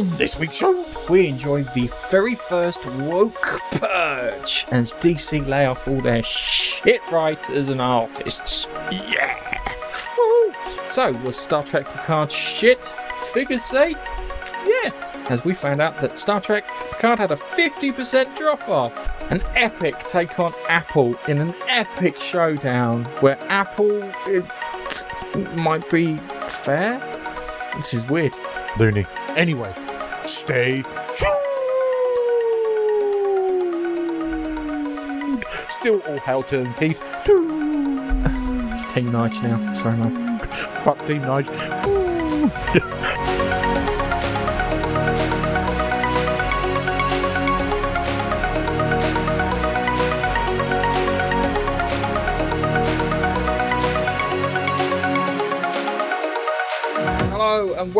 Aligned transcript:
On 0.00 0.08
this 0.16 0.38
week's 0.38 0.56
show, 0.56 0.82
we 1.10 1.26
enjoyed 1.26 1.68
the 1.74 1.90
very 2.10 2.34
first 2.34 2.86
woke 2.86 3.60
purge 3.72 4.64
as 4.70 4.94
DC 4.94 5.46
lay 5.46 5.66
off 5.66 5.86
all 5.86 6.00
their 6.00 6.22
shit 6.22 7.02
writers 7.12 7.68
and 7.68 7.82
artists. 7.82 8.66
Yeah! 8.90 9.74
Woo. 10.16 10.54
So, 10.88 11.12
was 11.22 11.36
Star 11.36 11.62
Trek 11.62 11.86
Picard 11.86 12.32
shit? 12.32 12.94
Figures 13.34 13.62
say 13.62 13.94
yes, 14.66 15.14
as 15.28 15.44
we 15.44 15.52
found 15.52 15.82
out 15.82 15.98
that 15.98 16.16
Star 16.16 16.40
Trek 16.40 16.64
Picard 16.92 17.18
had 17.18 17.30
a 17.30 17.36
50% 17.36 18.34
drop 18.34 18.66
off. 18.70 19.30
An 19.30 19.42
epic 19.54 19.98
take 20.06 20.40
on 20.40 20.54
Apple 20.70 21.14
in 21.28 21.42
an 21.42 21.54
epic 21.68 22.18
showdown 22.18 23.04
where 23.20 23.36
Apple 23.50 24.00
it, 24.26 24.46
might 25.56 25.90
be 25.90 26.16
fair. 26.48 26.98
This 27.76 27.92
is 27.92 28.02
weird. 28.06 28.34
Looney. 28.78 29.04
Anyway, 29.36 29.74
stay 30.30 30.82
tuned. 31.16 31.34
Still 35.68 36.00
all 36.06 36.18
hail 36.18 36.42
to 36.44 36.72
Keith. 36.78 37.00
It's 38.72 38.84
Team 38.94 39.10
Nige 39.10 39.42
now. 39.42 39.74
Sorry, 39.74 39.96
man. 39.96 40.38
Fuck 40.84 41.04
Team 41.06 41.22
Nige. 41.22 41.50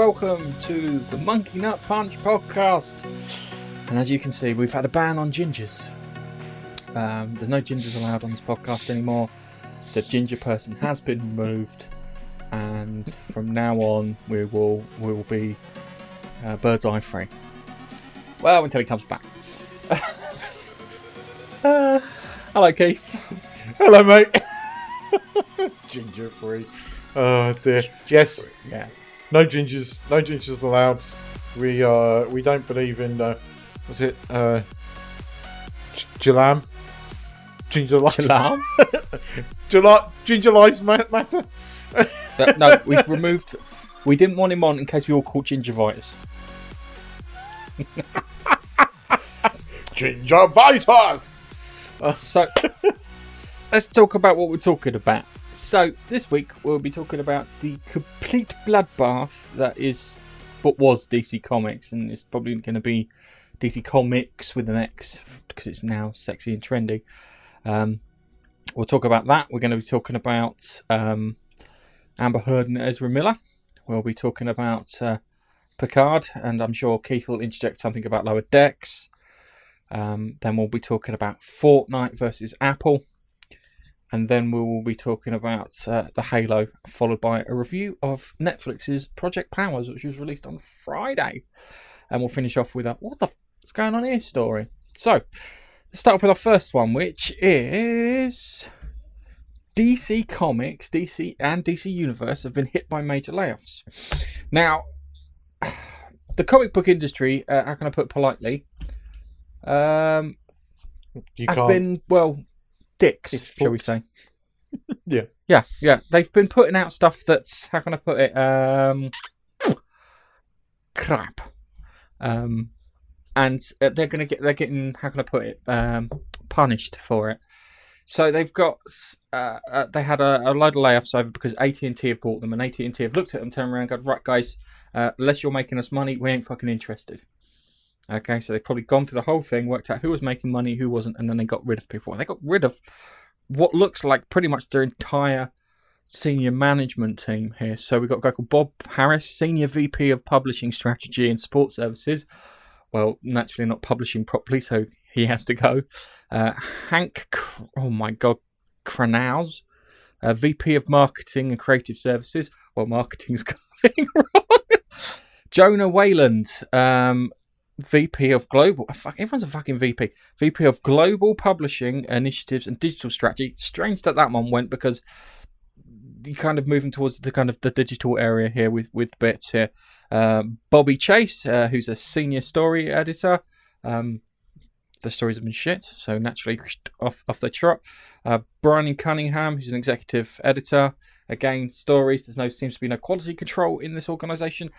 Welcome 0.01 0.55
to 0.55 0.99
the 1.11 1.19
Monkey 1.19 1.59
Nut 1.59 1.79
Punch 1.87 2.17
podcast. 2.21 3.05
And 3.89 3.99
as 3.99 4.11
you 4.11 4.19
can 4.19 4.33
see, 4.33 4.55
we've 4.55 4.73
had 4.73 4.87
a 4.87 4.89
ban 4.89 5.19
on 5.19 5.31
gingers. 5.31 5.87
Um, 6.97 7.35
there's 7.35 7.51
no 7.51 7.61
gingers 7.61 7.95
allowed 7.99 8.25
on 8.25 8.31
this 8.31 8.41
podcast 8.41 8.89
anymore. 8.89 9.29
The 9.93 10.01
ginger 10.01 10.39
person 10.39 10.75
has 10.77 11.03
been 11.03 11.19
removed, 11.37 11.89
and 12.51 13.13
from 13.13 13.53
now 13.53 13.77
on, 13.77 14.17
we 14.27 14.47
will 14.47 14.83
we 15.01 15.13
will 15.13 15.25
be 15.25 15.55
uh, 16.47 16.57
birds 16.57 16.87
eye 16.87 17.01
free. 17.01 17.29
Well, 18.41 18.65
until 18.65 18.81
he 18.81 18.87
comes 18.87 19.05
back. 19.05 19.23
uh, 21.63 22.01
hello, 22.55 22.73
Keith. 22.73 23.05
Hello, 23.77 24.03
mate. 24.03 24.35
Ginger 25.89 26.31
free. 26.31 26.65
Oh 27.15 27.53
dear. 27.63 27.83
Yes. 28.09 28.49
Yeah. 28.67 28.89
No 29.33 29.47
gingers. 29.47 30.01
No 30.11 30.21
gingers 30.21 30.63
allowed. 30.63 31.01
We 31.57 31.83
uh 31.83 32.25
we 32.29 32.43
don't 32.43 32.67
believe 32.67 33.01
in 33.01 33.21
uh 33.21 33.37
what's 33.87 34.01
it 34.01 34.17
uh 34.29 34.61
Jalam. 36.19 36.65
Ginger 37.71 38.01
lives. 38.01 38.27
Alarm? 38.27 38.63
Jala- 39.69 40.11
ginger 40.25 40.51
lives 40.51 40.83
matter. 40.83 41.45
Uh, 41.95 42.05
no, 42.57 42.81
we've 42.85 43.09
removed. 43.09 43.55
We 44.05 44.17
didn't 44.17 44.37
want 44.37 44.53
him 44.53 44.65
on 44.65 44.79
in 44.79 44.87
case 44.87 45.07
we 45.07 45.15
all 45.15 45.23
caught 45.23 45.47
gingivitis. 45.47 46.13
Ginger 49.95 50.47
Vitus. 50.49 51.43
So 52.15 52.47
let's 53.71 53.89
talk 53.89 54.15
about 54.15 54.37
what 54.37 54.49
we're 54.49 54.57
talking 54.57 54.95
about. 54.95 55.25
So 55.61 55.93
this 56.09 56.33
week 56.33 56.65
we'll 56.65 56.81
be 56.81 56.91
talking 56.91 57.21
about 57.21 57.47
the 57.61 57.79
complete 57.87 58.55
bloodbath 58.67 59.55
that 59.55 59.79
is 59.79 60.19
what 60.63 60.79
was 60.79 61.07
DC 61.07 61.41
Comics, 61.45 61.93
and 61.93 62.11
it's 62.11 62.25
probably 62.25 62.57
going 62.57 62.75
to 62.75 62.81
be 62.81 63.09
DC 63.61 63.85
Comics 63.85 64.57
with 64.57 64.69
an 64.69 64.75
X 64.75 65.21
because 65.47 65.69
it's 65.69 65.85
now 65.85 66.11
sexy 66.13 66.55
and 66.55 66.63
trendy. 66.63 67.03
Um, 67.65 68.01
we'll 68.75 68.87
talk 68.87 69.05
about 69.05 69.27
that. 69.27 69.49
We're 69.51 69.61
going 69.61 69.71
to 69.71 69.77
be 69.77 69.83
talking 69.83 70.17
about 70.17 70.81
um, 70.91 71.37
Amber 72.19 72.41
Heard 72.41 72.67
and 72.67 72.79
Ezra 72.79 73.09
Miller. 73.09 73.35
We'll 73.87 74.03
be 74.03 74.15
talking 74.15 74.49
about 74.49 75.01
uh, 75.01 75.19
Picard, 75.79 76.27
and 76.35 76.63
I'm 76.63 76.73
sure 76.73 76.99
Keith 76.99 77.29
will 77.29 77.41
interject 77.41 77.81
something 77.81 78.07
about 78.07 78.25
Lower 78.25 78.43
Decks. 78.51 79.09
Um, 79.91 80.39
then 80.41 80.57
we'll 80.57 80.69
be 80.69 80.81
talking 80.81 81.15
about 81.15 81.43
Fortnite 81.43 82.19
versus 82.19 82.55
Apple. 82.61 83.05
And 84.13 84.29
then 84.29 84.51
we 84.51 84.61
will 84.61 84.83
be 84.83 84.95
talking 84.95 85.35
about 85.35 85.73
uh, 85.87 86.09
the 86.15 86.23
Halo, 86.23 86.67
followed 86.89 87.21
by 87.21 87.45
a 87.49 87.55
review 87.55 87.97
of 88.03 88.35
Netflix's 88.41 89.07
Project 89.07 89.53
Powers, 89.53 89.89
which 89.89 90.05
was 90.05 90.19
released 90.19 90.47
on 90.47 90.59
Friday. 90.59 91.45
And 92.11 92.21
we'll 92.21 92.29
finish 92.29 92.57
off 92.57 92.75
with 92.75 92.87
a 92.87 92.95
what 93.01 93.21
the 93.21 93.29
is 93.63 93.73
going 93.73 93.95
on 93.95 94.05
here 94.05 94.19
story. 94.19 94.67
So, 94.97 95.13
let's 95.13 96.01
start 96.01 96.17
off 96.17 96.23
with 96.23 96.31
our 96.31 96.35
first 96.35 96.75
one, 96.75 96.93
which 96.93 97.33
is 97.41 98.69
DC 99.77 100.27
Comics, 100.29 100.89
DC 100.89 101.37
and 101.39 101.65
DC 101.65 101.93
Universe 101.93 102.43
have 102.43 102.53
been 102.53 102.67
hit 102.67 102.89
by 102.89 103.03
major 103.03 103.33
layoffs. 103.33 103.83
Now, 104.51 104.83
the 106.37 106.45
comic 106.45 106.73
book 106.73 106.89
industry, 106.89 107.45
uh, 107.49 107.65
how 107.65 107.75
can 107.75 107.87
I 107.87 107.91
put 107.91 108.07
it 108.07 108.11
politely, 108.11 108.67
um, 109.65 110.37
You 111.37 111.47
have 111.49 111.57
can't. 111.57 111.69
been 111.69 112.03
well 112.09 112.43
dicks, 113.01 113.33
It's 113.33 113.53
shall 113.53 113.71
we 113.71 113.79
say? 113.79 114.03
Yeah. 115.05 115.23
yeah, 115.49 115.65
yeah. 115.83 115.99
They've 116.13 116.33
been 116.33 116.47
putting 116.47 116.77
out 116.77 116.93
stuff 116.93 117.25
that's 117.27 117.67
how 117.67 117.81
can 117.81 117.93
I 117.93 117.97
put 117.97 118.21
it? 118.21 118.37
Um, 118.39 119.11
crap. 120.95 121.41
Um, 122.21 122.71
and 123.35 123.61
uh, 123.81 123.89
they're 123.89 124.07
gonna 124.07 124.27
get 124.27 124.41
they're 124.41 124.53
getting 124.53 124.95
how 125.01 125.09
can 125.09 125.19
I 125.19 125.25
put 125.25 125.45
it? 125.45 125.61
Um, 125.67 126.09
punished 126.49 126.97
for 126.97 127.31
it. 127.31 127.39
So 128.07 128.31
they've 128.31 128.53
got 128.53 128.79
uh, 129.33 129.59
uh, 129.73 129.87
they 129.93 130.03
had 130.03 130.21
a, 130.21 130.51
a 130.51 130.53
load 130.53 130.77
of 130.77 130.83
layoffs 130.83 131.15
over 131.15 131.31
because 131.31 131.55
AT 131.55 131.83
and 131.83 131.97
T 131.97 132.09
have 132.09 132.21
bought 132.21 132.41
them, 132.41 132.53
and 132.53 132.63
AT 132.63 132.79
and 132.81 132.95
T 132.95 133.03
have 133.05 133.17
looked 133.17 133.35
at 133.35 133.41
them, 133.41 133.51
turned 133.51 133.73
around, 133.73 133.83
and 133.83 133.91
gone 133.91 134.05
right, 134.05 134.23
guys. 134.23 134.57
Uh, 134.95 135.11
unless 135.19 135.43
you're 135.43 135.53
making 135.53 135.79
us 135.79 135.91
money, 135.93 136.17
we 136.17 136.31
ain't 136.31 136.45
fucking 136.45 136.69
interested. 136.69 137.23
Okay, 138.11 138.41
so 138.41 138.53
they've 138.53 138.65
probably 138.65 138.83
gone 138.83 139.07
through 139.07 139.21
the 139.21 139.27
whole 139.27 139.43
thing, 139.43 139.67
worked 139.67 139.91
out 139.91 140.01
who 140.01 140.11
was 140.11 140.23
making 140.23 140.51
money, 140.51 140.75
who 140.75 140.91
wasn't, 140.91 141.17
and 141.19 141.29
then 141.29 141.37
they 141.37 141.45
got 141.45 141.65
rid 141.67 141.79
of 141.79 141.89
people. 141.89 142.15
They 142.15 142.25
got 142.25 142.39
rid 142.43 142.65
of 142.65 142.81
what 143.49 143.75
looks 143.75 144.05
like 144.05 144.29
pretty 144.31 144.49
much 144.49 144.69
their 144.69 144.83
entire 144.83 145.53
senior 146.09 146.51
management 146.51 147.19
team 147.19 147.55
here. 147.59 147.77
So 147.77 148.01
we've 148.01 148.09
got 148.09 148.19
a 148.19 148.21
guy 148.21 148.31
called 148.33 148.49
Bob 148.49 148.73
Harris, 148.89 149.31
Senior 149.31 149.69
VP 149.69 150.11
of 150.11 150.25
Publishing 150.25 150.73
Strategy 150.73 151.31
and 151.31 151.41
Support 151.41 151.73
Services. 151.73 152.27
Well, 152.93 153.19
naturally 153.23 153.69
not 153.69 153.83
publishing 153.83 154.25
properly, 154.25 154.61
so 154.61 154.87
he 155.13 155.27
has 155.27 155.45
to 155.45 155.55
go. 155.55 155.83
Uh, 156.31 156.53
Hank, 156.89 157.29
oh 157.77 157.91
my 157.91 158.11
God, 158.11 158.37
Kranaus, 158.85 159.63
uh, 160.23 160.35
VP 160.35 160.75
of 160.75 160.89
Marketing 160.89 161.51
and 161.51 161.59
Creative 161.59 161.97
Services. 161.97 162.51
Well, 162.75 162.87
marketing's 162.87 163.43
going 163.83 164.07
wrong. 164.15 164.59
Jonah 165.51 165.89
Wayland, 165.89 166.47
um, 166.73 167.33
VP 167.83 168.31
of 168.33 168.49
Global. 168.49 168.87
Fuck, 168.93 169.17
everyone's 169.19 169.43
a 169.43 169.47
fucking 169.47 169.79
VP. 169.79 170.11
VP 170.39 170.65
of 170.65 170.83
Global 170.83 171.35
Publishing 171.35 172.05
Initiatives 172.09 172.67
and 172.67 172.79
Digital 172.79 173.11
Strategy. 173.11 173.55
Strange 173.57 174.03
that 174.03 174.17
that 174.17 174.31
one 174.31 174.51
went 174.51 174.71
because 174.71 175.03
you're 176.25 176.37
kind 176.37 176.59
of 176.59 176.67
moving 176.67 176.91
towards 176.91 177.19
the 177.19 177.33
kind 177.33 177.49
of 177.49 177.61
the 177.61 177.71
digital 177.71 178.19
area 178.19 178.49
here 178.49 178.71
with 178.71 178.89
with 178.93 179.19
bits 179.19 179.51
here. 179.51 179.71
Uh, 180.11 180.43
Bobby 180.71 180.97
Chase, 180.97 181.47
uh, 181.47 181.69
who's 181.69 181.89
a 181.89 181.95
senior 181.95 182.43
story 182.43 182.91
editor. 182.91 183.41
Um, 183.85 184.21
the 185.03 185.11
stories 185.11 185.37
have 185.37 185.45
been 185.45 185.53
shit, 185.53 185.85
so 185.85 186.19
naturally 186.19 186.61
off 187.01 187.25
off 187.29 187.41
the 187.41 187.51
trot. 187.51 187.81
Uh, 188.25 188.41
Brian 188.63 188.95
Cunningham, 188.95 189.57
who's 189.57 189.69
an 189.69 189.77
executive 189.77 190.41
editor. 190.45 190.95
Again, 191.29 191.71
stories. 191.71 192.27
There's 192.27 192.37
no 192.37 192.49
seems 192.49 192.75
to 192.75 192.81
be 192.81 192.89
no 192.89 192.97
quality 192.97 193.35
control 193.35 193.79
in 193.79 193.95
this 193.95 194.09
organisation. 194.09 194.71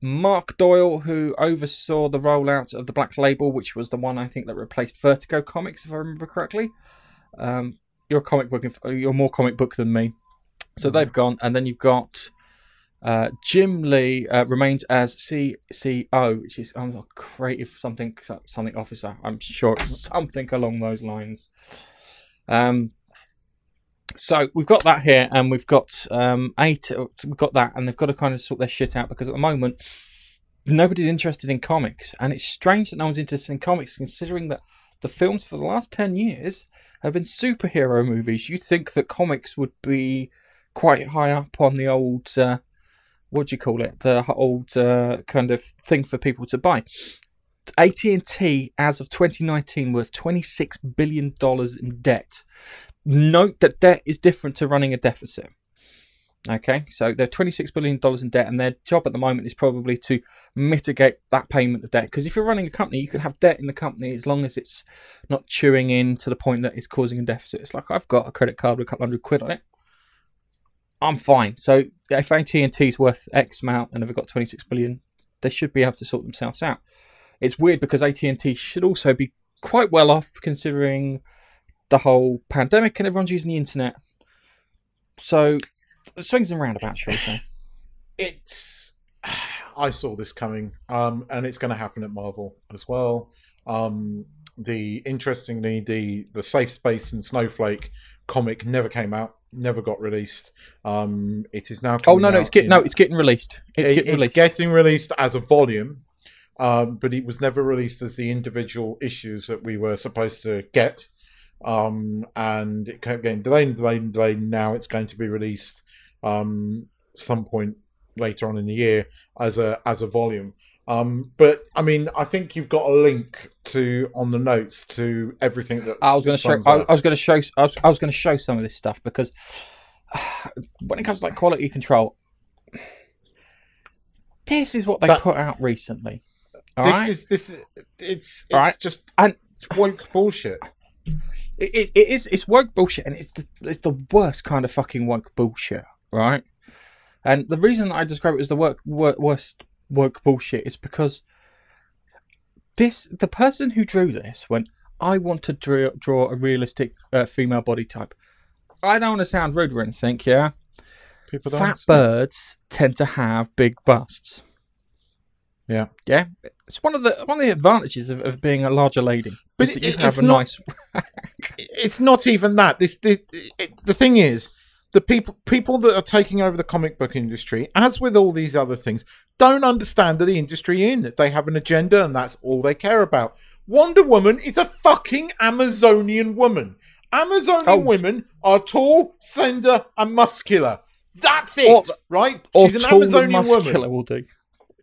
Mark 0.00 0.56
Doyle, 0.56 1.00
who 1.00 1.34
oversaw 1.38 2.08
the 2.08 2.18
rollout 2.18 2.74
of 2.74 2.86
the 2.86 2.92
Black 2.92 3.18
Label, 3.18 3.52
which 3.52 3.74
was 3.74 3.90
the 3.90 3.96
one 3.96 4.18
I 4.18 4.28
think 4.28 4.46
that 4.46 4.54
replaced 4.54 4.96
Vertigo 5.00 5.42
Comics, 5.42 5.84
if 5.84 5.92
I 5.92 5.96
remember 5.96 6.26
correctly. 6.26 6.70
Um, 7.36 7.78
you're 8.08 8.20
a 8.20 8.22
comic 8.22 8.48
book, 8.48 8.64
you're 8.84 9.12
more 9.12 9.30
comic 9.30 9.56
book 9.56 9.76
than 9.76 9.92
me, 9.92 10.14
so 10.78 10.88
they've 10.88 11.12
gone, 11.12 11.36
and 11.42 11.54
then 11.54 11.66
you've 11.66 11.78
got 11.78 12.30
uh, 13.02 13.30
Jim 13.42 13.82
Lee 13.82 14.26
uh, 14.28 14.44
remains 14.46 14.82
as 14.84 15.16
CCO, 15.16 16.42
which 16.42 16.58
is 16.58 16.72
I'm 16.74 16.96
a 16.96 17.02
creative 17.14 17.68
something 17.68 18.16
something 18.46 18.76
officer. 18.76 19.16
I'm 19.22 19.38
sure 19.38 19.74
it's 19.74 20.00
something 20.08 20.48
along 20.52 20.80
those 20.80 21.02
lines. 21.02 21.50
Um, 22.48 22.92
so 24.18 24.48
we've 24.54 24.66
got 24.66 24.84
that 24.84 25.02
here, 25.02 25.28
and 25.32 25.50
we've 25.50 25.66
got 25.66 26.06
um, 26.10 26.54
eight. 26.58 26.90
We've 27.24 27.36
got 27.36 27.52
that, 27.54 27.72
and 27.74 27.86
they've 27.86 27.96
got 27.96 28.06
to 28.06 28.14
kind 28.14 28.34
of 28.34 28.40
sort 28.40 28.58
their 28.58 28.68
shit 28.68 28.96
out 28.96 29.08
because 29.08 29.28
at 29.28 29.34
the 29.34 29.38
moment 29.38 29.82
nobody's 30.66 31.06
interested 31.06 31.48
in 31.48 31.60
comics, 31.60 32.14
and 32.20 32.32
it's 32.32 32.44
strange 32.44 32.90
that 32.90 32.96
no 32.96 33.04
one's 33.04 33.18
interested 33.18 33.52
in 33.52 33.58
comics, 33.58 33.96
considering 33.96 34.48
that 34.48 34.60
the 35.00 35.08
films 35.08 35.44
for 35.44 35.56
the 35.56 35.64
last 35.64 35.92
ten 35.92 36.16
years 36.16 36.66
have 37.02 37.12
been 37.12 37.22
superhero 37.22 38.06
movies. 38.06 38.48
You'd 38.48 38.64
think 38.64 38.92
that 38.92 39.08
comics 39.08 39.56
would 39.56 39.72
be 39.82 40.30
quite 40.74 41.08
high 41.08 41.30
up 41.30 41.60
on 41.60 41.74
the 41.74 41.86
old 41.86 42.36
uh, 42.36 42.58
what 43.30 43.48
do 43.48 43.54
you 43.54 43.58
call 43.58 43.82
it? 43.82 44.00
The 44.00 44.24
old 44.32 44.76
uh, 44.76 45.18
kind 45.26 45.50
of 45.50 45.62
thing 45.62 46.04
for 46.04 46.18
people 46.18 46.46
to 46.46 46.58
buy. 46.58 46.84
AT 47.76 48.04
and 48.04 48.24
T, 48.24 48.72
as 48.78 49.00
of 49.00 49.10
2019, 49.10 49.92
were 49.92 50.04
26 50.04 50.78
billion 50.78 51.34
dollars 51.38 51.76
in 51.76 52.00
debt. 52.00 52.42
Note 53.10 53.60
that 53.60 53.80
debt 53.80 54.02
is 54.04 54.18
different 54.18 54.54
to 54.56 54.68
running 54.68 54.92
a 54.92 54.98
deficit. 54.98 55.48
Okay, 56.46 56.84
so 56.90 57.14
they're 57.14 57.26
26 57.26 57.70
billion 57.70 57.96
dollars 57.96 58.22
in 58.22 58.28
debt, 58.28 58.46
and 58.46 58.60
their 58.60 58.74
job 58.84 59.04
at 59.06 59.14
the 59.14 59.18
moment 59.18 59.46
is 59.46 59.54
probably 59.54 59.96
to 59.96 60.20
mitigate 60.54 61.14
that 61.30 61.48
payment 61.48 61.84
of 61.84 61.90
debt. 61.90 62.04
Because 62.04 62.26
if 62.26 62.36
you're 62.36 62.44
running 62.44 62.66
a 62.66 62.70
company, 62.70 63.00
you 63.00 63.08
can 63.08 63.20
have 63.20 63.40
debt 63.40 63.58
in 63.58 63.66
the 63.66 63.72
company 63.72 64.14
as 64.14 64.26
long 64.26 64.44
as 64.44 64.58
it's 64.58 64.84
not 65.30 65.46
chewing 65.46 65.88
in 65.88 66.18
to 66.18 66.28
the 66.28 66.36
point 66.36 66.60
that 66.60 66.76
it's 66.76 66.86
causing 66.86 67.18
a 67.18 67.22
deficit. 67.22 67.62
It's 67.62 67.72
like 67.72 67.90
I've 67.90 68.06
got 68.08 68.28
a 68.28 68.30
credit 68.30 68.58
card 68.58 68.78
with 68.78 68.86
a 68.86 68.90
couple 68.90 69.06
hundred 69.06 69.22
quid 69.22 69.42
on 69.42 69.52
it. 69.52 69.62
I'm 71.00 71.16
fine. 71.16 71.56
So 71.56 71.84
if 72.10 72.30
AT&T 72.30 72.86
is 72.86 72.98
worth 72.98 73.26
X 73.32 73.62
amount 73.62 73.92
and 73.92 74.02
they've 74.02 74.14
got 74.14 74.28
26 74.28 74.64
billion, 74.64 75.00
they 75.40 75.48
should 75.48 75.72
be 75.72 75.82
able 75.82 75.92
to 75.92 76.04
sort 76.04 76.24
themselves 76.24 76.62
out. 76.62 76.78
It's 77.40 77.58
weird 77.58 77.80
because 77.80 78.02
AT&T 78.02 78.52
should 78.54 78.84
also 78.84 79.14
be 79.14 79.32
quite 79.62 79.90
well 79.90 80.10
off 80.10 80.30
considering 80.42 81.22
the 81.90 81.98
whole 81.98 82.42
pandemic 82.48 82.98
and 83.00 83.06
everyone's 83.06 83.30
using 83.30 83.48
the 83.48 83.56
internet. 83.56 83.96
So 85.18 85.58
swings 86.20 86.50
and 86.50 86.60
roundabouts, 86.60 87.00
shall 87.00 87.12
we 87.12 87.18
say? 87.18 87.42
It's. 88.18 88.94
I 89.76 89.90
saw 89.90 90.16
this 90.16 90.32
coming, 90.32 90.72
um, 90.88 91.24
and 91.30 91.46
it's 91.46 91.56
going 91.56 91.68
to 91.68 91.76
happen 91.76 92.02
at 92.02 92.10
Marvel 92.10 92.56
as 92.74 92.88
well. 92.88 93.30
Um, 93.64 94.24
the 94.56 94.96
interestingly, 95.06 95.78
the 95.78 96.26
the 96.32 96.42
Safe 96.42 96.72
Space 96.72 97.12
and 97.12 97.24
Snowflake 97.24 97.92
comic 98.26 98.66
never 98.66 98.88
came 98.88 99.14
out, 99.14 99.36
never 99.52 99.80
got 99.80 100.00
released. 100.00 100.50
Um, 100.84 101.44
it 101.52 101.70
is 101.70 101.80
now. 101.80 101.98
Oh 102.08 102.16
no, 102.16 102.30
no, 102.30 102.40
it's 102.40 102.50
getting 102.50 102.70
no, 102.70 102.80
it's 102.80 102.94
getting 102.94 103.14
released. 103.16 103.60
It's 103.76 103.90
it- 103.90 103.94
getting 103.94 104.14
released. 104.14 104.34
getting 104.34 104.70
released 104.70 105.12
as 105.16 105.36
a 105.36 105.40
volume, 105.40 106.02
um, 106.58 106.96
but 106.96 107.14
it 107.14 107.24
was 107.24 107.40
never 107.40 107.62
released 107.62 108.02
as 108.02 108.16
the 108.16 108.32
individual 108.32 108.98
issues 109.00 109.46
that 109.46 109.62
we 109.62 109.76
were 109.76 109.96
supposed 109.96 110.42
to 110.42 110.64
get. 110.72 111.06
Um, 111.64 112.24
and 112.36 112.88
it 112.88 113.02
kept 113.02 113.22
getting 113.22 113.42
delayed 113.42 113.68
and 113.68 113.76
delayed 113.76 114.02
and 114.02 114.12
delayed. 114.12 114.40
Now 114.42 114.74
it's 114.74 114.86
going 114.86 115.06
to 115.06 115.16
be 115.18 115.28
released 115.28 115.82
um, 116.22 116.86
some 117.16 117.44
point 117.44 117.76
later 118.16 118.48
on 118.48 118.56
in 118.58 118.66
the 118.66 118.74
year 118.74 119.06
as 119.40 119.58
a 119.58 119.80
as 119.86 120.02
a 120.02 120.06
volume. 120.06 120.54
Um, 120.86 121.32
but 121.36 121.64
I 121.76 121.82
mean, 121.82 122.08
I 122.16 122.24
think 122.24 122.56
you've 122.56 122.68
got 122.68 122.88
a 122.88 122.92
link 122.94 123.50
to 123.64 124.10
on 124.14 124.30
the 124.30 124.38
notes 124.38 124.86
to 124.86 125.36
everything 125.40 125.84
that 125.84 125.98
I 126.00 126.14
was 126.14 126.24
going 126.24 126.36
to 126.38 126.40
show. 126.40 126.62
I. 126.66 126.76
I 126.88 126.92
was 126.92 127.02
going 127.02 127.14
to 127.14 127.20
show. 127.20 127.40
I 127.56 127.62
was, 127.62 127.76
I 127.84 127.88
was 127.88 127.98
going 127.98 128.10
to 128.10 128.16
show 128.16 128.36
some 128.38 128.56
of 128.56 128.62
this 128.62 128.76
stuff 128.76 129.02
because 129.02 129.30
when 130.80 130.98
it 130.98 131.02
comes 131.02 131.18
to 131.20 131.26
like 131.26 131.36
quality 131.36 131.68
control, 131.68 132.16
this 134.46 134.74
is 134.74 134.86
what 134.86 135.00
they 135.00 135.08
That- 135.08 135.20
put 135.20 135.36
out 135.36 135.60
recently. 135.60 136.22
All 136.76 136.84
this 136.84 136.92
right, 136.92 137.08
is 137.08 137.26
this 137.26 137.50
is 137.50 137.58
it's 137.76 137.84
it's 137.98 138.46
Alright. 138.52 138.78
just 138.78 139.02
And- 139.18 139.36
it's 139.52 139.68
woke 139.76 140.10
bullshit. 140.12 140.60
It, 141.58 141.74
it, 141.74 141.90
it 141.94 142.08
is. 142.08 142.26
It's 142.28 142.48
woke 142.48 142.74
bullshit, 142.74 143.06
and 143.06 143.16
it's 143.16 143.32
the 143.32 143.46
it's 143.62 143.80
the 143.80 143.96
worst 144.12 144.44
kind 144.44 144.64
of 144.64 144.70
fucking 144.70 145.06
woke 145.06 145.34
bullshit, 145.34 145.84
right? 146.12 146.44
And 147.24 147.48
the 147.48 147.56
reason 147.56 147.92
I 147.92 148.04
describe 148.04 148.34
it 148.34 148.40
as 148.40 148.48
the 148.48 148.56
work, 148.56 148.80
wor 148.84 149.14
worst 149.18 149.64
woke 149.90 150.22
bullshit 150.22 150.66
is 150.66 150.76
because 150.76 151.22
this 152.76 153.08
the 153.10 153.28
person 153.28 153.70
who 153.70 153.84
drew 153.84 154.12
this 154.12 154.48
went, 154.48 154.68
I 155.00 155.18
want 155.18 155.42
to 155.44 155.52
draw 155.52 155.90
draw 155.98 156.28
a 156.28 156.36
realistic 156.36 156.94
uh, 157.12 157.24
female 157.24 157.62
body 157.62 157.84
type. 157.84 158.14
I 158.82 158.98
don't 158.98 159.10
want 159.10 159.20
to 159.20 159.24
sound 159.24 159.56
rude 159.56 159.72
or 159.72 159.82
anything, 159.82 160.20
yeah. 160.24 160.50
People. 161.28 161.50
Fat 161.50 161.84
birds 161.86 162.56
tend 162.70 162.96
to 162.96 163.04
have 163.04 163.54
big 163.56 163.76
busts. 163.84 164.42
Yeah. 165.68 165.86
Yeah, 166.06 166.24
it's 166.66 166.82
one 166.82 166.94
of 166.94 167.02
the 167.02 167.16
one 167.26 167.38
of 167.40 167.44
the 167.46 167.52
advantages 167.52 168.08
of, 168.10 168.20
of 168.24 168.40
being 168.40 168.64
a 168.64 168.70
larger 168.70 169.02
lady. 169.02 169.32
But 169.58 169.68
it- 169.70 169.82
you 169.82 169.90
have 169.98 170.08
it's 170.08 170.18
a 170.18 170.22
not- 170.22 170.38
nice. 170.38 170.60
it's 171.58 172.00
not 172.00 172.26
even 172.26 172.56
that. 172.56 172.78
This 172.78 172.98
the, 172.98 173.20
it, 173.58 173.76
the 173.84 173.94
thing 173.94 174.16
is, 174.16 174.50
the 174.92 175.00
people 175.00 175.36
people 175.44 175.78
that 175.78 175.94
are 175.94 176.02
taking 176.02 176.40
over 176.40 176.56
the 176.56 176.64
comic 176.64 176.98
book 176.98 177.14
industry, 177.16 177.68
as 177.74 178.00
with 178.00 178.16
all 178.16 178.32
these 178.32 178.56
other 178.56 178.76
things, 178.76 179.04
don't 179.38 179.64
understand 179.64 180.18
that 180.18 180.24
the 180.26 180.38
industry 180.38 180.90
in 180.90 181.02
that 181.02 181.16
they 181.16 181.30
have 181.30 181.48
an 181.48 181.56
agenda 181.56 182.04
and 182.04 182.14
that's 182.16 182.36
all 182.42 182.62
they 182.62 182.74
care 182.74 183.02
about. 183.02 183.36
Wonder 183.66 184.02
Woman 184.02 184.38
is 184.38 184.56
a 184.56 184.64
fucking 184.64 185.32
Amazonian 185.40 186.34
woman. 186.34 186.76
Amazonian 187.12 187.64
Oh. 187.68 187.76
women 187.76 188.24
are 188.42 188.58
tall, 188.58 189.16
slender, 189.18 189.84
and 189.98 190.14
muscular. 190.14 190.80
That's 191.14 191.58
it, 191.58 191.68
Or- 191.70 191.82
right? 192.08 192.40
She's 192.56 192.76
an 192.84 192.90
Amazonian 192.94 193.32
muscular 193.32 193.72
woman. 193.88 193.90
will 193.90 194.02
do. 194.04 194.24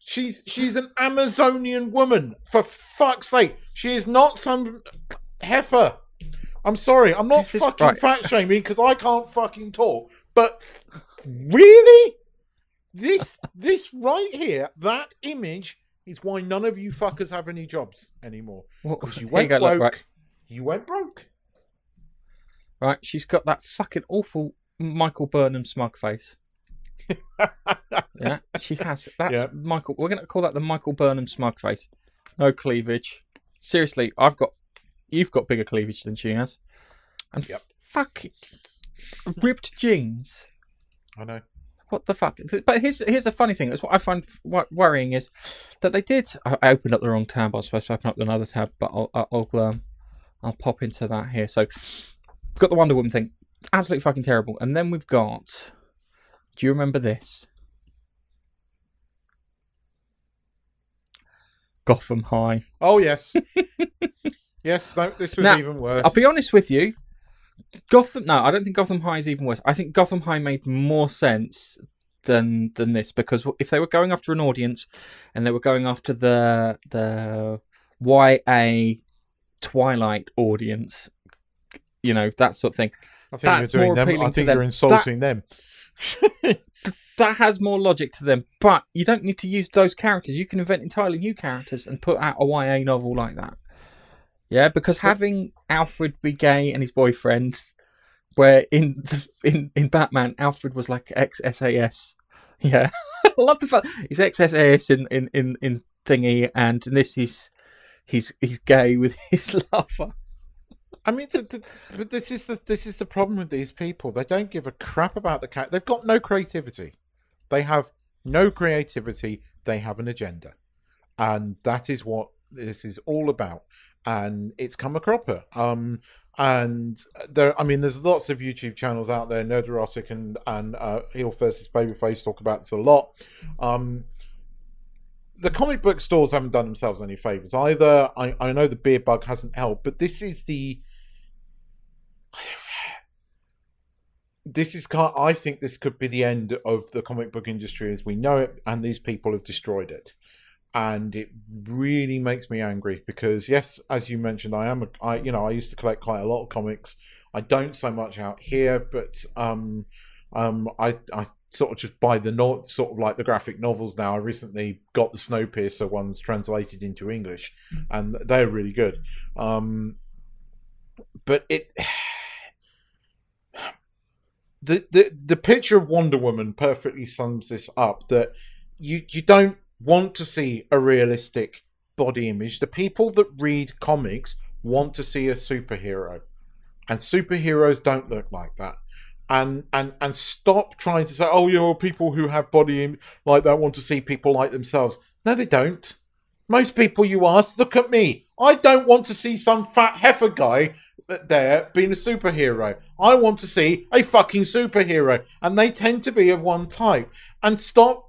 She's 0.08 0.44
she's 0.46 0.76
an 0.76 0.92
Amazonian 1.00 1.92
woman. 1.92 2.36
For 2.44 2.62
fuck's 2.62 3.28
sake, 3.28 3.58
she 3.74 3.96
is 3.96 4.06
not 4.06 4.38
some 4.38 4.84
heifer. 5.42 5.98
I'm 6.64 6.76
sorry, 6.76 7.14
I'm 7.16 7.28
not 7.28 7.48
This 7.48 7.60
fucking 7.62 7.88
right. 7.88 7.98
fat 7.98 8.24
shaming 8.28 8.60
because 8.60 8.78
I 8.78 8.94
can't 8.94 9.28
fucking 9.28 9.72
talk. 9.72 10.12
But 10.36 10.64
really, 11.26 12.16
this 12.94 13.40
this 13.56 13.92
right 13.96 14.30
here, 14.32 14.70
that 14.78 15.16
image 15.24 15.80
is 16.06 16.24
why 16.24 16.42
none 16.42 16.66
of 16.66 16.78
you 16.78 16.92
fuckers 16.92 17.32
have 17.32 17.48
any 17.48 17.66
jobs 17.66 18.12
anymore. 18.22 18.64
Because 18.84 19.18
you 19.20 19.28
went 19.28 19.50
go, 19.50 19.58
broke. 19.58 19.72
look, 19.74 19.82
right, 19.82 20.04
You 20.48 20.64
went 20.64 20.86
broke. 20.86 21.26
right. 22.80 23.00
She's 23.04 23.26
got 23.26 23.44
that 23.46 23.64
fucking 23.64 24.04
awful 24.08 24.54
Michael 24.78 25.26
Burnham 25.26 25.66
smug 25.66 25.98
face. 25.98 26.36
yeah, 28.20 28.40
she 28.60 28.76
has. 28.76 29.10
That's 29.18 29.34
Yeah. 29.34 29.48
Michael. 29.54 29.96
We're 29.98 30.10
gonna 30.10 30.26
call 30.26 30.42
that 30.44 30.54
the 30.54 30.60
Michael 30.60 30.94
Burnham 30.94 31.28
smug 31.28 31.60
face. 31.60 31.90
No 32.38 32.52
cleavage. 32.52 33.24
Seriously, 33.60 34.12
I've 34.18 34.38
got. 34.38 34.52
You've 35.10 35.32
got 35.32 35.48
bigger 35.48 35.64
cleavage 35.64 36.04
than 36.04 36.16
she 36.16 36.32
has. 36.34 36.60
And 37.34 37.48
Yep. 37.48 37.62
fuck, 37.78 38.24
ripped 39.42 39.76
jeans. 39.78 40.46
I 41.18 41.24
know. 41.24 41.42
What 41.90 42.08
the 42.08 42.14
fuck? 42.16 42.40
But 42.66 42.82
here's 42.82 43.00
here's 43.06 43.26
the 43.26 43.32
funny 43.32 43.54
thing. 43.54 43.72
It's 43.72 43.84
what 43.84 43.94
I 43.94 44.00
find 44.00 44.26
wo- 44.44 44.66
worrying 44.72 45.14
is 45.14 45.30
that 45.82 45.92
they 45.92 46.02
did. 46.02 46.28
I 46.46 46.58
I 46.62 46.70
opened 46.72 46.94
up 46.96 47.02
the 47.02 47.10
wrong 47.10 47.26
tab. 47.26 47.54
I 47.56 47.58
was 47.60 47.66
supposed 47.68 47.88
to 47.88 47.94
open 47.94 48.10
up 48.10 48.18
another 48.20 48.46
tab, 48.46 48.72
but 48.80 48.90
I'll 48.94 49.10
I'll 49.14 49.50
um, 49.62 49.84
I'll 50.42 50.54
pop 50.60 50.82
into 50.82 51.08
that 51.08 51.30
here. 51.30 51.48
So 51.48 51.62
we've 51.62 52.60
got 52.60 52.70
the 52.72 52.76
Wonder 52.76 52.96
Woman 52.96 53.12
thing, 53.12 53.32
absolutely 53.72 54.02
fucking 54.02 54.24
terrible. 54.24 54.58
And 54.60 54.76
then 54.76 54.90
we've 54.90 55.08
got. 55.08 55.72
Do 56.56 56.66
you 56.66 56.72
remember 56.72 57.00
this? 57.00 57.46
Gotham 61.86 62.24
High. 62.24 62.64
Oh 62.82 62.98
yes, 62.98 63.36
yes. 64.64 64.98
No, 64.98 65.12
this 65.18 65.38
was 65.38 65.44
Now, 65.44 65.58
even 65.58 65.78
worse. 65.78 66.02
I'll 66.04 66.14
be 66.14 66.26
honest 66.26 66.52
with 66.52 66.72
you. 66.72 66.94
Gotham. 67.90 68.26
No, 68.26 68.44
I 68.44 68.52
don't 68.52 68.64
think 68.64 68.76
Gotham 68.76 69.02
High 69.02 69.20
is 69.20 69.30
even 69.30 69.46
worse. 69.46 69.62
I 69.66 69.74
think 69.74 69.94
Gotham 69.94 70.22
High 70.22 70.40
made 70.40 70.66
more 70.66 71.10
sense 71.10 71.78
than 72.24 72.72
than 72.74 72.94
this 72.94 73.12
because 73.12 73.46
if 73.60 73.70
they 73.70 73.80
were 73.80 73.88
going 73.88 74.12
after 74.12 74.32
an 74.32 74.42
audience 74.42 74.88
and 75.36 75.46
they 75.46 75.52
were 75.52 75.60
going 75.60 75.86
after 75.86 76.12
the 76.12 76.80
the 76.90 77.62
YA 78.02 78.96
Twilight 79.62 80.32
audience, 80.36 81.10
you 82.02 82.14
know 82.16 82.32
that 82.38 82.56
sort 82.56 82.74
of 82.74 82.78
thing. 82.78 82.92
I 83.32 83.38
think 83.38 83.42
that's 83.42 83.74
you're 83.74 83.82
doing 83.84 83.94
them. 83.94 84.22
I 84.22 84.32
think 84.32 84.50
you're 84.50 84.64
insulting 84.64 85.20
them. 85.20 85.44
That 87.18 87.38
has 87.38 87.62
more 87.62 87.80
logic 87.80 88.12
to 88.14 88.26
them, 88.26 88.46
but 88.60 88.84
you 88.94 89.06
don't 89.06 89.24
need 89.24 89.38
to 89.40 89.48
use 89.48 89.70
those 89.70 89.96
characters. 89.96 90.38
You 90.38 90.46
can 90.46 90.60
invent 90.60 90.84
entirely 90.84 91.18
new 91.18 91.34
characters 91.34 91.88
and 91.88 92.02
put 92.02 92.18
out 92.18 92.36
a 92.40 92.46
YA 92.46 92.84
novel 92.84 93.16
like 93.16 93.36
that. 93.38 93.58
Yeah, 94.50 94.68
because 94.68 95.00
having 95.00 95.54
Alfred 95.70 96.22
be 96.22 96.34
gay 96.34 96.74
and 96.74 96.84
his 96.84 96.92
boyfriend, 96.92 97.60
where 98.36 98.66
in 98.70 99.04
in 99.44 99.72
in 99.76 99.88
Batman, 99.88 100.36
Alfred 100.38 100.74
was 100.74 100.90
like 100.90 101.12
ex 101.16 101.40
SAS. 101.52 102.16
Yeah, 102.60 102.90
I 103.26 103.32
love 103.38 103.60
the 103.60 103.68
fact 103.68 103.88
he's 104.10 104.20
ex 104.20 104.38
SAS 104.38 104.90
in 104.90 105.08
in 105.10 105.30
in 105.34 105.56
in 105.62 105.84
thingy, 106.06 106.50
and 106.54 106.86
in 106.86 106.96
this 106.96 107.14
he's 107.14 107.50
he's 108.06 108.34
he's 108.42 108.60
gay 108.60 108.98
with 108.98 109.16
his 109.32 109.56
lover. 109.72 110.14
I 111.06 111.12
mean, 111.12 111.28
but 111.96 112.10
this 112.10 112.32
is 112.32 112.48
the 112.48 112.60
this 112.66 112.86
is 112.86 113.00
the 113.00 113.06
problem 113.06 113.38
with 113.38 113.50
these 113.50 113.72
people. 113.72 114.12
They 114.12 114.24
don't 114.24 114.52
give 114.52 114.68
a 114.68 114.72
crap 114.72 115.16
about 115.16 115.42
the 115.42 115.48
cat. 115.48 115.72
They've 115.72 115.84
got 115.84 116.06
no 116.06 116.20
creativity. 116.20 116.94
They 117.50 117.62
have 117.64 117.92
no 118.24 118.52
creativity. 118.52 119.42
They 119.66 119.80
have 119.80 120.00
an 120.00 120.08
agenda, 120.08 120.54
and 121.18 121.56
that 121.64 121.90
is 121.90 122.06
what 122.06 122.30
this 122.52 122.86
is 122.86 123.00
all 123.06 123.30
about. 123.30 123.64
And 124.06 124.54
it's 124.58 124.76
come 124.76 124.96
a 124.96 125.00
cropper. 125.00 125.44
Um, 125.56 126.02
and 126.38 127.02
there, 127.30 127.60
I 127.60 127.64
mean, 127.64 127.82
there's 127.82 128.04
lots 128.04 128.30
of 128.30 128.40
YouTube 128.40 128.76
channels 128.76 129.10
out 129.10 129.30
there. 129.30 129.44
Nerdrotic 129.44 130.10
and 130.10 130.38
and 130.46 130.76
uh, 130.76 131.02
Heel 131.14 131.32
versus 131.32 131.68
Babyface 131.68 132.24
talk 132.24 132.42
about 132.42 132.64
this 132.64 132.72
a 132.72 132.78
lot. 132.78 133.12
Um, 133.60 134.04
the 135.40 135.50
comic 135.50 135.82
book 135.82 136.00
stores 136.00 136.32
haven't 136.32 136.52
done 136.52 136.66
themselves 136.66 137.02
any 137.02 137.16
favors 137.16 137.54
either. 137.54 138.10
I, 138.18 138.36
I 138.40 138.52
know 138.52 138.68
the 138.68 138.76
beer 138.76 139.00
bug 139.00 139.26
hasn't 139.26 139.56
helped, 139.56 139.84
but 139.84 140.00
this 140.00 140.22
is 140.22 140.46
the 140.46 140.80
this 144.46 144.76
is 144.76 144.86
kind. 144.88 145.12
I 145.18 145.34
think 145.34 145.60
this 145.60 145.78
could 145.78 145.98
be 145.98 146.08
the 146.08 146.24
end 146.24 146.58
of 146.66 146.92
the 146.92 147.02
comic 147.02 147.32
book 147.32 147.48
industry 147.48 147.92
as 147.92 148.06
we 148.06 148.16
know 148.16 148.38
it, 148.38 148.62
and 148.66 148.84
these 148.84 149.00
people 149.00 149.32
have 149.32 149.44
destroyed 149.44 149.92
it. 149.92 150.14
And 150.74 151.16
it 151.16 151.30
really 151.64 152.20
makes 152.20 152.50
me 152.50 152.60
angry 152.60 153.02
because, 153.08 153.48
yes, 153.48 153.80
as 153.90 154.10
you 154.10 154.18
mentioned, 154.18 154.54
I 154.54 154.68
am. 154.68 154.84
A, 154.84 154.88
I 155.02 155.16
you 155.18 155.32
know 155.32 155.46
I 155.46 155.52
used 155.52 155.70
to 155.72 155.76
collect 155.76 156.02
quite 156.02 156.20
a 156.20 156.28
lot 156.28 156.44
of 156.44 156.50
comics. 156.50 156.98
I 157.34 157.42
don't 157.42 157.76
so 157.76 157.92
much 157.92 158.20
out 158.20 158.42
here, 158.42 158.80
but 158.80 159.24
um, 159.36 159.86
um, 160.34 160.70
I 160.78 160.98
I 161.14 161.26
sort 161.50 161.72
of 161.72 161.78
just 161.78 162.00
by 162.00 162.18
the 162.18 162.32
no, 162.32 162.64
sort 162.68 162.92
of 162.92 163.00
like 163.00 163.18
the 163.18 163.24
graphic 163.24 163.60
novels 163.60 163.98
now. 163.98 164.16
I 164.16 164.18
recently 164.18 164.82
got 164.94 165.12
the 165.12 165.18
Snowpiercer 165.18 165.90
ones 165.90 166.20
translated 166.20 166.84
into 166.84 167.10
English, 167.10 167.54
and 167.90 168.16
they're 168.26 168.48
really 168.48 168.74
good. 168.74 169.02
Um, 169.36 169.96
but 171.26 171.46
it 171.50 171.72
the, 174.62 174.86
the 174.92 175.12
the 175.26 175.36
picture 175.36 175.78
of 175.78 175.88
Wonder 175.88 176.18
Woman 176.18 176.54
perfectly 176.54 177.06
sums 177.06 177.50
this 177.50 177.70
up 177.78 178.08
that 178.10 178.34
you 178.78 179.04
you 179.10 179.22
don't 179.22 179.58
want 179.80 180.16
to 180.16 180.26
see 180.26 180.68
a 180.72 180.80
realistic 180.80 181.64
body 181.96 182.30
image. 182.30 182.60
The 182.60 182.68
people 182.68 183.12
that 183.12 183.28
read 183.38 183.80
comics 183.80 184.38
want 184.64 184.94
to 184.96 185.04
see 185.04 185.30
a 185.30 185.34
superhero. 185.34 186.22
And 186.88 187.00
superheroes 187.00 187.82
don't 187.82 188.10
look 188.10 188.32
like 188.32 188.56
that. 188.58 188.78
And 189.30 189.64
and 189.74 189.94
and 190.00 190.16
stop 190.16 190.78
trying 190.78 191.08
to 191.08 191.14
say, 191.14 191.28
oh, 191.30 191.48
you're 191.48 191.74
people 191.74 192.14
who 192.14 192.28
have 192.28 192.52
body 192.52 192.98
like 193.26 193.44
that 193.44 193.60
want 193.60 193.74
to 193.76 193.82
see 193.82 194.02
people 194.02 194.34
like 194.34 194.52
themselves. 194.52 195.00
No, 195.26 195.34
they 195.34 195.46
don't. 195.46 195.96
Most 196.48 196.76
people 196.76 197.06
you 197.06 197.26
ask, 197.26 197.58
look 197.58 197.76
at 197.76 197.90
me. 197.90 198.28
I 198.40 198.56
don't 198.56 198.88
want 198.88 199.06
to 199.06 199.16
see 199.16 199.38
some 199.38 199.66
fat 199.66 199.96
heifer 199.96 200.30
guy 200.30 200.76
there 201.08 201.70
being 201.74 201.92
a 201.92 201.96
superhero. 201.96 202.78
I 203.00 203.16
want 203.16 203.40
to 203.40 203.48
see 203.48 203.88
a 203.92 204.04
fucking 204.04 204.44
superhero. 204.44 205.24
And 205.42 205.58
they 205.58 205.72
tend 205.72 206.04
to 206.04 206.12
be 206.12 206.30
of 206.30 206.42
one 206.42 206.68
type. 206.68 207.12
And 207.42 207.60
stop 207.60 208.08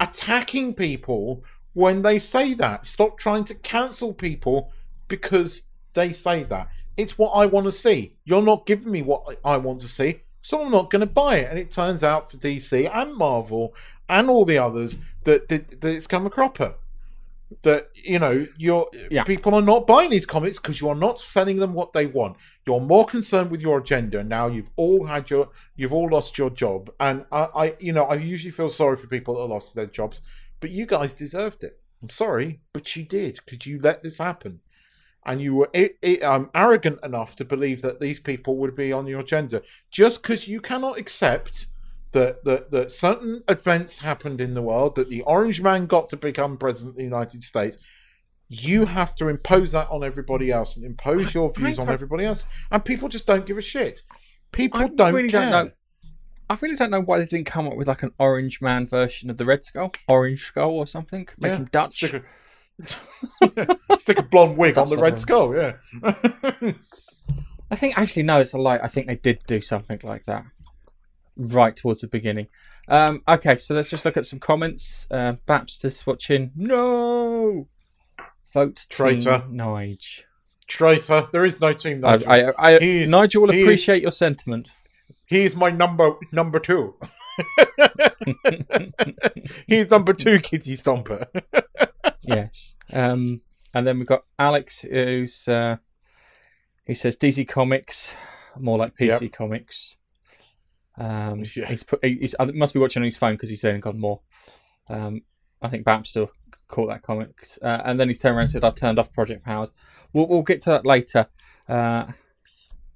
attacking 0.00 0.74
people 0.74 1.44
when 1.72 2.02
they 2.02 2.18
say 2.18 2.54
that. 2.54 2.86
Stop 2.86 3.18
trying 3.18 3.44
to 3.44 3.54
cancel 3.54 4.12
people 4.12 4.72
because 5.08 5.62
they 5.94 6.12
say 6.12 6.44
that. 6.44 6.68
It's 6.96 7.18
what 7.18 7.30
I 7.30 7.46
want 7.46 7.66
to 7.66 7.72
see. 7.72 8.16
You're 8.24 8.42
not 8.42 8.66
giving 8.66 8.92
me 8.92 9.02
what 9.02 9.38
I 9.44 9.56
want 9.56 9.80
to 9.80 9.88
see, 9.88 10.20
so 10.44 10.62
I'm 10.62 10.70
not 10.70 10.90
going 10.90 11.00
to 11.00 11.06
buy 11.06 11.38
it. 11.38 11.48
And 11.48 11.58
it 11.58 11.70
turns 11.70 12.04
out 12.04 12.30
for 12.30 12.36
DC 12.36 12.88
and 12.94 13.14
Marvel 13.16 13.74
and 14.10 14.28
all 14.28 14.44
the 14.44 14.58
others 14.58 14.98
that, 15.24 15.48
that, 15.48 15.80
that 15.80 15.88
it's 15.90 16.06
come 16.06 16.26
a 16.26 16.30
cropper. 16.30 16.74
That 17.62 17.88
you 17.94 18.18
know 18.18 18.46
your 18.58 18.88
Yeah. 19.10 19.22
people 19.24 19.54
are 19.54 19.62
not 19.62 19.86
buying 19.86 20.10
these 20.10 20.26
comics 20.26 20.58
because 20.58 20.80
you 20.82 20.88
are 20.90 20.94
not 20.94 21.18
selling 21.18 21.58
them 21.60 21.72
what 21.72 21.94
they 21.94 22.04
want. 22.04 22.36
You're 22.66 22.80
more 22.80 23.06
concerned 23.06 23.50
with 23.50 23.62
your 23.62 23.78
agenda. 23.78 24.22
Now 24.22 24.48
you've 24.48 24.70
all 24.76 25.06
had 25.06 25.30
your 25.30 25.48
you've 25.76 25.92
all 25.94 26.08
lost 26.10 26.36
your 26.36 26.50
job. 26.50 26.90
And 27.00 27.24
I, 27.32 27.48
I 27.54 27.74
you 27.80 27.92
know 27.92 28.04
i 28.04 28.14
usually 28.14 28.50
feel 28.50 28.68
sorry 28.68 28.96
for 28.98 29.06
people 29.06 29.34
that 29.36 29.44
lost 29.54 29.74
their 29.74 29.86
jobs 29.86 30.20
but 30.60 30.70
you 30.70 30.84
guys 30.84 31.14
deserved 31.14 31.64
it. 31.64 31.78
I'm 32.02 32.10
sorry 32.10 32.60
but 32.74 32.94
you 32.96 33.04
did. 33.04 33.40
Because 33.46 33.66
you 33.66 33.80
let 33.80 34.02
this 34.02 34.18
happen 34.18 34.60
and 35.26 35.40
you 35.40 35.54
were 35.54 35.70
i 35.74 35.90
i 36.04 36.16
um, 36.18 36.50
arrogant 36.54 36.98
enough 37.02 37.36
to 37.36 37.44
believe 37.44 37.82
that 37.82 38.00
these 38.00 38.18
people 38.18 38.56
would 38.56 38.74
be 38.74 38.92
on 38.92 39.06
your 39.06 39.20
agenda 39.20 39.62
just 39.90 40.22
because 40.22 40.48
you 40.48 40.60
cannot 40.60 40.98
accept 40.98 41.66
that, 42.14 42.44
that 42.44 42.70
that 42.70 42.90
certain 42.90 43.42
events 43.48 43.98
happened 43.98 44.40
in 44.40 44.54
the 44.54 44.62
world, 44.62 44.94
that 44.94 45.10
the 45.10 45.20
Orange 45.22 45.60
Man 45.60 45.86
got 45.86 46.08
to 46.08 46.16
become 46.16 46.56
president 46.56 46.92
of 46.92 46.96
the 46.96 47.02
United 47.02 47.44
States. 47.44 47.76
You 48.48 48.86
have 48.86 49.14
to 49.16 49.28
impose 49.28 49.72
that 49.72 49.90
on 49.90 50.04
everybody 50.04 50.50
else 50.50 50.76
and 50.76 50.84
impose 50.84 51.34
your 51.34 51.52
views 51.52 51.78
on 51.78 51.90
everybody 51.90 52.24
else, 52.24 52.46
and 52.70 52.84
people 52.84 53.08
just 53.08 53.26
don't 53.26 53.44
give 53.44 53.58
a 53.58 53.62
shit. 53.62 54.02
People 54.52 54.80
I 54.80 54.88
don't 54.88 55.14
really 55.14 55.28
care. 55.28 55.50
don't 55.50 55.66
know. 55.66 55.72
I 56.48 56.58
really 56.60 56.76
don't 56.76 56.90
know 56.90 57.00
why 57.00 57.18
they 57.18 57.26
didn't 57.26 57.46
come 57.46 57.66
up 57.66 57.74
with 57.74 57.88
like 57.88 58.02
an 58.02 58.12
orange 58.18 58.60
man 58.60 58.86
version 58.86 59.28
of 59.28 59.38
the 59.38 59.44
Red 59.44 59.64
Skull, 59.64 59.92
Orange 60.06 60.44
Skull 60.44 60.70
or 60.70 60.86
something. 60.86 61.26
Make 61.38 61.50
Yeah, 61.50 61.56
him 61.56 61.68
Dutch. 61.72 62.04
Stick 63.98 64.18
a, 64.18 64.22
blonde 64.22 64.56
wig 64.56 64.78
on 64.78 64.88
the 64.88 64.98
Red. 64.98 65.16
Skull. 65.16 65.56
Yeah. 65.56 65.74
I 67.70 67.76
think 67.76 67.98
actually 67.98 68.24
no, 68.24 68.40
it's 68.40 68.52
a 68.52 68.58
lie. 68.58 68.78
I 68.82 68.88
think 68.88 69.06
they 69.06 69.16
did 69.16 69.40
do 69.46 69.60
something 69.60 70.00
like 70.02 70.24
that 70.24 70.44
right 71.36 71.74
towards 71.74 72.00
the 72.00 72.06
beginning. 72.06 72.48
Um, 72.88 73.22
okay, 73.26 73.56
so 73.56 73.74
let's 73.74 73.88
just 73.88 74.04
look 74.04 74.16
at 74.16 74.26
some 74.26 74.38
comments. 74.38 75.06
Uh, 75.10 75.34
Babster's 75.46 76.06
watching. 76.06 76.52
No, 76.54 77.68
vote 78.52 78.86
Traitor. 78.88 79.44
Nige. 79.50 80.22
Traitor. 80.66 81.28
There 81.32 81.44
is 81.44 81.60
no 81.60 81.72
team. 81.72 82.04
I, 82.04 82.16
Nigel. 82.16 82.30
I, 82.30 82.52
I, 82.58 82.78
He- 82.78 83.06
Nigel 83.06 83.42
will 83.42 83.50
appreciate 83.50 84.02
your 84.02 84.10
sentiment. 84.10 84.70
He's 85.26 85.56
my 85.56 85.70
number 85.70 86.12
number 86.32 86.58
two. 86.58 86.94
He's 89.66 89.90
number 89.90 90.12
two, 90.12 90.38
Kitty 90.38 90.76
Stomper. 90.76 91.26
Yes. 92.26 92.74
Um, 92.92 93.40
and 93.72 93.86
then 93.86 93.98
we've 93.98 94.06
got 94.08 94.24
Alex, 94.38 94.80
who's 94.82 95.46
uh, 95.48 95.76
who 96.86 96.94
says 96.94 97.16
DC 97.16 97.46
Comics, 97.48 98.14
more 98.58 98.78
like 98.78 98.96
PC 98.96 99.32
Comics. 99.32 99.96
Um, 100.98 101.42
Yeah. 101.56 101.66
he's 101.66 101.82
put, 101.82 102.04
he's 102.04 102.34
I 102.38 102.44
must 102.46 102.74
be 102.74 102.80
watching 102.80 103.00
on 103.02 103.04
his 103.04 103.16
phone 103.16 103.34
because 103.34 103.50
he's 103.50 103.62
then 103.62 103.80
got 103.80 103.96
more. 103.96 104.20
Um, 104.88 105.22
I 105.62 105.68
think 105.68 105.84
Babster 105.86 106.28
caught 106.68 106.88
that 106.88 107.02
comic, 107.02 107.32
uh, 107.62 107.80
and 107.84 107.98
then 107.98 108.08
he 108.08 108.14
turned 108.14 108.36
around 108.36 108.42
and 108.44 108.50
said, 108.50 108.64
"I 108.64 108.70
turned 108.70 108.98
off 108.98 109.12
Project 109.12 109.44
Powers." 109.44 109.70
We'll, 110.12 110.28
we'll 110.28 110.42
get 110.42 110.60
to 110.62 110.70
that 110.70 110.86
later. 110.86 111.26
Uh, 111.68 112.04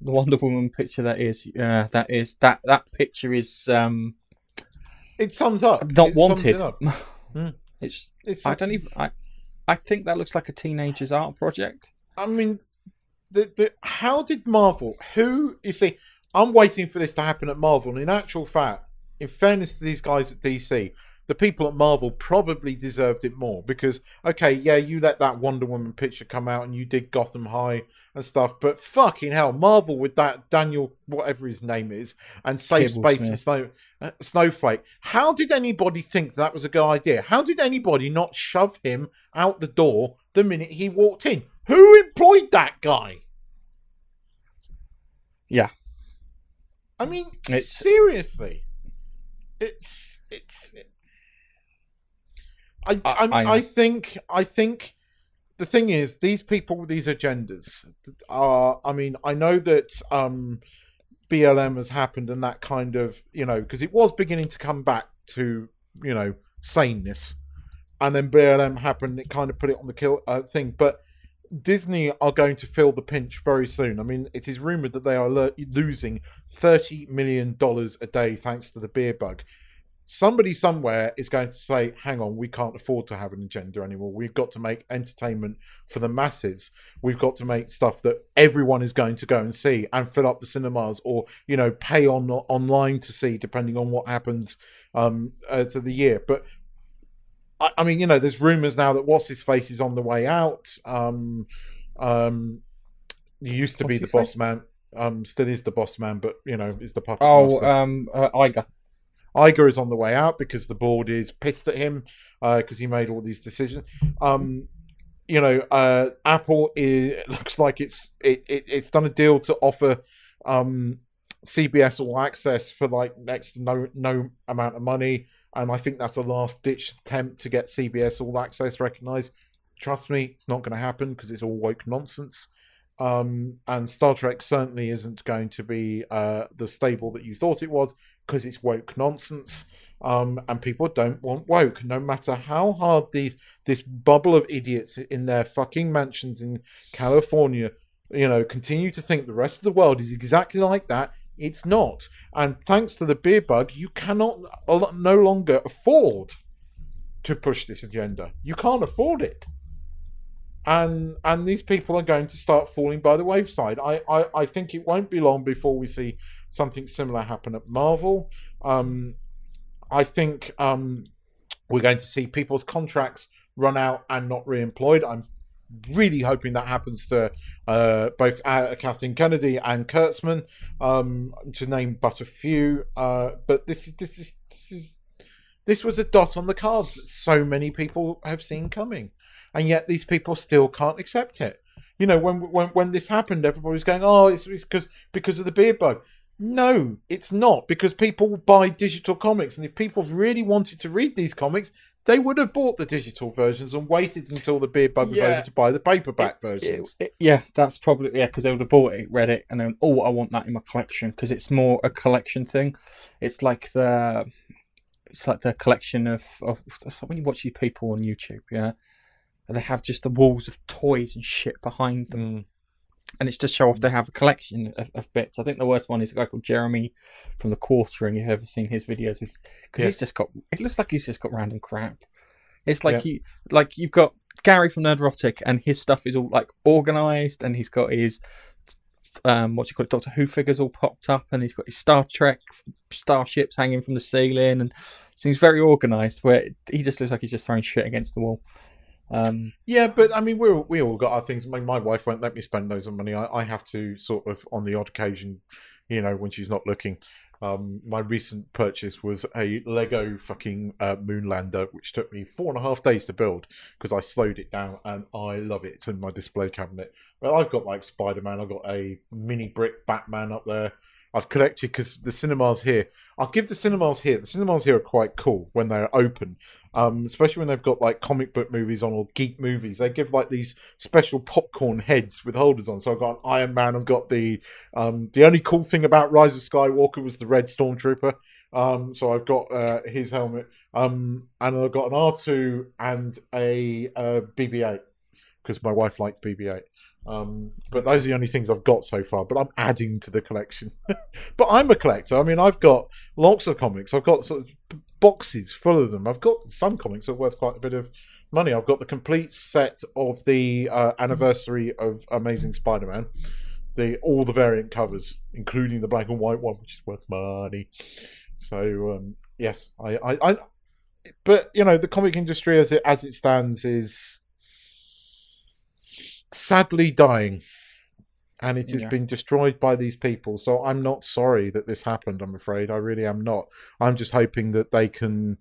the 0.01 0.13
Wonder 0.13 0.37
Woman 0.37 0.71
picture 0.71 1.03
that 1.03 1.21
is, 1.21 1.45
uh, 1.59 1.89
that 1.91 2.07
is 2.09 2.37
that 2.37 2.61
that 2.65 2.91
picture 2.93 3.33
is 3.35 3.67
um, 3.69 4.15
It 5.19 5.33
sums 5.33 5.63
up. 5.65 5.91
not 5.91 6.09
It 6.11 6.15
sums 6.15 6.17
wanted. 6.17 6.55
it 6.57 6.61
up. 6.61 6.79
Hmm. 7.33 7.49
It's 7.81 8.11
It's. 8.25 8.47
I 8.47 8.55
don't 8.55 8.73
even. 8.73 8.89
I, 8.97 9.11
I 9.67 9.75
think 9.75 10.07
that 10.07 10.17
looks 10.19 10.35
like 10.35 10.49
a 10.49 10.53
teenager's 10.53 11.13
art 11.13 11.37
project. 11.37 11.93
I 12.17 12.27
mean, 12.27 12.61
the 13.31 13.53
the 13.57 13.73
how 13.83 14.23
did 14.23 14.47
Marvel? 14.47 14.97
Who 15.15 15.57
you 15.63 15.73
see? 15.73 15.99
I'm 16.35 16.53
waiting 16.53 16.89
for 16.89 16.99
this 16.99 17.15
to 17.15 17.23
happen 17.23 17.49
at 17.49 17.57
Marvel. 17.57 17.93
And 17.93 18.03
in 18.03 18.09
actual 18.09 18.47
fact, 18.47 18.85
in 19.19 19.29
fairness 19.29 19.79
to 19.79 19.85
these 19.85 20.01
guys 20.01 20.31
at 20.31 20.41
DC, 20.41 20.93
the 21.29 21.35
people 21.35 21.69
at 21.69 21.75
Marvel 21.75 22.11
probably 22.11 22.75
deserved 22.75 23.25
it 23.25 23.37
more 23.37 23.63
because 23.63 24.01
okay, 24.25 24.51
yeah, 24.51 24.77
you 24.77 24.99
let 24.99 25.19
that 25.21 25.39
Wonder 25.39 25.67
Woman 25.67 25.93
picture 25.93 26.25
come 26.25 26.49
out 26.49 26.65
and 26.65 26.75
you 26.75 26.85
did 26.85 27.11
Gotham 27.11 27.47
High 27.47 27.83
and 28.15 28.25
stuff, 28.25 28.59
but 28.61 28.81
fucking 28.81 29.33
hell, 29.33 29.53
Marvel 29.53 29.99
with 29.99 30.17
that 30.17 30.49
Daniel 30.51 30.95
whatever 31.07 31.47
his 31.47 31.63
name 31.63 31.93
is 31.93 32.15
and 32.45 32.61
Safe 32.61 32.89
Cable 32.91 33.03
Space 33.03 33.19
Smith. 33.19 33.31
and 33.31 33.41
Snow 33.41 33.71
uh, 34.01 34.11
Snowflake. 34.21 34.83
How 35.01 35.33
did 35.33 35.53
anybody 35.53 36.01
think 36.03 36.35
that 36.35 36.55
was 36.55 36.65
a 36.65 36.69
good 36.69 36.85
idea? 36.87 37.23
How 37.23 37.43
did 37.43 37.61
anybody 37.61 38.09
not 38.09 38.35
shove 38.35 38.81
him 38.83 39.09
out 39.35 39.61
the 39.61 39.67
door 39.67 40.17
the 40.33 40.43
minute 40.43 40.71
he 40.73 40.89
walked 40.89 41.27
in? 41.27 41.45
Who 41.67 42.01
employed 42.01 42.51
that 42.53 42.81
guy? 42.81 43.19
Yeah. 45.49 45.69
I 46.99 47.05
mean, 47.05 47.27
It's- 47.49 47.69
seriously, 47.69 48.65
it's 49.61 50.21
it's. 50.31 50.75
I- 52.89 53.01
I, 53.05 53.27
I, 53.27 53.53
I- 53.57 53.61
think 53.61 54.17
I 54.29 54.45
think 54.45 54.95
the 55.59 55.67
thing 55.67 55.91
is 55.91 56.19
these 56.19 56.43
people 56.43 56.77
with 56.79 56.89
these 56.89 57.07
agendas 57.07 57.85
are. 58.29 58.81
I 58.85 58.93
mean, 58.93 59.17
I 59.25 59.35
know 59.35 59.59
that 59.59 60.01
um, 60.11 60.61
BLM 61.29 61.77
has 61.77 61.89
happened 61.89 62.31
and 62.31 62.43
that 62.45 62.61
kind 62.61 62.97
of 62.97 63.21
you 63.33 63.45
know 63.47 63.61
because 63.61 63.83
it 63.83 63.93
was 63.93 64.13
beginning 64.13 64.49
to 64.49 64.59
come 64.59 64.83
back 64.83 65.07
to 65.29 65.69
you 66.03 66.15
know 66.15 66.35
saneness, 66.61 67.35
and 68.01 68.15
then 68.15 68.31
BLM 68.31 68.79
happened. 68.79 69.19
It 69.19 69.29
kind 69.29 69.51
of 69.51 69.59
put 69.59 69.71
it 69.71 69.77
on 69.81 69.87
the 69.87 69.93
kill 69.95 70.21
uh, 70.27 70.43
thing, 70.43 70.75
but. 70.77 71.01
Disney 71.63 72.13
are 72.21 72.31
going 72.31 72.57
to 72.57 72.67
feel 72.67 72.93
the 72.93 73.01
pinch 73.01 73.43
very 73.43 73.67
soon. 73.67 73.99
I 73.99 74.03
mean, 74.03 74.29
it 74.35 74.49
is 74.49 74.59
rumored 74.59 74.93
that 74.93 75.03
they 75.03 75.17
are 75.17 75.31
lo- 75.31 75.51
losing 75.71 76.21
thirty 76.53 77.07
million 77.11 77.55
dollars 77.57 77.97
a 78.03 78.07
day 78.07 78.37
thanks 78.37 78.71
to 78.73 78.81
the 78.81 78.89
beer 78.89 79.15
bug. 79.15 79.43
Somebody 80.11 80.55
somewhere 80.55 81.13
is 81.19 81.29
going 81.29 81.49
to 81.49 81.55
say, 81.55 81.93
"Hang 82.03 82.19
on, 82.23 82.35
we 82.35 82.49
can't 82.49 82.75
afford 82.75 83.07
to 83.09 83.17
have 83.19 83.35
an 83.35 83.43
agenda 83.43 83.83
anymore. 83.83 84.11
We've 84.11 84.33
got 84.33 84.51
to 84.53 84.59
make 84.59 84.87
entertainment 84.89 85.59
for 85.87 85.99
the 85.99 86.09
masses. 86.09 86.71
We've 87.03 87.19
got 87.19 87.37
to 87.37 87.45
make 87.45 87.69
stuff 87.69 88.01
that 88.05 88.25
everyone 88.35 88.81
is 88.81 88.95
going 88.95 89.17
to 89.17 89.27
go 89.27 89.39
and 89.39 89.55
see 89.55 89.87
and 89.93 90.11
fill 90.11 90.27
up 90.27 90.41
the 90.41 90.47
cinemas, 90.47 90.99
or 91.05 91.27
you 91.47 91.59
know, 91.59 91.73
pay 91.73 92.07
on 92.07 92.31
online 92.31 93.01
to 93.01 93.13
see, 93.13 93.37
depending 93.37 93.77
on 93.77 93.91
what 93.91 94.09
happens 94.09 94.57
um, 94.95 95.33
uh, 95.47 95.65
to 95.65 95.79
the 95.79 95.93
year." 95.93 96.23
But 96.27 96.43
I, 97.61 97.71
I 97.77 97.85
mean, 97.85 98.01
you 98.01 98.07
know, 98.07 98.19
there's 98.19 98.41
rumors 98.41 98.79
now 98.79 98.95
that 98.95 99.05
what's 99.05 99.29
his 99.29 99.43
face 99.43 99.71
is 99.71 99.79
on 99.79 99.95
the 99.95 100.01
way 100.01 100.27
out. 100.27 100.75
Um, 100.87 101.47
um, 101.99 102.61
he 103.45 103.53
used 103.55 103.77
to 103.77 103.85
be 103.85 103.99
the 103.99 104.07
boss 104.07 104.31
face? 104.33 104.37
man. 104.39 104.63
Um, 104.97 105.27
still 105.27 105.49
is 105.49 105.63
the 105.65 105.71
boss 105.71 105.99
man, 105.99 106.19
but 106.19 106.37
you 106.47 106.57
know, 106.57 106.75
is 106.81 106.95
the 106.95 107.03
puppet 107.03 107.27
Oh, 107.27 107.43
master. 107.61 107.67
um, 107.67 108.09
uh, 108.15 108.31
Iger. 108.31 108.65
Iger 109.39 109.69
is 109.69 109.79
on 109.79 109.89
the 109.89 109.97
way 109.97 110.15
out 110.15 110.39
because 110.39 110.67
the 110.67 110.75
board 110.75 111.09
is 111.09 111.31
pissed 111.31 111.69
at 111.69 111.77
him 111.77 112.05
because 112.41 112.79
he 112.79 112.87
made 112.87 113.09
all 113.09 113.21
these 113.21 113.41
decisions. 113.41 113.87
Um, 114.21 114.69
you 115.29 115.41
know, 115.41 115.63
uh, 115.71 116.11
Apple 116.25 116.71
is, 116.75 117.23
looks 117.29 117.59
like 117.59 117.81
it's 117.81 118.15
it, 118.21 118.45
it, 118.49 118.65
it's 118.69 118.91
done 118.91 119.05
a 119.05 119.11
deal 119.11 119.39
to 119.41 119.55
offer 119.61 119.99
um, 120.45 120.99
CBS 121.45 122.01
All 122.01 122.19
Access 122.19 122.71
for 122.71 122.89
like 122.89 123.17
next 123.19 123.59
no 123.59 123.87
no 123.95 124.31
amount 124.49 124.77
of 124.77 124.83
money, 124.83 125.27
and 125.55 125.71
I 125.71 125.77
think 125.77 125.99
that's 125.99 126.17
a 126.17 126.23
last 126.23 126.63
ditch 126.63 126.95
attempt 127.01 127.39
to 127.41 127.49
get 127.49 127.67
CBS 127.67 128.21
All 128.21 128.39
Access 128.41 128.81
recognized. 128.81 129.33
Trust 129.79 130.11
me, 130.11 130.25
it's 130.25 130.49
not 130.49 130.63
going 130.63 130.73
to 130.73 130.79
happen 130.79 131.15
because 131.15 131.31
it's 131.31 131.43
all 131.43 131.57
woke 131.57 131.87
nonsense. 131.87 132.49
Um, 132.99 133.59
and 133.69 133.89
Star 133.89 134.13
Trek 134.13 134.43
certainly 134.43 134.91
isn't 134.91 135.23
going 135.23 135.51
to 135.51 135.63
be 135.63 136.05
uh, 136.11 136.45
the 136.57 136.67
stable 136.67 137.13
that 137.13 137.25
you 137.25 137.37
thought 137.37 137.63
it 137.63 137.71
was 137.71 137.95
because 138.29 138.45
it's 138.45 138.63
woke 138.63 138.97
nonsense. 138.97 139.65
Um, 140.01 140.41
and 140.49 140.63
people 140.63 140.87
don't 140.87 141.21
want 141.25 141.49
woke, 141.49 141.83
no 141.83 141.99
matter 141.99 142.37
how 142.37 142.71
hard 142.71 143.07
these 143.11 143.37
this 143.65 143.83
bubble 143.83 144.37
of 144.37 144.47
idiots 144.49 144.97
in 144.97 145.27
their 145.27 145.45
fucking 145.45 145.91
mansions 145.91 146.41
in 146.41 146.61
California, 146.93 147.73
you 148.09 148.29
know, 148.29 148.45
continue 148.45 148.93
to 148.93 149.03
think 149.03 149.27
the 149.27 149.33
rest 149.33 149.59
of 149.59 149.65
the 149.65 149.73
world 149.73 150.01
is 150.01 150.13
exactly 150.13 150.61
like 150.61 150.87
that. 150.87 151.15
It's 151.37 151.67
not, 151.67 152.09
and 152.33 152.57
thanks 152.65 152.95
to 152.97 153.07
the 153.07 153.17
beer 153.17 153.43
bug, 153.43 153.73
you 153.75 153.89
cannot 153.89 154.39
no 154.95 155.17
longer 155.17 155.61
afford 155.65 156.35
to 157.25 157.35
push 157.35 157.65
this 157.65 157.83
agenda. 157.83 158.31
You 158.45 158.55
can't 158.55 158.85
afford 158.85 159.23
it 159.23 159.47
and 160.69 161.17
and 161.25 161.49
these 161.49 161.63
people 161.63 161.97
are 161.97 162.03
going 162.03 162.27
to 162.27 162.37
start 162.37 162.75
falling 162.75 163.01
by 163.01 163.17
the 163.17 163.25
wayside. 163.25 163.79
I, 163.79 164.03
I, 164.07 164.27
I 164.35 164.47
think 164.47 164.75
it 164.75 164.87
won't 164.87 165.09
be 165.09 165.19
long 165.19 165.43
before 165.43 165.79
we 165.79 165.87
see 165.87 166.19
something 166.51 166.87
similar 166.87 167.23
happen 167.23 167.55
at 167.55 167.67
Marvel. 167.67 168.31
Um, 168.63 169.15
I 169.91 170.05
think 170.05 170.51
um, 170.59 171.05
we're 171.71 171.81
going 171.81 171.97
to 171.97 172.05
see 172.05 172.27
people's 172.27 172.65
contracts 172.65 173.29
run 173.57 173.79
out 173.79 174.05
and 174.11 174.29
not 174.29 174.47
re-employed. 174.47 175.05
I'm 175.05 175.25
really 175.91 176.21
hoping 176.21 176.53
that 176.53 176.67
happens 176.67 177.09
to 177.09 177.33
uh, 177.67 178.11
both 178.19 178.43
uh, 178.45 178.75
Kathleen 178.75 179.15
Kennedy 179.15 179.57
and 179.57 179.89
Kurtzman, 179.89 180.45
um, 180.83 181.35
to 181.55 181.67
name 181.67 181.97
but 181.99 182.21
a 182.21 182.27
few. 182.27 182.85
Uh, 182.95 183.31
but 183.47 183.67
this 183.67 183.89
is 183.89 183.95
this 183.95 184.19
is 184.19 184.35
this 184.51 184.71
is 184.71 185.01
this 185.65 185.83
was 185.83 185.99
a 185.99 186.05
dot 186.05 186.37
on 186.37 186.47
the 186.47 186.53
cards 186.53 186.93
that 186.95 187.09
so 187.09 187.43
many 187.43 187.71
people 187.71 188.21
have 188.23 188.43
seen 188.43 188.69
coming 188.69 189.13
and 189.55 189.69
yet 189.69 189.89
these 189.89 190.05
people 190.05 190.37
still 190.37 190.69
can't 190.69 191.01
accept 191.01 191.41
it. 191.41 191.61
You 191.99 192.07
know, 192.07 192.19
when 192.19 192.37
when 192.53 192.69
when 192.69 192.93
this 192.93 193.09
happened, 193.09 193.45
everybody 193.45 193.73
was 193.73 193.85
going, 193.85 194.03
"Oh, 194.05 194.29
it's 194.29 194.47
because 194.47 194.89
because 195.13 195.39
of 195.39 195.45
the 195.45 195.53
beer 195.53 195.75
bug." 195.75 196.01
No, 196.41 196.99
it's 197.09 197.33
not 197.33 197.67
because 197.67 197.95
people 197.95 198.37
buy 198.37 198.69
digital 198.69 199.17
comics, 199.17 199.57
and 199.57 199.67
if 199.67 199.75
people 199.75 200.05
really 200.05 200.43
wanted 200.43 200.79
to 200.81 200.89
read 200.89 201.17
these 201.17 201.35
comics, 201.35 201.73
they 202.09 202.19
would 202.19 202.39
have 202.39 202.55
bought 202.55 202.79
the 202.79 202.87
digital 202.87 203.33
versions 203.33 203.75
and 203.75 203.87
waited 203.87 204.33
until 204.33 204.59
the 204.59 204.67
beer 204.67 204.89
bug 204.89 205.11
was 205.11 205.19
yeah. 205.19 205.25
over 205.25 205.43
to 205.43 205.51
buy 205.51 205.71
the 205.71 205.79
paperback 205.79 206.37
it, 206.37 206.41
versions. 206.41 206.97
It, 206.99 207.05
it, 207.05 207.15
yeah, 207.21 207.43
that's 207.55 207.77
probably 207.77 208.19
yeah 208.19 208.27
because 208.27 208.45
they 208.45 208.51
would 208.51 208.61
have 208.61 208.69
bought 208.69 208.95
it, 208.95 209.09
read 209.11 209.29
it, 209.29 209.45
and 209.51 209.61
then 209.61 209.77
oh, 209.83 210.01
I 210.01 210.09
want 210.09 210.31
that 210.31 210.47
in 210.47 210.55
my 210.55 210.63
collection 210.71 211.11
because 211.11 211.33
it's 211.33 211.51
more 211.51 211.81
a 211.85 211.91
collection 211.91 212.47
thing. 212.47 212.77
It's 213.21 213.43
like 213.43 213.73
the 213.73 214.25
it's 215.07 215.27
like 215.27 215.43
the 215.43 215.53
collection 215.53 216.07
of 216.07 216.25
of 216.41 216.63
when 217.07 217.19
you 217.19 217.25
watch 217.25 217.43
these 217.43 217.53
people 217.53 217.93
on 217.93 218.03
YouTube, 218.03 218.41
yeah, 218.51 218.73
they 219.57 219.61
have 219.61 219.83
just 219.83 220.03
the 220.03 220.11
walls 220.11 220.49
of 220.49 220.65
toys 220.67 221.15
and 221.15 221.25
shit 221.25 221.61
behind 221.63 222.11
them. 222.11 222.21
Mm. 222.21 222.45
And 223.21 223.29
it's 223.29 223.39
to 223.39 223.49
show 223.49 223.71
off 223.71 223.81
they 223.81 223.89
have 223.89 224.09
a 224.09 224.13
collection 224.13 224.75
of, 224.77 224.91
of, 224.95 225.13
bits. 225.15 225.39
I 225.39 225.43
think 225.43 225.59
the 225.59 225.67
worst 225.67 225.89
one 225.89 226.03
is 226.03 226.13
a 226.13 226.15
guy 226.15 226.27
called 226.27 226.43
Jeremy 226.45 226.93
from 227.39 227.49
the 227.51 227.57
Quartering. 227.57 228.17
You've 228.17 228.29
ever 228.29 228.45
seen 228.45 228.69
his 228.69 228.85
videos? 228.85 229.21
Because 229.21 229.31
yes. 229.79 229.85
he's 229.85 229.99
just 229.99 230.15
got. 230.15 230.29
It 230.53 230.61
looks 230.61 230.79
like 230.79 230.91
he's 230.91 231.07
just 231.07 231.21
got 231.21 231.33
random 231.33 231.59
crap. 231.59 232.05
It's 232.67 232.85
like 232.85 233.05
yeah. 233.05 233.13
you, 233.13 233.21
like 233.51 233.79
you've 233.79 233.91
got 233.91 234.13
Gary 234.43 234.69
from 234.69 234.83
Nerdrotic, 234.83 235.41
and 235.47 235.61
his 235.65 235.81
stuff 235.81 236.07
is 236.07 236.17
all 236.17 236.29
like 236.29 236.51
organized, 236.65 237.43
and 237.43 237.57
he's 237.57 237.71
got 237.71 237.93
his 237.93 238.21
um, 239.25 239.57
what 239.57 239.67
do 239.67 239.73
you 239.73 239.75
call 239.77 239.85
it, 239.85 239.91
Doctor 239.91 240.11
Who 240.11 240.27
figures 240.27 240.61
all 240.61 240.69
popped 240.69 241.09
up, 241.09 241.27
and 241.33 241.43
he's 241.43 241.55
got 241.55 241.67
his 241.67 241.77
Star 241.77 242.05
Trek 242.09 242.41
starships 242.91 243.57
hanging 243.57 243.83
from 243.83 243.95
the 243.95 244.01
ceiling, 244.01 244.61
and 244.61 244.73
seems 245.17 245.39
very 245.39 245.61
organised. 245.61 246.25
Where 246.25 246.45
he 246.71 246.83
just 246.83 247.01
looks 247.01 247.11
like 247.11 247.21
he's 247.21 247.31
just 247.31 247.47
throwing 247.47 247.63
shit 247.63 247.87
against 247.87 248.15
the 248.15 248.21
wall. 248.21 248.43
Um, 249.11 249.53
yeah, 249.67 249.87
but 249.89 250.15
I 250.15 250.21
mean, 250.21 250.39
we 250.39 250.51
we 250.53 250.83
all 250.83 250.97
got 250.97 251.13
our 251.13 251.21
things. 251.21 251.47
Mean, 251.47 251.65
my 251.65 251.79
wife 251.79 252.07
won't 252.07 252.21
let 252.21 252.35
me 252.35 252.41
spend 252.41 252.69
loads 252.69 252.87
of 252.87 252.95
money. 252.95 253.15
I, 253.15 253.27
I 253.27 253.45
have 253.45 253.65
to 253.67 253.97
sort 253.97 254.27
of 254.27 254.47
on 254.53 254.65
the 254.65 254.75
odd 254.75 254.89
occasion, 254.89 255.41
you 255.89 256.03
know, 256.03 256.17
when 256.17 256.31
she's 256.31 256.51
not 256.51 256.67
looking. 256.67 256.99
Um, 257.41 257.81
my 257.87 258.01
recent 258.01 258.53
purchase 258.53 259.03
was 259.03 259.25
a 259.37 259.63
Lego 259.65 260.19
fucking 260.19 260.75
uh, 260.81 260.97
Moonlander, 260.97 261.69
which 261.73 261.93
took 261.93 262.13
me 262.13 262.25
four 262.25 262.53
and 262.53 262.59
a 262.59 262.63
half 262.63 262.83
days 262.83 263.07
to 263.07 263.13
build 263.13 263.47
because 263.79 263.93
I 263.93 264.01
slowed 264.01 264.39
it 264.39 264.51
down, 264.51 264.79
and 264.85 265.05
I 265.15 265.37
love 265.37 265.65
it. 265.65 265.75
It's 265.75 265.89
in 265.89 266.01
my 266.01 266.11
display 266.11 266.51
cabinet. 266.51 266.93
Well, 267.21 267.37
I've 267.37 267.51
got 267.51 267.65
like 267.65 267.85
Spider 267.85 268.23
Man. 268.23 268.41
I've 268.41 268.49
got 268.49 268.69
a 268.69 268.99
mini 269.13 269.49
brick 269.49 269.87
Batman 269.87 270.33
up 270.33 270.45
there. 270.45 270.73
I've 271.15 271.29
collected 271.29 271.69
because 271.69 271.99
the 271.99 272.13
cinemas 272.13 272.63
here. 272.63 272.89
I'll 273.17 273.31
give 273.31 273.49
the 273.49 273.55
cinemas 273.55 274.01
here. 274.01 274.19
The 274.19 274.27
cinemas 274.27 274.65
here 274.65 274.77
are 274.77 274.81
quite 274.81 275.17
cool 275.17 275.49
when 275.53 275.69
they're 275.69 275.95
open, 275.97 276.37
um, 276.75 277.07
especially 277.07 277.41
when 277.41 277.49
they've 277.49 277.63
got 277.63 277.81
like 277.81 278.01
comic 278.01 278.35
book 278.35 278.51
movies 278.51 278.83
on 278.83 278.93
or 278.93 279.09
geek 279.15 279.41
movies. 279.41 279.79
They 279.79 279.89
give 279.89 280.13
like 280.13 280.29
these 280.29 280.55
special 280.79 281.21
popcorn 281.21 281.79
heads 281.81 282.25
with 282.25 282.35
holders 282.35 282.69
on. 282.69 282.81
So 282.81 282.93
I've 282.93 282.99
got 282.99 283.11
an 283.11 283.21
Iron 283.25 283.55
Man. 283.55 283.77
I've 283.77 283.85
got 283.85 284.09
the 284.09 284.41
um, 284.75 285.11
the 285.13 285.25
only 285.25 285.41
cool 285.41 285.65
thing 285.65 285.85
about 285.85 286.13
Rise 286.13 286.35
of 286.35 286.43
Skywalker 286.43 287.03
was 287.03 287.19
the 287.19 287.27
red 287.27 287.47
stormtrooper. 287.47 288.15
Um, 288.53 288.95
so 288.95 289.13
I've 289.13 289.27
got 289.27 289.53
uh, 289.53 289.81
his 289.85 290.11
helmet, 290.11 290.49
um, 290.73 291.29
and 291.41 291.57
I've 291.57 291.73
got 291.73 291.89
an 291.89 291.95
R 291.95 292.17
two 292.17 292.69
and 292.79 293.19
a 293.35 293.89
uh, 293.95 294.21
BB-8 294.37 294.81
because 295.43 295.63
my 295.63 295.73
wife 295.73 296.01
liked 296.01 296.23
BB-8. 296.23 296.63
Um, 297.07 297.53
but 297.71 297.85
those 297.85 298.05
are 298.05 298.09
the 298.09 298.15
only 298.15 298.27
things 298.27 298.51
I've 298.51 298.65
got 298.65 298.85
so 298.85 299.03
far. 299.03 299.25
But 299.25 299.39
I'm 299.39 299.49
adding 299.57 299.99
to 300.01 300.11
the 300.11 300.21
collection. 300.21 300.73
but 301.37 301.49
I'm 301.51 301.71
a 301.71 301.75
collector. 301.75 302.19
I 302.19 302.23
mean, 302.23 302.39
I've 302.39 302.61
got 302.61 302.89
lots 303.17 303.47
of 303.47 303.57
comics. 303.57 303.95
I've 303.95 304.05
got 304.05 304.27
sort 304.27 304.43
of 304.43 304.51
boxes 305.01 305.53
full 305.53 305.83
of 305.83 305.91
them. 305.91 306.07
I've 306.07 306.21
got 306.21 306.51
some 306.51 306.77
comics 306.77 307.07
that 307.07 307.13
are 307.13 307.17
worth 307.17 307.39
quite 307.39 307.57
a 307.57 307.61
bit 307.61 307.75
of 307.75 307.91
money. 308.31 308.53
I've 308.53 308.67
got 308.67 308.79
the 308.79 308.87
complete 308.87 309.33
set 309.33 309.83
of 309.97 310.25
the 310.25 310.69
uh, 310.71 310.93
anniversary 310.99 311.75
of 311.79 312.05
Amazing 312.11 312.55
Spider-Man, 312.55 313.07
the 313.75 313.99
all 313.99 314.25
the 314.25 314.33
variant 314.33 314.71
covers, 314.71 315.17
including 315.33 315.81
the 315.81 315.89
black 315.89 316.09
and 316.09 316.19
white 316.19 316.41
one, 316.41 316.57
which 316.57 316.75
is 316.75 316.83
worth 316.87 317.05
money. 317.09 317.69
So 318.37 318.93
um, 318.93 319.17
yes, 319.39 319.75
I, 319.81 319.97
I, 319.97 320.31
I, 320.31 320.37
but 321.25 321.51
you 321.55 321.65
know, 321.65 321.79
the 321.79 321.89
comic 321.89 322.17
industry 322.17 322.59
as 322.59 322.73
it 322.73 322.83
as 322.85 323.05
it 323.05 323.15
stands 323.15 323.65
is 323.65 324.21
sadly 326.33 326.91
dying 326.91 327.43
and 328.41 328.59
it 328.59 328.71
has 328.71 328.83
yeah. 328.83 328.89
been 328.89 329.07
destroyed 329.07 329.59
by 329.59 329.77
these 329.77 329.97
people. 329.97 330.39
So 330.39 330.65
I'm 330.65 330.81
not 330.81 331.05
sorry 331.05 331.51
that 331.51 331.67
this 331.67 331.83
happened. 331.83 332.23
I'm 332.23 332.35
afraid 332.35 332.71
I 332.71 332.77
really 332.77 333.07
am 333.07 333.21
not. 333.21 333.49
I'm 333.81 333.97
just 333.97 334.13
hoping 334.13 334.53
that 334.53 334.71
they 334.71 334.89
can 334.89 335.39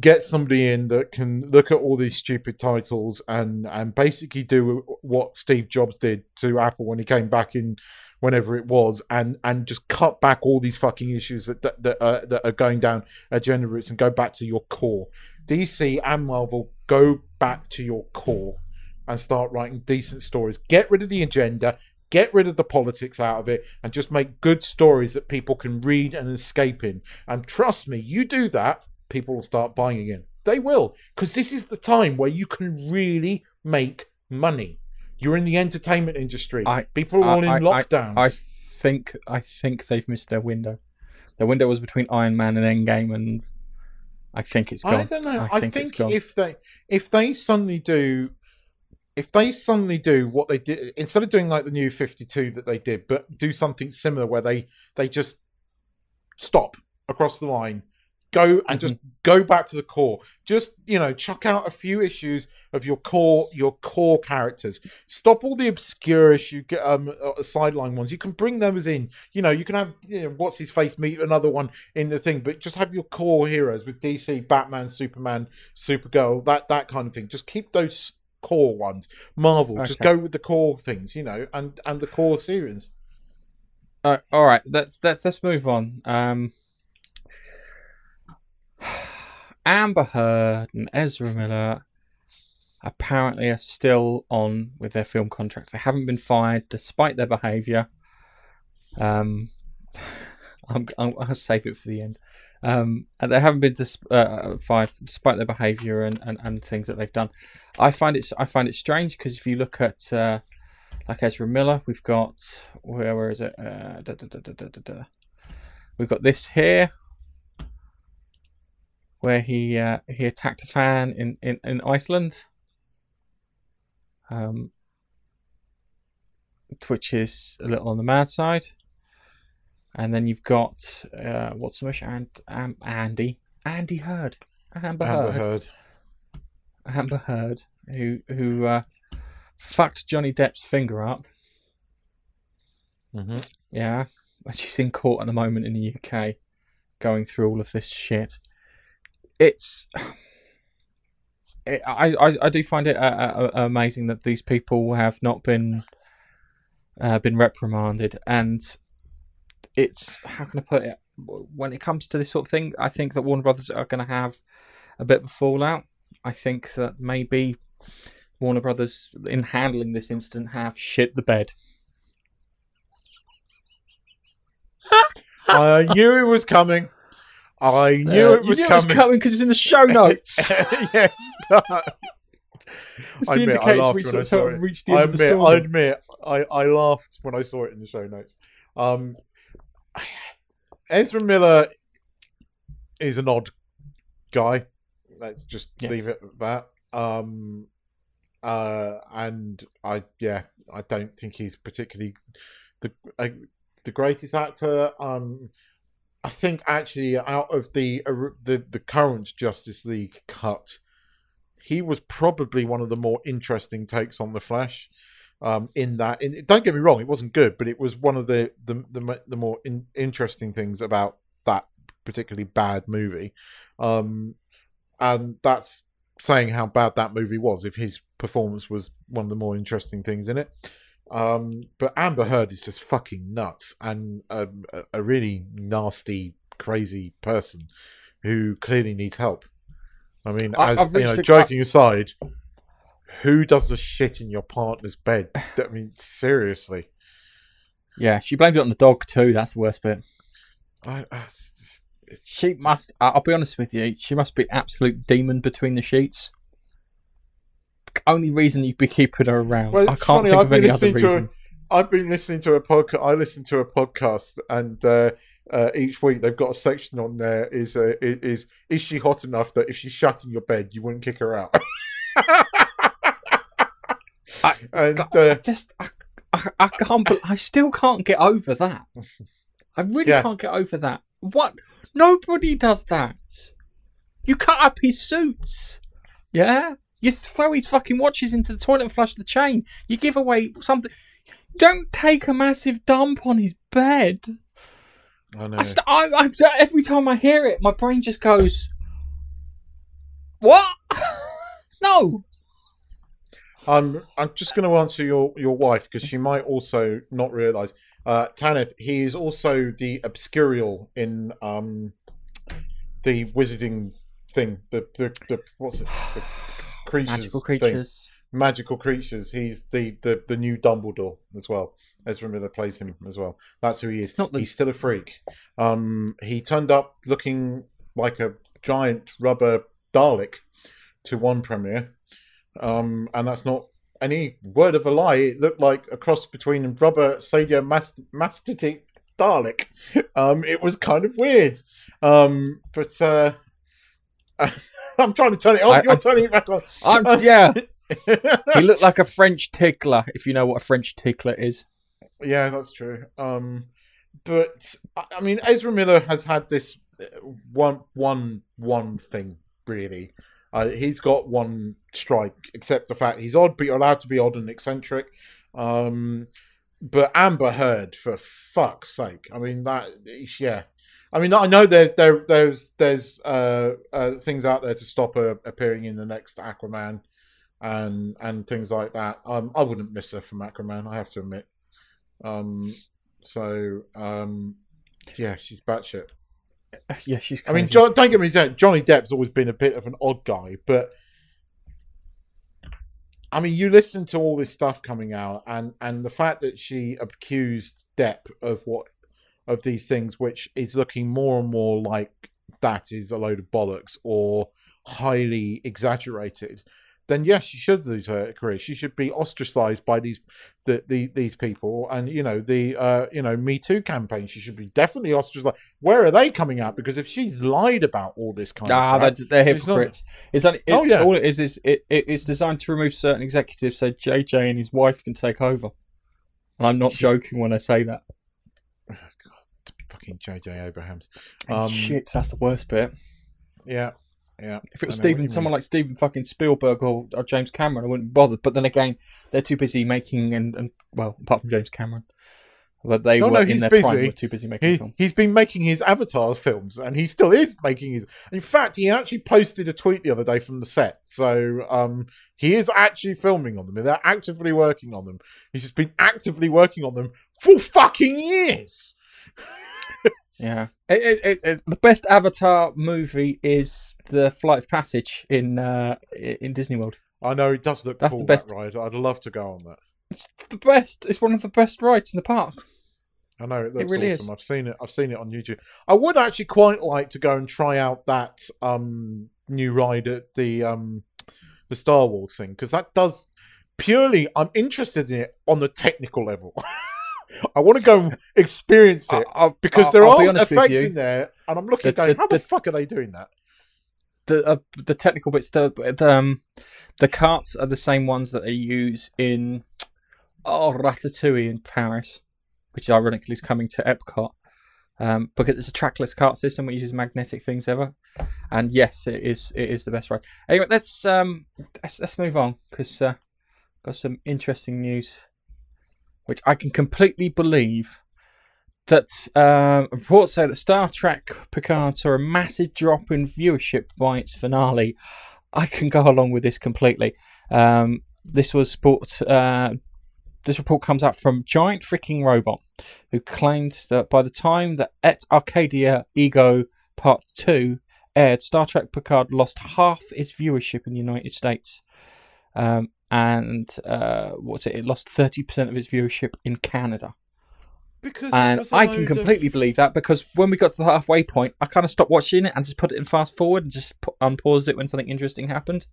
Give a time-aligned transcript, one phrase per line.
[0.00, 4.84] get somebody in that can look at all these stupid titles and and basically do
[5.00, 7.76] what Steve Jobs did to Apple when he came back in
[8.20, 12.02] whenever it was and and just cut back all these fucking issues that that that,
[12.02, 15.08] uh, that are going down agenda routes and go back to your core.
[15.46, 18.58] DC and Marvel go back to your core
[19.08, 20.58] and start writing decent stories.
[20.68, 21.78] Get rid of the agenda,
[22.10, 25.56] get rid of the politics out of it, and just make good stories that people
[25.56, 27.02] can read and escape in.
[27.26, 30.24] And trust me, you do that, people will start buying again.
[30.44, 34.78] They will, because this is the time where you can really make money.
[35.18, 36.64] You're in the entertainment industry.
[36.66, 38.14] I, people are all I, in lockdowns.
[38.16, 40.78] I, I think I think they've missed their window.
[41.38, 43.42] Their window was between Iron Man and Endgame, and
[44.32, 44.94] I think it's gone.
[44.94, 45.48] I don't know.
[45.50, 46.56] I think, I think if they
[46.88, 48.30] if they suddenly do
[49.18, 52.66] if they suddenly do what they did instead of doing like the new 52 that
[52.66, 55.40] they did but do something similar where they they just
[56.36, 56.76] stop
[57.08, 57.82] across the line
[58.30, 58.78] go and mm-hmm.
[58.78, 60.20] just go back to the core.
[60.44, 64.80] Just you know chuck out a few issues of your core your core characters.
[65.06, 68.10] Stop all the obscure issue get um uh, sideline ones.
[68.10, 69.10] You can bring those in.
[69.32, 72.18] You know you can have you know, what's his face meet another one in the
[72.18, 77.06] thing but just have your core heroes with dc batman superman supergirl that that kind
[77.08, 77.28] of thing.
[77.28, 79.08] Just keep those core ones.
[79.36, 79.86] Marvel, okay.
[79.86, 82.90] just go with the core things, you know, and and the core series.
[84.04, 86.02] Uh, all right, let's let's let's move on.
[86.04, 86.52] Um,
[89.66, 91.84] Amber Heard and Ezra Miller
[92.82, 95.72] apparently are still on with their film contracts.
[95.72, 97.88] They haven't been fired despite their behaviour.
[98.96, 99.50] Um,
[100.68, 102.18] I'm, I'm, I'll save it for the end.
[102.62, 106.88] Um, and they haven't been dis- uh, fired despite their behaviour and, and, and things
[106.88, 107.30] that they've done.
[107.78, 110.40] I find it I find it strange because if you look at uh,
[111.08, 112.34] like Ezra Miller, we've got
[112.82, 113.54] where where is it?
[113.58, 115.02] Uh, da, da, da.
[115.96, 116.90] We've got this here,
[119.20, 122.44] where he uh, he attacked a fan in, in, in Iceland,
[124.30, 124.70] um,
[126.86, 128.62] which is a little on the mad side.
[129.94, 134.36] And then you've got uh, what's the mush and um, Andy Andy Heard
[134.74, 135.66] Amber, Amber Heard Heard.
[136.86, 138.82] Amber Heard who who uh,
[139.56, 141.26] fucked Johnny Depp's finger up.
[143.14, 143.38] hmm
[143.70, 144.06] Yeah,
[144.46, 146.36] and she's in court at the moment in the UK,
[146.98, 148.38] going through all of this shit.
[149.38, 149.86] It's,
[151.66, 155.18] it, I, I I do find it uh, uh, uh, amazing that these people have
[155.22, 155.84] not been,
[157.00, 158.60] uh, been reprimanded, and
[159.78, 160.96] it's how can I put it?
[161.16, 164.04] When it comes to this sort of thing, I think that Warner Brothers are going
[164.06, 164.36] to have
[164.98, 165.84] a bit of a fallout.
[166.24, 167.56] I think that maybe
[168.40, 171.52] Warner Brothers, in handling this incident, have shit the bed.
[175.48, 176.88] I knew it was coming.
[177.60, 178.84] I knew Uh, it was you knew coming.
[178.84, 180.50] it was coming because it's in the show notes.
[180.94, 181.16] yes,
[181.50, 181.64] but
[183.20, 184.60] It's I the admit, I indicator laughed we when sort I of saw it.
[184.60, 185.54] reached the end I of the admit, story.
[185.54, 188.36] I admit, I, I laughed when I saw it in the show notes.
[188.76, 189.16] Um,
[190.90, 191.68] Ezra Miller
[193.00, 193.50] is an odd
[194.30, 194.66] guy.
[195.18, 195.90] Let's just Yes.
[195.90, 196.68] leave it at that.
[196.92, 197.66] Um,
[198.42, 202.14] uh, and I, yeah, I don't think he's particularly
[202.80, 203.28] the uh,
[203.84, 204.92] the greatest actor.
[205.00, 205.50] Um,
[206.24, 210.78] I think actually out of the uh, the the current Justice League cut,
[211.62, 214.88] he was probably one of the more interesting takes on the Flash.
[215.40, 218.16] Um, in that, in, don't get me wrong, it wasn't good, but it was one
[218.16, 221.66] of the the the, the more in, interesting things about that
[222.04, 223.32] particularly bad movie.
[223.78, 224.34] Um,
[224.98, 225.84] and that's
[226.18, 227.64] saying how bad that movie was.
[227.64, 230.50] If his performance was one of the more interesting things in it.
[231.10, 237.14] Um, but Amber Heard is just fucking nuts and um, a, a really nasty, crazy
[237.22, 237.68] person
[238.22, 239.44] who clearly needs help.
[240.26, 242.12] I mean, as I've you know, joking aside,
[243.22, 245.30] who does the shit in your partner's bed?
[245.34, 246.88] I mean, seriously.
[247.98, 249.32] Yeah, she blamed it on the dog too.
[249.32, 250.02] That's the worst bit.
[250.86, 252.92] I, I, it's just, it's, She must.
[253.00, 253.94] I'll be honest with you.
[253.98, 256.30] She must be absolute demon between the sheets.
[258.06, 259.72] Only reason you'd be keeping her around.
[259.72, 261.28] Well, I can't funny, think I've of been any other listening to a- reason.
[261.70, 263.02] I've been listening to a podcast.
[263.04, 265.10] I listen to a podcast, and uh,
[265.52, 267.46] uh, each week they've got a section on there.
[267.48, 270.82] Is uh, is is she hot enough that if she's shut in your bed, you
[270.82, 271.54] wouldn't kick her out?
[274.44, 275.88] I- and I uh, just, I,
[276.32, 277.08] I, I can't.
[277.24, 278.82] I still can't get over that.
[279.76, 280.22] I really Yeah.
[280.22, 281.02] can't get over that.
[281.20, 281.54] What?
[281.94, 283.16] Nobody does that.
[284.24, 285.80] You cut up his suits.
[286.32, 286.74] Yeah.
[287.00, 289.64] You throw his fucking watches into the toilet and flush the chain.
[289.88, 290.92] You give away something.
[291.56, 294.20] Don't take a massive dump on his bed.
[295.38, 295.58] I know.
[295.58, 298.68] I st- I, I, every time I hear it, my brain just goes,
[300.40, 300.66] "What?
[301.82, 302.24] no."
[303.68, 307.74] I'm I'm just going to answer your your wife because she might also not realise.
[308.06, 311.92] Uh, Tanith, he is also the obscurial in um
[313.02, 313.92] the wizarding
[314.32, 314.60] thing.
[314.70, 315.88] The the, the what's it?
[316.14, 316.22] The
[316.86, 317.58] creatures Magical thing.
[317.60, 318.10] creatures.
[318.32, 319.30] magical creatures.
[319.32, 321.74] He's the, the, the new Dumbledore as well.
[322.06, 323.36] Ezra Miller plays him as well.
[323.60, 324.10] That's who he is.
[324.10, 325.20] It's not the- He's still a freak.
[325.58, 330.36] Um, he turned up looking like a giant rubber Dalek
[331.04, 331.94] to one premiere,
[332.60, 333.66] um, and that's not
[334.00, 335.16] any word of a lie.
[335.16, 338.80] It looked like a cross between rubber Sadia Mast- Mastiti
[339.18, 339.66] Dalek.
[340.14, 341.60] Um, it was kind of weird,
[342.02, 343.00] um, but.
[343.00, 343.32] Uh,
[344.98, 345.76] I'm trying to turn it on.
[345.76, 346.62] I- You're I- turning it back on.
[346.84, 347.52] I'm, yeah,
[348.54, 350.04] he looked like a French tickler.
[350.14, 351.64] If you know what a French tickler is.
[352.22, 353.04] Yeah, that's true.
[353.16, 353.66] Um,
[354.24, 357.04] but I I mean, Ezra Miller has had this uh,
[357.52, 360.12] one, one, one thing really.
[360.52, 364.18] Uh, he's got one strike, except the fact he's odd, but you're allowed to be
[364.18, 365.06] odd and eccentric.
[365.54, 366.26] Um,
[366.80, 369.88] but Amber Heard, for fuck's sake, I mean that,
[370.38, 370.62] yeah.
[371.12, 375.14] I mean, I know there, there, there's, there's uh, uh, things out there to stop
[375.14, 377.00] her appearing in the next Aquaman,
[377.60, 379.20] and and things like that.
[379.26, 380.86] Um, I wouldn't miss her from Aquaman.
[380.86, 381.46] I have to admit.
[382.22, 382.74] Um,
[383.20, 384.54] So, um,
[385.16, 386.10] yeah, she's batshit.
[387.06, 387.42] Yeah, she's.
[387.46, 387.66] I mean.
[387.66, 388.54] John, don't get me wrong.
[388.56, 390.94] Johnny Depp's always been a bit of an odd guy, but
[393.30, 396.58] I mean, you listen to all this stuff coming out, and and the fact that
[396.58, 398.86] she accused Depp of what
[399.46, 403.46] of these things, which is looking more and more like that is a load of
[403.46, 404.48] bollocks or
[404.86, 406.62] highly exaggerated.
[407.08, 408.58] Then yes, she should lose her career.
[408.58, 410.20] She should be ostracized by these
[410.66, 414.26] the, the these people, and you know the uh, you know Me Too campaign.
[414.26, 415.56] She should be definitely ostracized.
[415.80, 416.76] Where are they coming out?
[416.76, 419.74] Because if she's lied about all this kind Ah, of ah, they're, they're she's not-
[419.78, 420.04] hypocrites.
[420.34, 421.02] It's it's, Oh, yeah.
[421.02, 424.58] all it is is it, it, it's designed to remove certain executives so JJ and
[424.58, 425.70] his wife can take over.
[426.58, 428.02] And I'm not joking when I say that.
[428.90, 428.98] God,
[429.88, 431.08] fucking JJ Abrahams.
[431.48, 432.92] Um, shit, that's the worst bit.
[433.64, 433.92] Yeah,
[434.40, 434.60] yeah.
[434.72, 437.50] If it was I know what Steven, someone like Steven fucking Spielberg or, or James
[437.50, 438.36] Cameron, I wouldn't bother.
[438.36, 438.96] But then again,
[439.30, 442.04] they're too busy making and, and well, apart from James Cameron,
[442.84, 443.82] but they No, were no, in their busy.
[443.82, 444.94] prime were too busy making He, films.
[444.96, 448.06] he's been making his Avatar films, and he still is making his.
[448.30, 451.00] In fact, he actually posted a tweet the other day from the set.
[451.02, 453.74] So um, he is actually filming on them.
[453.84, 455.18] They're actively working on them.
[455.52, 458.94] He's just been actively working on them for fucking years.
[460.38, 465.58] Yeah, it, it, it, it- the best Avatar movie is the Flight of Passage in
[465.58, 466.96] uh, in Disney World.
[467.20, 468.20] I know it does look That's cool.
[468.20, 468.48] the best.
[468.48, 468.76] That ride.
[468.76, 469.78] I'd love to go on that.
[470.10, 471.04] It's the best.
[471.08, 472.54] It's one of the best rides in the park.
[473.40, 474.24] I know it looks really awesome.
[474.26, 474.30] is.
[474.30, 474.76] I've seen it.
[474.80, 475.58] I've seen it on YouTube.
[475.88, 480.34] I would actually quite like to go and try out that um, new ride at
[480.34, 481.02] the um,
[481.68, 483.26] the Star Wars thing because that does
[483.76, 484.28] purely.
[484.36, 486.52] I'm interested in it on the technical level.
[487.54, 490.40] I want to go and experience it I- I'll- because I'll- there I'll are be
[490.40, 492.86] effects in there, and I'm looking The- going, the- how the, the- fuck are they
[492.86, 493.28] doing that?
[494.26, 495.48] the uh, the technical bits.
[495.50, 496.42] The, the um
[496.98, 499.64] the carts are the same ones that they use in
[500.44, 502.20] oh Ratatouille in Paris,
[502.72, 504.32] which ironically is coming to Epcot.
[505.00, 507.94] Um, because it's a trackless cart system which uses magnetic things ever,
[508.50, 510.26] and yes, it is it is the best ride.
[510.48, 511.46] Anyway, let's um
[511.82, 513.14] let's, let's move on because uh,
[513.84, 515.14] got some interesting news,
[516.28, 518.00] which I can completely believe
[518.88, 524.18] that uh, reports say that Star Trek Picard saw a massive drop in viewership by
[524.18, 524.94] its finale.
[525.54, 527.14] I can go along with this completely.
[527.50, 529.22] Um, this was brought.
[529.22, 529.76] Uh,
[530.44, 532.60] this report comes out from Giant Freaking Robot,
[533.10, 536.64] who claimed that by the time that Et Arcadia Ego
[536.94, 537.78] Part Two
[538.14, 541.80] aired, Star Trek Picard lost half its viewership in the United States.
[542.54, 544.74] Um, and uh, what's it?
[544.74, 547.14] It lost thirty percent of its viewership in Canada
[548.02, 550.70] Because and I a I load can of- completely believe that because when we got
[550.72, 553.04] to the halfway point, I kind of stopped watching it and just put it in
[553.04, 555.86] fast forward and just pu- unpaused it when something interesting happened.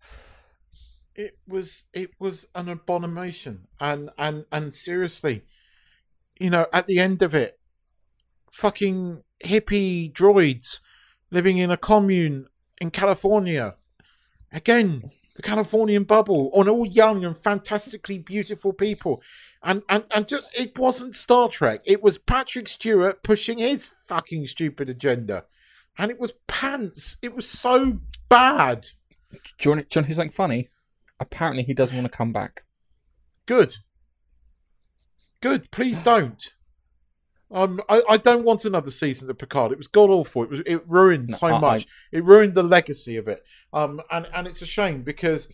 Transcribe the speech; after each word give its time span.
it 1.15 1.37
was 1.47 1.83
it 1.93 2.09
was 2.19 2.47
an 2.55 2.67
abomination 2.67 3.67
and 3.79 4.09
and 4.17 4.45
and 4.51 4.73
seriously 4.73 5.43
you 6.39 6.49
know 6.49 6.65
at 6.73 6.87
the 6.87 6.99
end 6.99 7.21
of 7.21 7.33
it 7.33 7.57
fucking 8.51 9.23
hippie 9.43 10.11
droids 10.11 10.81
living 11.31 11.57
in 11.57 11.71
a 11.71 11.77
commune 11.77 12.47
in 12.81 12.91
california 12.91 13.75
again 14.51 15.09
the 15.35 15.41
californian 15.41 16.03
bubble 16.03 16.49
on 16.53 16.67
all 16.67 16.85
young 16.85 17.23
and 17.25 17.37
fantastically 17.37 18.17
beautiful 18.17 18.73
people 18.73 19.21
and 19.63 19.83
and 19.89 20.05
and 20.11 20.27
just, 20.27 20.45
it 20.57 20.77
wasn't 20.77 21.15
star 21.15 21.49
trek 21.49 21.81
it 21.85 22.01
was 22.01 22.17
patrick 22.17 22.67
stewart 22.67 23.21
pushing 23.23 23.57
his 23.57 23.91
fucking 24.07 24.45
stupid 24.45 24.89
agenda 24.89 25.43
and 25.97 26.11
it 26.11 26.19
was 26.19 26.33
pants 26.47 27.17
it 27.21 27.35
was 27.35 27.49
so 27.49 27.99
bad 28.29 28.87
Do 29.31 29.69
you 29.69 29.71
want, 29.71 29.89
do 29.89 29.97
you 29.97 29.99
want 29.99 30.05
to 30.05 30.07
hear 30.07 30.13
something 30.15 30.31
funny? 30.31 30.69
Apparently, 31.19 31.63
he 31.63 31.73
doesn't 31.73 31.95
want 31.95 32.11
to 32.11 32.17
come 32.17 32.33
back. 32.33 32.63
Good. 33.45 33.77
Good. 35.41 35.69
Please 35.71 35.99
don't. 35.99 36.53
Um, 37.55 37.81
I, 37.89 38.03
I 38.09 38.17
don't 38.17 38.43
want 38.43 38.65
another 38.65 38.91
season 38.91 39.29
of 39.29 39.37
Picard. 39.37 39.71
It 39.71 39.77
was 39.77 39.87
god 39.87 40.09
awful. 40.09 40.43
It 40.43 40.49
was 40.49 40.59
it 40.65 40.83
ruined 40.87 41.29
No, 41.29 41.37
so 41.37 41.47
I- 41.47 41.59
much. 41.59 41.87
It 42.11 42.23
ruined 42.23 42.53
the 42.53 42.63
legacy 42.63 43.15
of 43.17 43.27
it. 43.27 43.43
Um, 43.73 44.01
and 44.11 44.27
and 44.33 44.45
it's 44.45 44.61
a 44.61 44.65
shame 44.65 45.01
because 45.03 45.47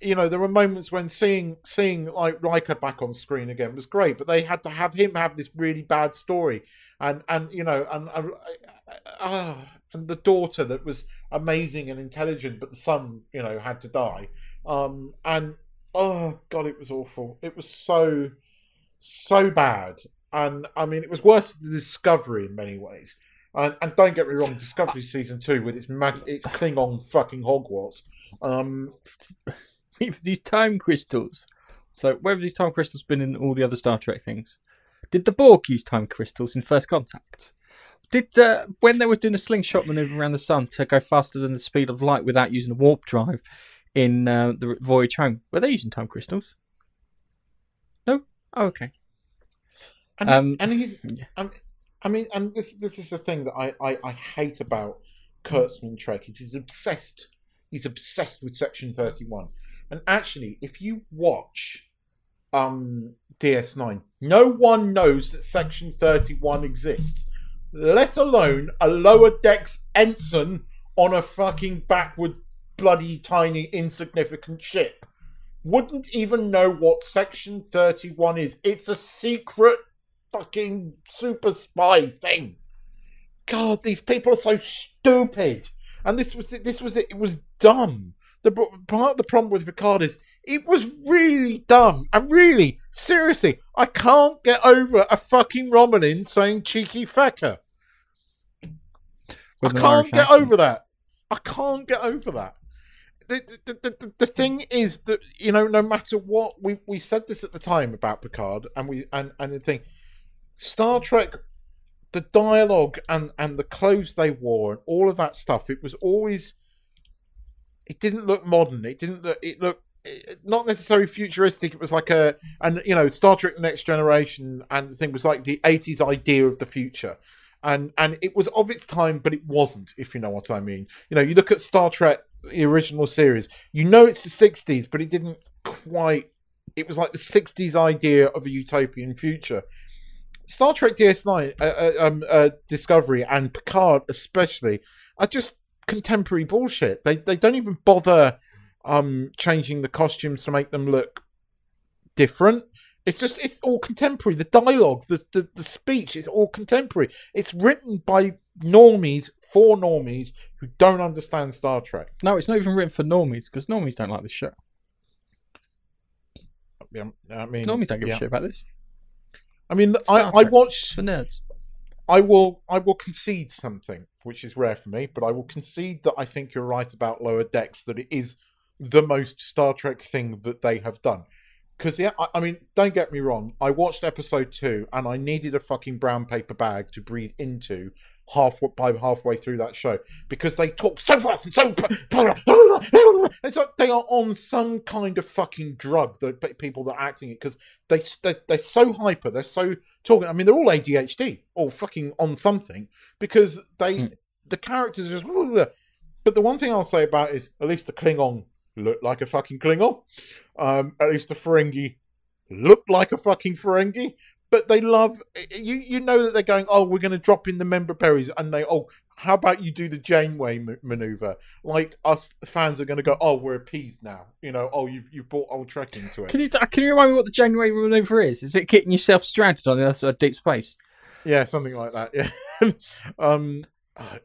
you 0.00 0.14
know 0.14 0.28
there 0.28 0.38
were 0.38 0.48
moments 0.48 0.92
when 0.92 1.08
seeing 1.08 1.56
seeing 1.64 2.06
like 2.06 2.40
Riker 2.42 2.76
back 2.76 3.02
on 3.02 3.12
screen 3.12 3.50
again 3.50 3.74
was 3.74 3.86
great, 3.86 4.16
but 4.16 4.28
they 4.28 4.42
had 4.42 4.62
to 4.62 4.70
have 4.70 4.94
him 4.94 5.14
have 5.16 5.36
this 5.36 5.50
really 5.56 5.82
bad 5.82 6.14
story, 6.14 6.62
and 7.00 7.22
and 7.28 7.52
you 7.52 7.64
know 7.64 7.86
and 7.90 8.08
uh, 8.10 8.22
uh, 9.18 9.54
and 9.92 10.06
the 10.06 10.16
daughter 10.16 10.62
that 10.64 10.84
was 10.84 11.06
amazing 11.32 11.90
and 11.90 11.98
intelligent, 11.98 12.60
but 12.60 12.70
the 12.70 12.76
son 12.76 13.22
you 13.32 13.42
know 13.42 13.58
had 13.58 13.80
to 13.80 13.88
die. 13.88 14.28
Um, 14.64 15.14
and 15.24 15.54
oh 15.94 16.38
god, 16.50 16.66
it 16.66 16.78
was 16.78 16.92
awful. 16.92 17.38
It 17.42 17.56
was 17.56 17.68
so 17.68 18.30
so 19.00 19.50
bad, 19.50 20.00
and 20.32 20.66
I 20.76 20.86
mean 20.86 21.02
it 21.02 21.10
was 21.10 21.24
worse 21.24 21.54
than 21.54 21.72
Discovery 21.72 22.46
in 22.46 22.54
many 22.54 22.78
ways. 22.78 23.16
And, 23.54 23.74
and 23.80 23.96
don't 23.96 24.14
get 24.14 24.28
me 24.28 24.34
wrong, 24.34 24.54
Discovery 24.54 25.02
season 25.02 25.40
two 25.40 25.62
with 25.62 25.76
its 25.76 25.88
mag- 25.88 26.22
its 26.26 26.44
Klingon 26.46 27.02
fucking 27.02 27.42
Hogwarts. 27.42 28.02
Um, 28.42 28.94
With 30.00 30.22
these 30.22 30.40
time 30.40 30.78
crystals. 30.78 31.46
So, 31.92 32.14
where 32.14 32.34
have 32.34 32.40
these 32.40 32.54
time 32.54 32.70
crystals 32.70 33.02
been 33.02 33.20
in 33.20 33.34
all 33.34 33.54
the 33.54 33.64
other 33.64 33.74
Star 33.74 33.98
Trek 33.98 34.22
things? 34.22 34.58
Did 35.10 35.24
the 35.24 35.32
Borg 35.32 35.68
use 35.68 35.82
time 35.82 36.06
crystals 36.06 36.54
in 36.54 36.62
First 36.62 36.88
Contact? 36.88 37.52
Did 38.10 38.38
uh, 38.38 38.66
when 38.80 38.98
they 38.98 39.06
were 39.06 39.16
doing 39.16 39.32
the 39.32 39.38
slingshot 39.38 39.86
maneuver 39.86 40.18
around 40.18 40.32
the 40.32 40.38
sun 40.38 40.68
to 40.68 40.84
go 40.86 41.00
faster 41.00 41.38
than 41.38 41.52
the 41.52 41.58
speed 41.58 41.90
of 41.90 42.00
light 42.00 42.24
without 42.24 42.52
using 42.52 42.72
a 42.72 42.76
warp 42.76 43.04
drive 43.04 43.40
in 43.94 44.28
uh, 44.28 44.52
the 44.56 44.76
voyage 44.80 45.16
home? 45.16 45.40
Were 45.50 45.60
they 45.60 45.70
using 45.70 45.90
time 45.90 46.06
crystals? 46.06 46.54
No. 48.06 48.22
Oh, 48.54 48.66
okay. 48.66 48.92
And 50.20 50.30
Um, 50.30 50.56
and 50.60 50.72
he's 50.72 50.94
yeah. 51.04 51.24
um, 51.36 51.50
I 52.02 52.08
mean, 52.08 52.26
and 52.32 52.54
this 52.54 52.74
this 52.74 52.98
is 52.98 53.10
the 53.10 53.18
thing 53.18 53.44
that 53.44 53.54
I, 53.54 53.74
I, 53.80 53.98
I 54.04 54.12
hate 54.12 54.60
about 54.60 54.98
Kurtzman 55.44 55.98
Trek. 55.98 56.28
is 56.28 56.38
He's 56.38 56.54
obsessed. 56.54 57.28
He's 57.70 57.86
obsessed 57.86 58.42
with 58.42 58.54
Section 58.54 58.92
Thirty 58.92 59.24
One. 59.24 59.48
And 59.90 60.00
actually, 60.06 60.58
if 60.60 60.80
you 60.82 61.02
watch 61.10 61.90
um, 62.52 63.14
DS9, 63.40 64.02
no 64.20 64.48
one 64.48 64.92
knows 64.92 65.32
that 65.32 65.42
Section 65.42 65.92
Thirty 65.92 66.34
One 66.34 66.64
exists, 66.64 67.28
let 67.72 68.16
alone 68.16 68.70
a 68.80 68.88
lower 68.88 69.38
decks 69.42 69.88
ensign 69.94 70.64
on 70.96 71.14
a 71.14 71.22
fucking 71.22 71.84
backward, 71.88 72.34
bloody, 72.76 73.18
tiny, 73.18 73.64
insignificant 73.64 74.62
ship. 74.62 75.06
Wouldn't 75.64 76.08
even 76.10 76.50
know 76.50 76.70
what 76.70 77.02
Section 77.02 77.64
Thirty 77.72 78.10
One 78.10 78.38
is. 78.38 78.56
It's 78.62 78.88
a 78.88 78.94
secret 78.94 79.78
fucking 80.32 80.94
super 81.08 81.52
spy 81.52 82.08
thing. 82.08 82.56
God, 83.46 83.82
these 83.82 84.00
people 84.00 84.32
are 84.32 84.36
so 84.36 84.58
stupid. 84.58 85.68
And 86.04 86.18
this 86.18 86.34
was 86.34 86.52
it. 86.52 86.64
This 86.64 86.80
was 86.80 86.96
it. 86.96 87.06
It 87.10 87.18
was 87.18 87.38
dumb. 87.58 88.14
The 88.42 88.52
part 88.52 89.12
of 89.12 89.16
the 89.16 89.24
problem 89.24 89.50
with 89.50 89.66
Picard 89.66 90.02
is 90.02 90.16
it 90.44 90.66
was 90.66 90.90
really 91.06 91.64
dumb. 91.66 92.04
And 92.12 92.30
really, 92.30 92.78
seriously, 92.92 93.58
I 93.74 93.86
can't 93.86 94.42
get 94.44 94.64
over 94.64 95.06
a 95.10 95.16
fucking 95.16 95.70
Romulan 95.70 96.26
saying 96.26 96.62
cheeky 96.62 97.04
fecker. 97.04 97.58
I 99.62 99.68
can't 99.70 100.12
get 100.12 100.30
over 100.30 100.56
that. 100.56 100.86
I 101.30 101.38
can't 101.44 101.86
get 101.86 102.00
over 102.00 102.30
that. 102.32 102.54
The, 103.26 103.58
the, 103.66 103.74
the, 103.82 104.12
the, 104.16 104.26
thing 104.26 104.64
is 104.70 105.00
that 105.00 105.20
you 105.36 105.52
know 105.52 105.66
no 105.66 105.82
matter 105.82 106.16
what 106.16 106.62
we 106.62 106.78
we 106.86 106.98
said 106.98 107.28
this 107.28 107.44
at 107.44 107.52
the 107.52 107.58
time 107.58 107.92
about 107.92 108.22
Picard 108.22 108.66
and 108.74 108.88
we 108.88 109.04
and 109.12 109.32
and 109.38 109.52
the 109.52 109.60
thing 109.60 109.80
Star 110.60 111.00
Trek 111.00 111.34
the 112.12 112.20
dialogue 112.20 112.98
and 113.08 113.30
and 113.38 113.58
the 113.58 113.64
clothes 113.64 114.16
they 114.16 114.30
wore 114.30 114.72
and 114.72 114.80
all 114.86 115.10
of 115.10 115.16
that 115.16 115.36
stuff 115.36 115.68
it 115.68 115.82
was 115.82 115.92
always 115.94 116.54
it 117.86 118.00
didn't 118.00 118.26
look 118.26 118.46
modern 118.46 118.84
it 118.84 118.98
didn't 118.98 119.22
look 119.22 119.38
it 119.42 119.60
looked 119.60 119.82
not 120.42 120.66
necessarily 120.66 121.06
futuristic 121.06 121.74
it 121.74 121.80
was 121.80 121.92
like 121.92 122.08
a 122.08 122.34
and 122.62 122.82
you 122.86 122.94
know 122.94 123.08
Star 123.08 123.36
Trek 123.36 123.58
next 123.58 123.84
generation 123.84 124.62
and 124.70 124.88
the 124.88 124.94
thing 124.94 125.12
was 125.12 125.24
like 125.24 125.44
the 125.44 125.60
80s 125.64 126.00
idea 126.00 126.46
of 126.46 126.58
the 126.58 126.66
future 126.66 127.18
and 127.62 127.92
and 127.98 128.18
it 128.22 128.36
was 128.36 128.46
of 128.48 128.70
its 128.70 128.86
time, 128.86 129.18
but 129.18 129.34
it 129.34 129.44
wasn't. 129.46 129.92
If 129.96 130.14
you 130.14 130.20
know 130.20 130.30
what 130.30 130.50
I 130.50 130.60
mean. 130.60 130.86
You 131.10 131.16
know, 131.16 131.20
you 131.20 131.34
look 131.34 131.50
at 131.50 131.60
Star 131.60 131.90
Trek, 131.90 132.20
the 132.44 132.64
original 132.64 133.06
series. 133.06 133.48
You 133.72 133.84
know, 133.84 134.04
it's 134.04 134.22
the 134.22 134.30
'60s, 134.30 134.88
but 134.90 135.02
it 135.02 135.10
didn't 135.10 135.38
quite. 135.64 136.30
It 136.76 136.86
was 136.86 136.96
like 136.96 137.12
the 137.12 137.18
'60s 137.18 137.74
idea 137.74 138.26
of 138.26 138.46
a 138.46 138.50
utopian 138.50 139.14
future. 139.14 139.62
Star 140.48 140.72
Trek 140.72 140.96
DS9, 140.96 141.60
uh, 141.60 141.64
uh, 141.64 141.92
um, 142.00 142.24
uh, 142.28 142.50
Discovery, 142.68 143.22
and 143.22 143.52
Picard 143.52 144.02
especially 144.08 144.80
are 145.18 145.26
just 145.26 145.56
contemporary 145.86 146.44
bullshit. 146.44 147.04
They 147.04 147.16
they 147.16 147.36
don't 147.36 147.54
even 147.54 147.78
bother 147.84 148.38
um, 148.84 149.30
changing 149.36 149.82
the 149.82 149.88
costumes 149.88 150.42
to 150.44 150.50
make 150.50 150.70
them 150.70 150.90
look 150.90 151.22
different. 152.16 152.64
It's 153.04 153.18
just 153.18 153.38
it's 153.38 153.60
all 153.60 153.78
contemporary. 153.78 154.36
The 154.36 154.44
dialogue, 154.44 155.04
the, 155.08 155.22
the 155.32 155.48
the 155.54 155.64
speech, 155.64 156.16
it's 156.16 156.28
all 156.28 156.48
contemporary. 156.48 157.10
It's 157.34 157.52
written 157.52 158.02
by 158.04 158.38
normies 158.60 159.30
for 159.52 159.76
normies 159.76 160.32
who 160.60 160.68
don't 160.78 161.02
understand 161.02 161.54
Star 161.54 161.82
Trek. 161.82 162.08
No, 162.22 162.38
it's 162.38 162.48
not 162.48 162.56
even 162.56 162.74
written 162.74 162.90
for 162.90 163.04
normies 163.04 163.44
because 163.44 163.66
normies 163.66 163.94
don't 163.94 164.10
like 164.10 164.22
this 164.22 164.32
show. 164.32 164.52
Yeah, 166.90 167.10
I 167.30 167.44
mean, 167.44 167.66
normies 167.66 167.88
don't 167.88 168.00
give 168.00 168.08
yeah. 168.08 168.14
a 168.14 168.18
shit 168.18 168.28
about 168.28 168.42
this. 168.42 168.64
I 169.70 169.74
mean, 169.74 169.96
I, 170.08 170.30
I 170.34 170.42
watched 170.44 170.94
for 170.94 171.02
nerds. 171.02 171.40
I 172.08 172.20
will 172.20 172.62
I 172.68 172.78
will 172.78 172.94
concede 172.94 173.52
something, 173.52 174.06
which 174.22 174.42
is 174.44 174.56
rare 174.56 174.76
for 174.76 174.88
me, 174.88 175.06
but 175.06 175.22
I 175.22 175.30
will 175.30 175.44
concede 175.44 176.04
that 176.04 176.14
I 176.16 176.24
think 176.24 176.54
you're 176.54 176.64
right 176.64 176.92
about 176.92 177.22
Lower 177.22 177.44
Decks. 177.44 177.82
That 177.82 177.98
it 177.98 178.08
is 178.10 178.36
the 178.80 179.02
most 179.02 179.40
Star 179.40 179.74
Trek 179.74 180.00
thing 180.00 180.40
that 180.42 180.62
they 180.62 180.78
have 180.78 181.02
done 181.02 181.24
because 181.78 181.98
yeah, 181.98 182.10
I, 182.18 182.26
I, 182.34 182.40
mean, 182.40 182.58
don't 182.74 182.92
get 182.92 183.12
me 183.12 183.20
wrong. 183.20 183.54
I 183.60 183.70
watched 183.70 184.04
episode 184.04 184.52
two, 184.52 184.86
and 184.92 185.06
I 185.06 185.16
needed 185.16 185.54
a 185.54 185.60
fucking 185.60 185.98
brown 185.98 186.26
paper 186.26 186.54
bag 186.54 186.90
to 186.92 187.00
breathe 187.00 187.32
into 187.38 187.92
half 188.32 188.60
by 188.76 188.92
halfway 188.92 189.36
through 189.36 189.56
that 189.56 189.74
show 189.74 189.98
because 190.28 190.56
they 190.56 190.68
talk 190.68 190.98
so 190.98 191.18
fast 191.18 191.46
and 191.46 191.54
so. 191.54 191.74
it's 193.42 193.56
like 193.56 193.76
they 193.76 193.90
are 193.90 194.04
on 194.08 194.34
some 194.34 194.80
kind 194.80 195.16
of 195.18 195.24
fucking 195.24 195.74
drug. 195.74 196.20
The 196.20 196.32
people 196.32 196.84
that 196.84 196.92
are 196.92 197.00
acting 197.00 197.30
it 197.30 197.40
because 197.40 197.56
they, 197.88 198.02
they 198.22 198.36
they're 198.46 198.58
so 198.58 198.92
hyper. 198.92 199.30
They're 199.30 199.42
so 199.42 199.76
talking. 200.04 200.28
I 200.28 200.32
mean, 200.32 200.46
they're 200.46 200.54
all 200.54 200.66
ADHD 200.66 201.40
or 201.54 201.70
fucking 201.70 202.12
on 202.18 202.36
something 202.36 202.88
because 203.18 203.60
they 203.78 203.98
mm. 203.98 204.12
the 204.46 204.56
characters 204.56 205.06
are 205.06 205.20
just. 205.20 205.26
But 206.24 206.34
the 206.34 206.42
one 206.42 206.58
thing 206.58 206.72
I'll 206.72 206.84
say 206.84 207.04
about 207.04 207.34
is 207.34 207.50
at 207.60 207.68
least 207.68 207.86
the 207.86 207.92
Klingon 207.92 208.44
looked 208.76 209.02
like 209.02 209.20
a 209.20 209.26
fucking 209.26 209.58
Klingon. 209.58 210.02
Um, 210.58 210.96
at 211.00 211.10
least 211.10 211.28
the 211.28 211.34
Ferengi 211.34 211.96
looked 212.50 212.90
like 212.90 213.12
a 213.12 213.16
fucking 213.16 213.54
Ferengi. 213.54 214.14
But 214.50 214.68
they 214.68 214.80
love 214.80 215.22
eh, 215.36 215.44
eh, 215.50 215.58
you. 215.58 215.74
You 215.76 216.00
know 216.00 216.22
that 216.22 216.34
they're 216.34 216.42
going. 216.42 216.66
Oh, 216.68 216.84
we're 216.84 216.98
going 216.98 217.12
to 217.12 217.18
drop 217.18 217.48
in 217.48 217.58
the 217.58 217.64
member 217.64 217.94
berries, 217.94 218.30
and 218.36 218.52
they. 218.52 218.64
Oh, 218.64 218.88
how 219.16 219.34
about 219.34 219.62
you 219.62 219.70
do 219.70 219.88
the 219.88 219.98
Janeway 219.98 220.58
m- 220.58 220.78
maneuver? 220.82 221.36
Like 221.62 221.96
us 222.04 222.34
fans 222.44 222.80
are 222.80 222.84
going 222.84 222.96
to 222.96 223.02
go. 223.02 223.16
Oh, 223.20 223.36
we're 223.36 223.54
appeased 223.54 224.02
now. 224.02 224.26
You 224.40 224.52
know. 224.52 224.70
Oh, 224.72 224.86
you've 224.86 225.12
you've 225.12 225.28
brought 225.28 225.48
old 225.50 225.68
Trek 225.68 225.96
into 225.96 226.24
it. 226.24 226.30
Can 226.30 226.40
you 226.40 226.48
can 226.48 226.82
you 226.82 226.90
remind 226.90 227.10
me 227.10 227.16
what 227.16 227.26
the 227.26 227.32
Janeway 227.32 227.70
maneuver 227.70 228.22
is? 228.22 228.42
Is 228.42 228.54
it 228.54 228.68
getting 228.68 228.90
yourself 228.90 229.24
stranded 229.24 229.66
on 229.66 229.76
the 229.76 229.84
other 229.84 229.92
side 229.92 230.10
of 230.10 230.18
deep 230.18 230.34
space? 230.34 230.76
Yeah, 231.24 231.44
something 231.44 231.74
like 231.74 231.92
that. 231.92 232.10
Yeah. 232.14 232.70
um, 233.18 233.64
Oh, 234.00 234.16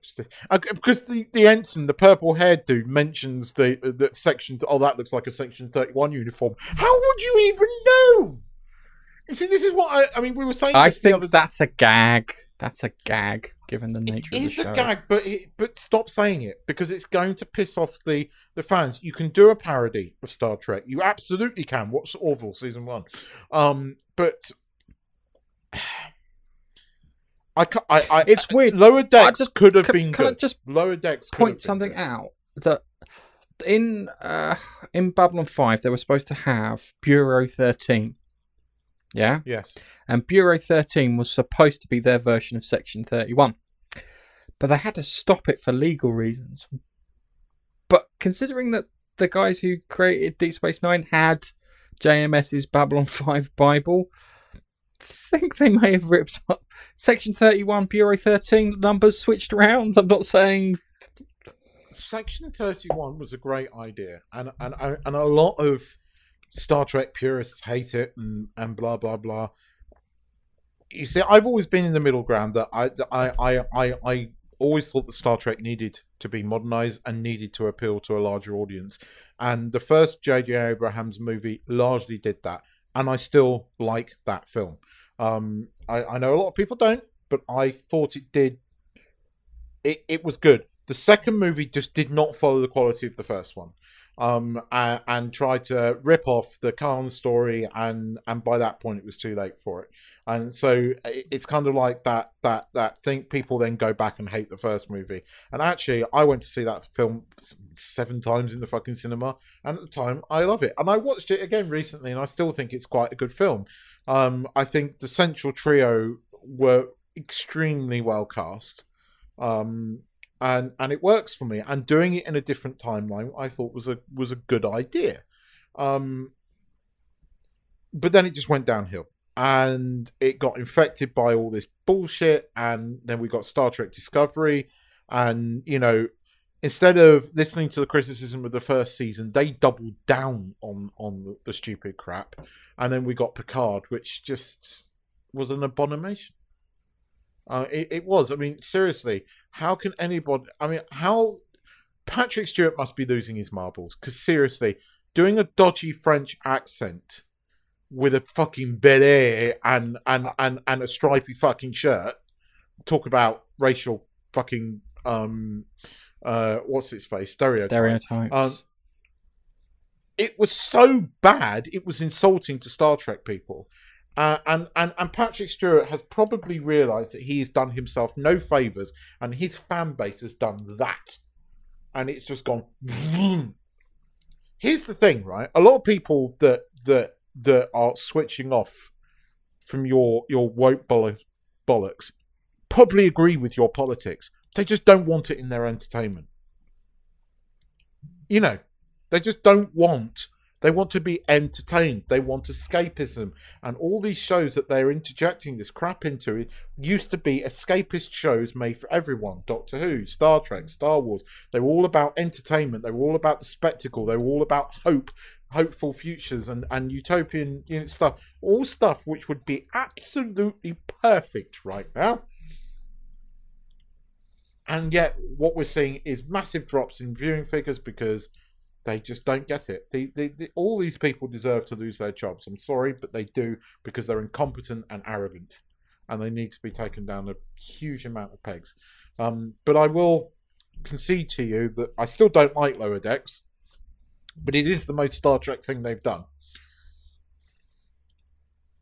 because 0.51 1.09
uh, 1.09 1.13
the, 1.13 1.27
the 1.33 1.47
ensign, 1.47 1.87
the 1.87 1.95
purple 1.95 2.35
haired 2.35 2.65
dude, 2.65 2.85
mentions 2.85 3.53
the 3.53 3.79
uh, 3.83 3.91
the 3.95 4.11
section. 4.13 4.59
Oh, 4.67 4.77
that 4.79 4.97
looks 4.97 5.11
like 5.11 5.25
a 5.25 5.31
section 5.31 5.69
thirty 5.69 5.93
one 5.93 6.11
uniform. 6.11 6.55
How 6.59 6.93
would 6.93 7.21
you 7.21 7.53
even 7.53 7.67
know? 7.85 8.39
See, 9.33 9.47
this 9.47 9.63
is 9.63 9.73
what 9.73 9.91
I. 9.91 10.17
I 10.17 10.21
mean, 10.21 10.35
we 10.35 10.45
were 10.45 10.53
saying. 10.53 10.75
I 10.75 10.89
think 10.89 11.15
other... 11.15 11.27
that's 11.27 11.61
a 11.61 11.67
gag. 11.67 12.33
That's 12.59 12.83
a 12.83 12.91
gag, 13.03 13.51
given 13.67 13.91
the 13.93 13.99
nature 13.99 14.29
it 14.31 14.37
of 14.37 14.43
the 14.43 14.49
show. 14.49 14.61
It 14.61 14.67
is 14.67 14.71
a 14.71 14.75
gag, 14.75 14.99
but 15.07 15.27
it, 15.27 15.51
but 15.57 15.75
stop 15.75 16.09
saying 16.09 16.43
it 16.43 16.61
because 16.65 16.89
it's 16.91 17.05
going 17.05 17.35
to 17.35 17.45
piss 17.45 17.77
off 17.77 17.97
the 18.05 18.29
the 18.55 18.63
fans. 18.63 18.99
You 19.01 19.11
can 19.11 19.29
do 19.29 19.49
a 19.49 19.55
parody 19.55 20.15
of 20.23 20.31
Star 20.31 20.55
Trek. 20.55 20.83
You 20.85 21.01
absolutely 21.01 21.63
can. 21.63 21.89
Watch 21.91 22.15
Orville 22.19 22.53
season 22.53 22.85
one, 22.85 23.03
um, 23.51 23.97
but 24.15 24.51
I, 27.55 27.67
I, 27.89 28.01
I, 28.11 28.23
it's 28.27 28.47
weird. 28.51 28.75
Lower 28.75 29.03
decks 29.03 29.39
just, 29.39 29.55
could 29.55 29.75
have 29.75 29.85
can, 29.85 29.93
been 29.93 30.13
can 30.13 30.25
good. 30.25 30.33
I 30.35 30.37
just 30.37 30.57
lower 30.65 30.95
decks 30.95 31.29
point 31.29 31.61
something 31.61 31.91
good. 31.91 31.99
out 31.99 32.29
that 32.55 32.83
in 33.65 34.09
uh, 34.21 34.55
in 34.93 35.11
Babylon 35.11 35.45
Five 35.45 35.81
they 35.81 35.89
were 35.89 35.97
supposed 35.97 36.27
to 36.27 36.33
have 36.33 36.93
Bureau 37.01 37.47
Thirteen. 37.47 38.15
Yeah. 39.13 39.41
Yes. 39.45 39.77
And 40.07 40.25
Bureau 40.25 40.57
Thirteen 40.57 41.17
was 41.17 41.31
supposed 41.31 41.81
to 41.83 41.87
be 41.87 41.99
their 41.99 42.17
version 42.17 42.57
of 42.57 42.65
Section 42.65 43.03
Thirty 43.03 43.33
One, 43.33 43.55
but 44.59 44.67
they 44.67 44.77
had 44.77 44.95
to 44.95 45.03
stop 45.03 45.47
it 45.47 45.61
for 45.61 45.71
legal 45.71 46.11
reasons. 46.11 46.67
But 47.87 48.07
considering 48.19 48.71
that 48.71 48.85
the 49.17 49.27
guys 49.27 49.59
who 49.59 49.77
created 49.89 50.37
Deep 50.37 50.53
Space 50.53 50.81
Nine 50.81 51.07
had 51.11 51.45
JMS's 52.01 52.65
Babylon 52.65 53.05
Five 53.07 53.55
Bible, 53.55 54.05
think 54.99 55.57
they 55.57 55.69
may 55.69 55.91
have 55.91 56.09
ripped 56.09 56.41
up 56.49 56.63
Section 56.95 57.33
31, 57.33 57.85
Bureau 57.85 58.17
13 58.17 58.79
numbers 58.79 59.19
switched 59.19 59.53
around. 59.53 59.97
I'm 59.97 60.07
not 60.07 60.25
saying. 60.25 60.79
Section 61.91 62.51
31 62.51 63.19
was 63.19 63.33
a 63.33 63.37
great 63.37 63.69
idea, 63.77 64.21
and 64.31 64.51
and 64.59 64.73
and 64.79 65.15
a 65.15 65.25
lot 65.25 65.53
of 65.59 65.83
Star 66.55 66.85
Trek 66.85 67.13
purists 67.13 67.61
hate 67.61 67.93
it, 67.93 68.13
and 68.17 68.47
and 68.55 68.75
blah 68.75 68.97
blah 68.97 69.17
blah. 69.17 69.49
You 70.91 71.07
see, 71.07 71.21
I've 71.27 71.45
always 71.45 71.65
been 71.65 71.85
in 71.85 71.93
the 71.93 71.99
middle 71.99 72.23
ground. 72.23 72.53
That 72.53 72.69
I 72.71 72.91
I 73.11 73.31
I 73.39 73.65
I, 73.73 73.93
I 74.05 74.29
always 74.59 74.89
thought 74.91 75.05
that 75.07 75.13
Star 75.13 75.37
Trek 75.37 75.59
needed 75.59 76.01
to 76.19 76.29
be 76.29 76.43
modernized 76.43 77.01
and 77.05 77.21
needed 77.23 77.53
to 77.55 77.67
appeal 77.67 77.99
to 78.01 78.17
a 78.17 78.21
larger 78.21 78.55
audience. 78.55 78.99
And 79.39 79.71
the 79.71 79.79
first 79.79 80.21
J.J. 80.21 80.53
Abrams 80.53 81.19
movie 81.19 81.61
largely 81.67 82.17
did 82.17 82.43
that. 82.43 82.61
And 82.95 83.09
I 83.09 83.15
still 83.17 83.67
like 83.79 84.15
that 84.25 84.47
film. 84.47 84.77
Um, 85.19 85.67
I, 85.89 86.03
I 86.05 86.17
know 86.19 86.35
a 86.35 86.39
lot 86.39 86.47
of 86.49 86.55
people 86.55 86.77
don't, 86.77 87.03
but 87.29 87.41
I 87.49 87.71
thought 87.71 88.15
it 88.15 88.31
did. 88.31 88.59
It 89.83 90.05
it 90.07 90.23
was 90.23 90.37
good. 90.37 90.65
The 90.85 90.93
second 90.93 91.39
movie 91.39 91.65
just 91.65 91.93
did 91.93 92.11
not 92.11 92.35
follow 92.35 92.61
the 92.61 92.67
quality 92.67 93.07
of 93.07 93.15
the 93.15 93.23
first 93.23 93.55
one, 93.55 93.71
um, 94.17 94.61
and, 94.71 95.01
and 95.07 95.33
tried 95.33 95.63
to 95.65 95.97
rip 96.03 96.23
off 96.27 96.59
the 96.61 96.71
Khan 96.71 97.09
story, 97.09 97.67
and 97.73 98.19
and 98.27 98.43
by 98.43 98.57
that 98.57 98.79
point 98.79 98.99
it 98.99 99.05
was 99.05 99.17
too 99.17 99.35
late 99.35 99.53
for 99.63 99.83
it. 99.83 99.89
And 100.25 100.55
so 100.55 100.93
it's 101.03 101.45
kind 101.45 101.67
of 101.67 101.75
like 101.75 102.03
that 102.03 102.31
that 102.43 102.67
that 102.73 103.03
thing. 103.03 103.23
People 103.23 103.57
then 103.57 103.75
go 103.75 103.93
back 103.93 104.19
and 104.19 104.29
hate 104.29 104.49
the 104.49 104.57
first 104.57 104.89
movie. 104.89 105.21
And 105.51 105.61
actually, 105.61 106.05
I 106.13 106.23
went 106.23 106.43
to 106.43 106.47
see 106.47 106.63
that 106.63 106.87
film 106.93 107.23
seven 107.75 108.21
times 108.21 108.53
in 108.53 108.59
the 108.59 108.67
fucking 108.67 108.95
cinema, 108.95 109.35
and 109.63 109.77
at 109.77 109.83
the 109.83 109.89
time 109.89 110.23
I 110.29 110.43
love 110.43 110.63
it. 110.63 110.73
And 110.77 110.89
I 110.89 110.97
watched 110.97 111.31
it 111.31 111.41
again 111.41 111.69
recently, 111.69 112.11
and 112.11 112.19
I 112.19 112.25
still 112.25 112.51
think 112.51 112.71
it's 112.71 112.85
quite 112.85 113.11
a 113.11 113.15
good 113.15 113.33
film. 113.33 113.65
Um, 114.07 114.47
I 114.55 114.63
think 114.63 114.99
the 114.99 115.07
central 115.07 115.53
trio 115.53 116.17
were 116.45 116.89
extremely 117.15 118.01
well 118.01 118.25
cast, 118.25 118.83
um, 119.37 119.99
and 120.43 120.71
and 120.77 120.91
it 120.91 121.01
works 121.01 121.33
for 121.33 121.45
me. 121.45 121.61
And 121.65 121.85
doing 121.85 122.15
it 122.15 122.27
in 122.27 122.35
a 122.35 122.41
different 122.41 122.77
timeline, 122.77 123.31
I 123.37 123.47
thought 123.47 123.73
was 123.73 123.87
a 123.87 123.99
was 124.13 124.31
a 124.31 124.35
good 124.35 124.65
idea. 124.65 125.21
Um, 125.75 126.31
but 127.93 128.11
then 128.11 128.25
it 128.25 128.35
just 128.35 128.49
went 128.49 128.65
downhill, 128.65 129.07
and 129.37 130.11
it 130.19 130.39
got 130.39 130.57
infected 130.57 131.15
by 131.15 131.33
all 131.33 131.49
this 131.49 131.67
bullshit. 131.85 132.51
And 132.55 132.99
then 133.05 133.19
we 133.19 133.27
got 133.27 133.45
Star 133.45 133.69
Trek 133.69 133.91
Discovery, 133.91 134.67
and 135.09 135.63
you 135.65 135.79
know 135.79 136.07
instead 136.61 136.97
of 136.97 137.29
listening 137.33 137.67
to 137.67 137.81
the 137.81 137.85
criticism 137.85 138.45
of 138.45 138.51
the 138.51 138.59
first 138.59 138.95
season, 138.97 139.31
they 139.31 139.51
doubled 139.51 139.95
down 140.05 140.55
on 140.61 140.91
on 140.97 141.23
the, 141.23 141.37
the, 141.43 141.53
stupid 141.53 141.97
crap 141.97 142.37
and 142.77 142.91
then 142.91 143.03
we 143.03 143.13
got 143.13 143.35
Picard, 143.35 143.83
which 143.89 144.23
just 144.23 144.87
was 145.33 145.51
an 145.51 145.63
abomination. 145.63 146.35
Uh, 147.47 147.65
it, 147.71 147.87
it 147.91 148.05
was. 148.05 148.31
I 148.31 148.35
mean, 148.35 148.61
seriously, 148.61 149.25
how 149.51 149.75
can 149.75 149.93
anybody? 149.99 150.45
I 150.59 150.67
mean, 150.67 150.81
how 150.91 151.39
Patrick 152.05 152.47
Stewart 152.47 152.77
must 152.77 152.95
be 152.95 153.05
losing 153.05 153.35
his 153.35 153.51
marbles 153.51 153.95
because 153.95 154.19
seriously, 154.19 154.77
doing 155.13 155.37
a 155.37 155.43
dodgy 155.43 155.91
French 155.91 156.37
accent 156.45 157.23
with 157.91 158.15
a 158.15 158.21
fucking 158.21 158.77
beret 158.77 159.59
and 159.63 159.97
and 160.07 160.27
and 160.39 160.59
and 160.65 160.81
a 160.81 160.87
stripy 160.87 161.33
fucking 161.33 161.73
shirt. 161.73 162.15
Talk 162.85 163.05
about 163.05 163.43
racial 163.59 164.05
fucking 164.33 164.81
um 165.05 165.65
uh 166.25 166.57
what's 166.65 166.91
its 166.91 167.05
face 167.05 167.31
stereotype. 167.31 167.69
Stereotypes. 167.69 168.33
Um, 168.33 168.53
it 170.17 170.37
was 170.39 170.51
so 170.51 171.07
bad 171.21 171.67
it 171.71 171.85
was 171.85 172.01
insulting 172.01 172.59
to 172.59 172.69
Star 172.69 172.97
Trek 172.97 173.25
people. 173.25 173.67
Uh, 174.15 174.37
and, 174.45 174.67
and 174.75 174.93
and 174.97 175.11
Patrick 175.11 175.49
Stewart 175.49 175.89
has 175.89 176.01
probably 176.03 176.59
realised 176.59 177.13
that 177.13 177.23
he's 177.23 177.49
done 177.49 177.71
himself 177.71 178.15
no 178.15 178.39
favours, 178.39 178.93
and 179.19 179.35
his 179.35 179.57
fan 179.57 179.93
base 179.93 180.21
has 180.21 180.35
done 180.35 180.77
that, 180.77 181.17
and 181.95 182.09
it's 182.09 182.25
just 182.25 182.45
gone. 182.45 182.65
vroom. 182.81 183.55
Here's 184.57 184.85
the 184.85 184.93
thing, 184.93 185.25
right? 185.25 185.49
A 185.55 185.59
lot 185.59 185.75
of 185.75 185.83
people 185.83 186.35
that 186.39 186.61
that 186.85 187.15
that 187.41 187.69
are 187.73 187.95
switching 187.95 188.53
off 188.53 188.91
from 189.65 189.85
your 189.85 190.23
your 190.29 190.47
woke 190.47 190.87
boll- 190.87 191.17
bollocks 191.67 192.11
probably 192.69 193.07
agree 193.07 193.37
with 193.37 193.57
your 193.57 193.69
politics. 193.69 194.29
They 194.55 194.63
just 194.63 194.85
don't 194.85 195.05
want 195.05 195.31
it 195.31 195.39
in 195.39 195.49
their 195.49 195.65
entertainment. 195.65 196.27
You 198.29 198.39
know, 198.39 198.59
they 199.09 199.19
just 199.19 199.43
don't 199.43 199.73
want. 199.73 200.27
They 200.63 200.71
want 200.71 200.91
to 200.91 201.01
be 201.01 201.19
entertained. 201.27 202.03
They 202.07 202.21
want 202.21 202.45
escapism. 202.45 203.33
And 203.61 203.75
all 203.75 203.99
these 203.99 204.17
shows 204.17 204.55
that 204.55 204.69
they're 204.69 204.89
interjecting 204.89 205.57
this 205.57 205.69
crap 205.69 206.05
into 206.05 206.45
used 206.77 207.11
to 207.11 207.17
be 207.17 207.41
escapist 207.41 208.13
shows 208.13 208.55
made 208.55 208.79
for 208.79 208.91
everyone. 208.91 209.43
Doctor 209.45 209.77
Who, 209.77 210.05
Star 210.05 210.39
Trek, 210.39 210.69
Star 210.69 211.01
Wars. 211.01 211.25
They 211.51 211.59
were 211.59 211.69
all 211.69 211.83
about 211.83 212.13
entertainment. 212.15 212.81
They 212.81 212.91
were 212.91 213.05
all 213.05 213.15
about 213.15 213.41
the 213.41 213.45
spectacle. 213.45 214.05
They 214.05 214.15
were 214.15 214.23
all 214.23 214.41
about 214.41 214.73
hope, 214.85 215.11
hopeful 215.51 215.91
futures 215.91 216.47
and, 216.47 216.63
and 216.71 216.93
utopian 216.93 217.65
you 217.67 217.81
know, 217.81 217.85
stuff. 217.85 218.21
All 218.41 218.63
stuff 218.63 219.01
which 219.03 219.27
would 219.27 219.43
be 219.43 219.67
absolutely 219.73 220.77
perfect 220.87 221.65
right 221.65 221.87
now. 221.93 222.23
And 224.65 224.93
yet, 224.93 225.17
what 225.35 225.57
we're 225.57 225.65
seeing 225.65 225.99
is 226.05 226.23
massive 226.25 226.67
drops 226.67 227.01
in 227.01 227.13
viewing 227.13 227.45
figures 227.45 227.79
because 227.79 228.29
they 228.85 228.99
just 228.99 229.25
don't 229.25 229.47
get 229.47 229.69
it. 229.69 229.89
The, 229.91 230.11
the, 230.15 230.27
the, 230.37 230.49
all 230.55 230.77
these 230.77 230.97
people 230.97 231.27
deserve 231.27 231.65
to 231.67 231.75
lose 231.75 231.97
their 231.97 232.11
jobs. 232.11 232.47
I'm 232.47 232.57
sorry, 232.57 232.93
but 232.93 233.13
they 233.13 233.23
do 233.25 233.57
because 233.83 234.07
they're 234.07 234.19
incompetent 234.21 234.85
and 234.89 235.01
arrogant, 235.07 235.61
and 236.09 236.21
they 236.21 236.29
need 236.29 236.51
to 236.51 236.61
be 236.61 236.71
taken 236.71 237.05
down 237.05 237.29
a 237.29 237.35
huge 237.59 238.05
amount 238.05 238.33
of 238.33 238.43
pegs. 238.43 238.75
Um, 239.19 239.53
but 239.65 239.77
I 239.77 239.87
will 239.87 240.31
concede 240.83 241.29
to 241.29 241.43
you 241.43 241.69
that 241.77 241.93
I 241.97 242.05
still 242.05 242.29
don't 242.29 242.55
like 242.55 242.77
Lower 242.77 242.99
Decks, 242.99 243.43
but 244.43 244.55
it 244.55 244.67
is 244.67 244.85
the 244.85 244.93
most 244.93 245.13
Star 245.13 245.39
Trek 245.39 245.63
thing 245.63 245.83
they've 245.83 246.01
done. 246.03 246.25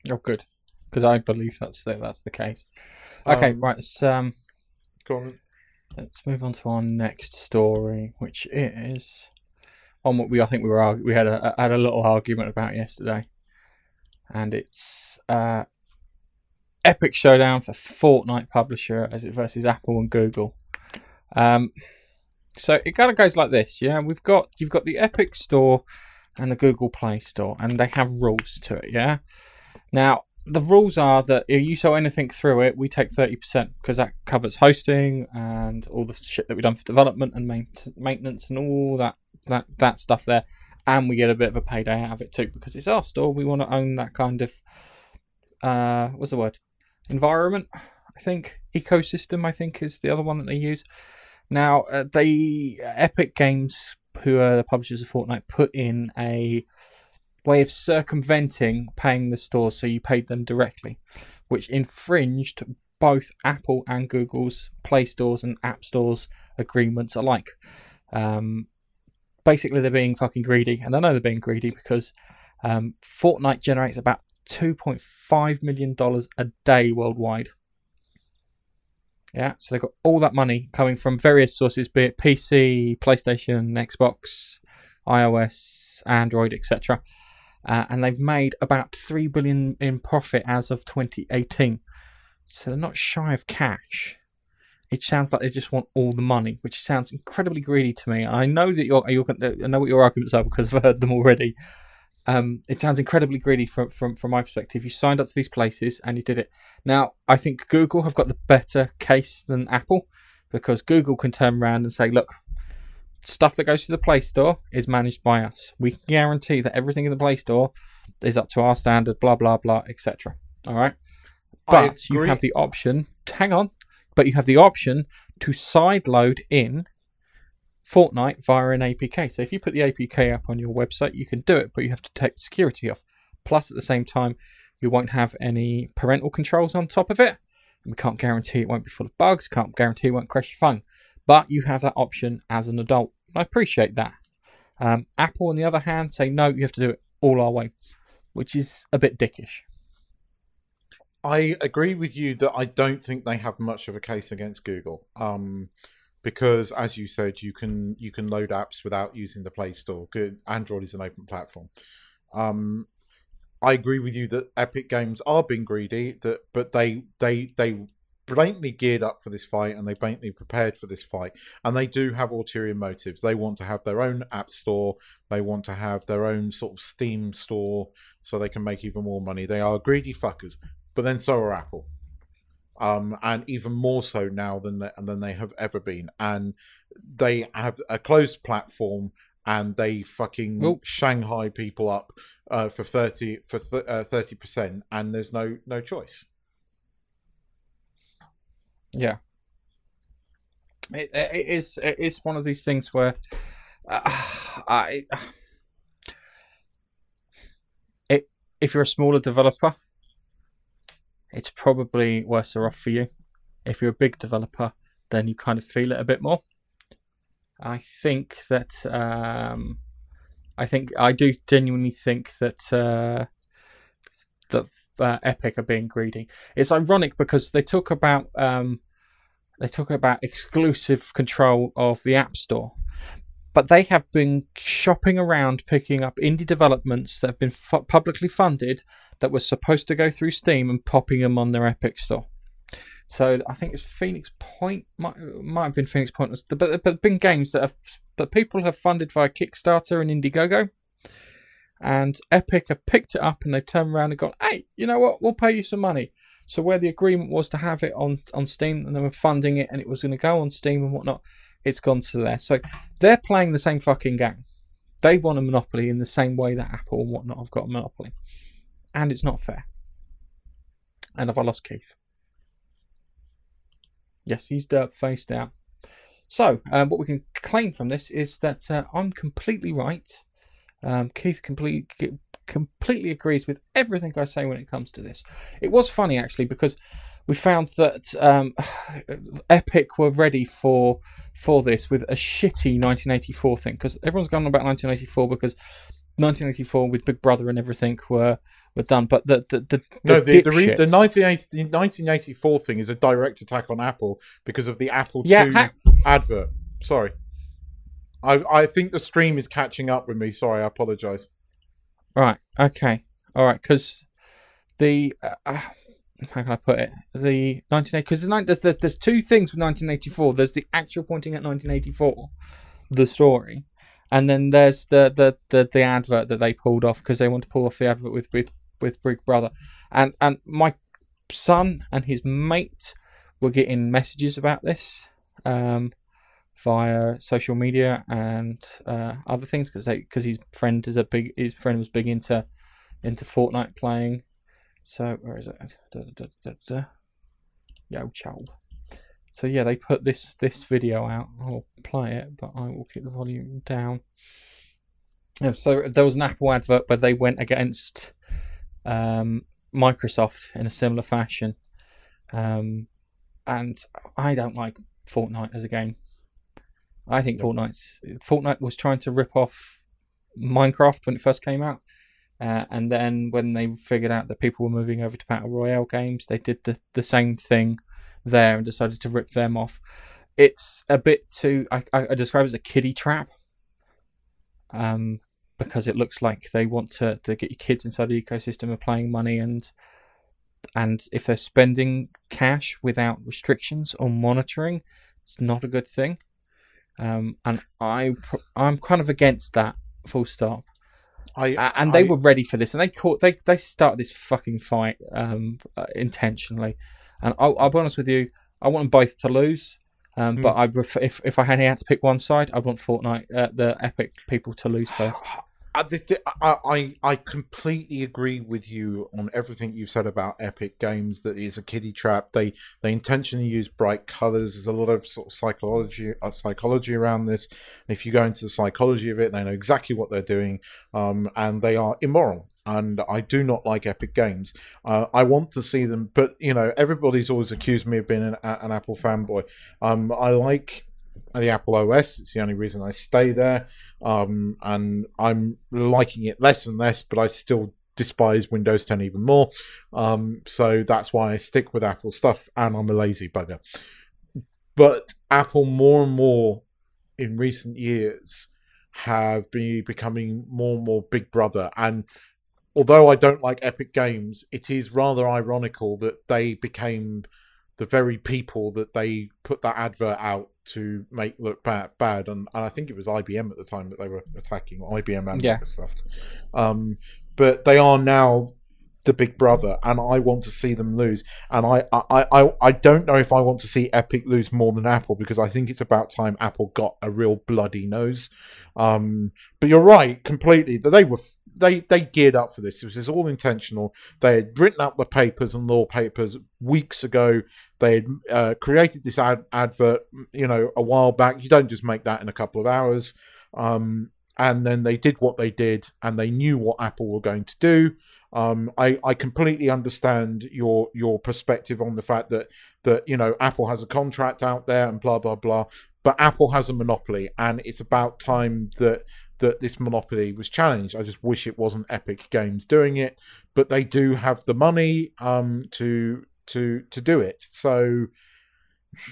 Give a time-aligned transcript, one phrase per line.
[0.09, 0.45] oh, good,
[0.89, 2.65] because I believe that's the, that's the case.
[3.27, 3.75] Okay, Um, right.
[3.75, 4.33] Let's um,
[5.05, 5.35] Go on.
[5.97, 9.29] let's move on to our next story, which is
[10.03, 12.75] on what we I think we were we had a had a little argument about
[12.75, 13.27] yesterday,
[14.33, 15.65] and it's uh,
[16.83, 20.55] epic showdown for Fortnite publisher as it versus Apple and Google.
[21.35, 21.71] Um,
[22.57, 23.99] so it kind of goes like this, yeah.
[24.03, 25.83] We've got you've got the Epic Store
[26.37, 29.19] and the Google Play Store, and they have rules to it, yeah.
[29.93, 33.71] Now the rules are that if you sell anything through it, we take thirty percent
[33.81, 37.67] because that covers hosting and all the shit that we've done for development and main-
[37.95, 39.15] maintenance and all that
[39.47, 40.43] that that stuff there,
[40.87, 43.03] and we get a bit of a payday out of it too because it's our
[43.03, 43.33] store.
[43.33, 44.51] We want to own that kind of
[45.63, 46.57] uh, what's the word?
[47.09, 48.59] Environment, I think.
[48.75, 50.83] Ecosystem, I think, is the other one that they use.
[51.49, 56.65] Now, uh, they Epic Games, who are the publishers of Fortnite, put in a
[57.45, 60.99] way of circumventing paying the store so you paid them directly,
[61.47, 62.63] which infringed
[62.99, 66.27] both Apple and Google's Play Stores and App Stores
[66.57, 67.49] agreements alike.
[68.13, 68.67] Um,
[69.43, 72.13] basically, they're being fucking greedy, and I know they're being greedy because
[72.63, 75.95] um, Fortnite generates about $2.5 million
[76.37, 77.49] a day worldwide.
[79.33, 83.77] Yeah, so they've got all that money coming from various sources, be it PC, PlayStation,
[83.77, 84.59] Xbox,
[85.07, 87.01] iOS, Android, etc.
[87.63, 91.79] Uh, and they've made about three billion in profit as of 2018.
[92.45, 94.17] So they're not shy of cash.
[94.91, 98.25] It sounds like they just want all the money, which sounds incredibly greedy to me.
[98.25, 101.13] I know that you're, you're I know what your arguments are because I've heard them
[101.13, 101.55] already.
[102.27, 104.83] Um, it sounds incredibly greedy from, from from my perspective.
[104.83, 106.51] You signed up to these places and you did it.
[106.85, 110.07] Now, I think Google have got the better case than Apple
[110.51, 112.33] because Google can turn around and say, look,
[113.21, 115.73] stuff that goes to the Play Store is managed by us.
[115.79, 117.71] We can guarantee that everything in the Play Store
[118.21, 120.35] is up to our standard, blah, blah, blah, etc.
[120.67, 120.93] All right.
[121.67, 123.71] But you have the option, hang on,
[124.15, 125.05] but you have the option
[125.39, 126.85] to sideload in
[127.85, 129.31] Fortnite via an APK.
[129.31, 131.83] So if you put the APK up on your website, you can do it, but
[131.83, 133.03] you have to take security off.
[133.43, 134.35] Plus, at the same time,
[134.79, 137.37] you won't have any parental controls on top of it.
[137.85, 140.69] We can't guarantee it won't be full of bugs, can't guarantee it won't crash your
[140.69, 140.83] phone.
[141.25, 143.11] But you have that option as an adult.
[143.35, 144.13] I appreciate that.
[144.79, 147.51] Um, Apple, on the other hand, say no, you have to do it all our
[147.51, 147.71] way,
[148.33, 149.61] which is a bit dickish.
[151.23, 154.63] I agree with you that I don't think they have much of a case against
[154.63, 155.05] Google.
[155.15, 155.69] Um,
[156.23, 160.07] because as you said, you can you can load apps without using the Play Store.
[160.11, 161.69] Good Android is an open platform.
[162.33, 162.87] Um,
[163.61, 167.87] I agree with you that Epic Games are being greedy, that but they they they
[168.27, 171.33] blatantly geared up for this fight and they blatantly prepared for this fight
[171.65, 174.95] and they do have ulterior motives they want to have their own app store
[175.29, 177.89] they want to have their own sort of steam store
[178.21, 180.55] so they can make even more money they are greedy fuckers
[180.95, 181.85] but then so are apple
[182.79, 186.53] um, and even more so now than they, than they have ever been and
[187.15, 189.11] they have a closed platform
[189.45, 190.79] and they fucking Oh.
[190.83, 192.13] shanghai people up
[192.49, 196.25] uh, for 30 for uh, 30% and there's no no choice
[198.93, 199.17] Yeah.
[200.93, 203.13] It, it is it is one of these things where
[203.87, 204.01] uh,
[204.67, 205.05] I
[208.09, 208.29] it
[208.59, 209.75] if you're a smaller developer,
[211.33, 213.07] it's probably worse off for you.
[213.65, 214.73] If you're a big developer,
[215.09, 216.41] then you kind of feel it a bit more.
[217.59, 219.77] I think that um,
[220.57, 223.25] I think I do genuinely think that uh,
[224.49, 224.65] that
[224.99, 226.27] uh, Epic are being greedy.
[226.55, 228.79] It's ironic because they talk about um,
[229.59, 232.73] they talk about exclusive control of the App Store,
[233.53, 238.27] but they have been shopping around picking up indie developments that have been fu- publicly
[238.27, 238.81] funded
[239.21, 242.27] that were supposed to go through Steam and popping them on their Epic Store.
[243.07, 247.01] So I think it's Phoenix Point might might have been Phoenix Point, but but but
[247.01, 247.75] been games that have
[248.17, 250.69] that people have funded via Kickstarter and Indiegogo,
[251.81, 254.99] and Epic have picked it up and they've turned around and gone, hey, you know
[254.99, 255.21] what?
[255.21, 256.11] We'll pay you some money.
[256.47, 259.57] So where the agreement was to have it on on Steam and they were funding
[259.57, 261.21] it and it was going to go on Steam and whatnot,
[261.63, 262.39] it's gone to there.
[262.39, 262.59] So
[262.99, 264.45] they're playing the same fucking game.
[265.01, 267.67] They want a monopoly in the same way that Apple and whatnot have got a
[267.67, 268.13] monopoly,
[268.93, 269.65] and it's not fair.
[271.17, 271.95] And have I lost Keith?
[274.25, 275.51] Yes, he's derp faced now.
[276.27, 280.09] So, um, what we can claim from this is that uh, I'm completely right.
[280.83, 281.93] Um, Keith complete,
[282.47, 285.23] completely agrees with everything I say when it comes to this.
[285.61, 286.77] It was funny actually because
[287.27, 288.53] we found that um,
[289.49, 290.99] Epic were ready for
[291.33, 295.55] for this with a shitty 1984 thing because everyone's gone on about 1984 because
[296.17, 298.37] 1984 with Big Brother and everything were
[298.75, 302.59] were done, but the the the, No, the, the, dipshits- re- the, 1980, the 1984
[302.59, 305.71] thing is a direct attack on Apple because of the Apple Yeah, II ha-
[306.05, 306.49] advert.
[306.81, 307.11] Sorry.
[308.23, 310.31] I, I think the stream is catching up with me.
[310.31, 311.27] Sorry, I apologize.
[312.15, 312.37] Right.
[312.59, 313.03] Okay.
[313.35, 313.59] All right.
[313.61, 314.05] Because
[314.77, 315.53] the uh, uh,
[316.31, 316.91] how can I put it?
[317.13, 320.33] The 1980 because the, nine- there's, there's there's two things with 1984.
[320.35, 322.29] There's the actual pointing at 1984,
[322.91, 323.65] the story,
[324.11, 327.43] and then there's the the the, the advert that they pulled off because they want
[327.43, 329.51] to pull off the advert with with with Big Brother,
[329.91, 330.73] and and my
[331.31, 332.93] son and his mate
[333.39, 335.07] were getting messages about this.
[335.45, 335.93] Um,
[336.63, 341.31] via social media and uh, other things because they because his friend is a big
[341.37, 342.45] his friend was big into
[343.03, 344.23] into Fortnite playing.
[344.83, 345.55] So where is it?
[345.91, 346.83] Da, da, da, da, da.
[347.89, 348.11] Yo.
[349.31, 351.27] So yeah, they put this this video out.
[351.39, 354.01] I'll play it, but I will keep the volume down.
[355.39, 358.11] Yeah, so there was an Apple advert where they went against
[358.85, 361.55] um, Microsoft in a similar fashion,
[362.33, 362.87] um,
[363.47, 363.77] and
[364.17, 364.77] I don't like
[365.07, 365.95] Fortnite as a game.
[367.07, 367.41] I think.
[367.41, 369.79] Fortnite's Fortnite was trying to rip off
[370.37, 371.81] Minecraft when it first came out,
[372.39, 375.85] uh, and then when they figured out that people were moving over to battle royale
[375.85, 377.79] games, they did the the same thing
[378.25, 379.79] there and decided to rip them off.
[380.37, 381.67] It's a bit too.
[381.71, 383.29] I, I, describe it as a kiddie trap,
[384.71, 385.19] um,
[385.57, 388.79] because it looks like they want to, to get your kids inside the ecosystem of
[388.79, 389.71] playing money and
[390.75, 394.83] and if they're spending cash without restrictions or monitoring,
[395.23, 396.19] it's not a good thing.
[396.99, 398.11] Um, and I
[398.55, 399.75] I'm kind of against that.
[400.07, 400.65] Full stop.
[401.35, 403.99] I A- and they I- were ready for this, and they caught they they started
[403.99, 406.77] this fucking fight um, uh, intentionally.
[407.21, 408.29] And I'll, I'll be honest with you,
[408.61, 409.77] I want them both to lose.
[410.17, 413.33] Um, But I prefer, if if I had to pick one side, I'd want Fortnite,
[413.33, 415.23] uh, the Epic people to lose first.
[415.73, 415.83] I,
[416.41, 421.21] I, I I completely agree with you on everything you've said about Epic Games.
[421.21, 422.33] That it's a kiddie trap.
[422.33, 422.51] They
[422.81, 424.55] they intentionally use bright colors.
[424.55, 427.47] There's a lot of sort of psychology uh, psychology around this.
[427.87, 430.59] If you go into the psychology of it, they know exactly what they're doing,
[430.93, 432.49] um, and they are immoral.
[432.65, 434.53] And I do not like Epic Games.
[434.85, 438.23] Uh, I want to see them, but you know, everybody's always accused me of being
[438.23, 439.43] an, an Apple fanboy.
[439.81, 440.85] Um, I like
[441.33, 442.19] the Apple OS.
[442.19, 443.67] It's the only reason I stay there
[444.03, 449.21] um, and I'm liking it less and less, but I still despise Windows 10 even
[449.21, 449.51] more.
[449.93, 453.59] Um, so that's why I stick with Apple stuff, and I'm a lazy bugger.
[454.75, 456.63] But Apple more and more
[457.17, 458.47] in recent years
[458.93, 462.05] have been becoming more and more Big Brother, and
[462.75, 467.23] although I don't like Epic Games, it is rather ironical that they became
[467.77, 471.89] the very people that they put that advert out to make look bad.
[471.97, 472.27] bad.
[472.27, 475.31] And, and I think it was IBM at the time that they were attacking IBM
[475.31, 475.57] and Yeah.
[475.57, 476.01] Microsoft.
[476.53, 476.97] Um,
[477.35, 478.53] but they are now
[479.03, 481.23] the big brother, and I want to see them lose.
[481.49, 484.71] And I, I, I, I don't know if I want to see Epic lose more
[484.73, 488.29] than Apple because I think it's about time Apple got a real bloody nose.
[488.75, 490.77] Um, but you're right completely.
[490.77, 491.17] That they were
[491.61, 492.83] they they geared up for this.
[492.83, 493.93] It was all intentional.
[494.19, 497.41] They had written up the papers and law papers weeks ago.
[497.79, 500.01] They had uh, created this ad- advert,
[500.33, 501.43] you know, a while back.
[501.43, 503.13] You don't just make that in a couple of hours.
[503.53, 507.45] Um, and then they did what they did, and they knew what Apple were going
[507.45, 507.95] to do.
[508.33, 512.47] Um, I, I completely understand your your perspective on the fact that
[512.83, 515.65] that you know Apple has a contract out there and blah blah blah,
[516.03, 519.03] but Apple has a monopoly, and it's about time that
[519.41, 520.95] that this monopoly was challenged.
[520.95, 523.19] I just wish it wasn't Epic Games doing it,
[523.53, 527.45] but they do have the money um, to to to do it.
[527.49, 528.07] So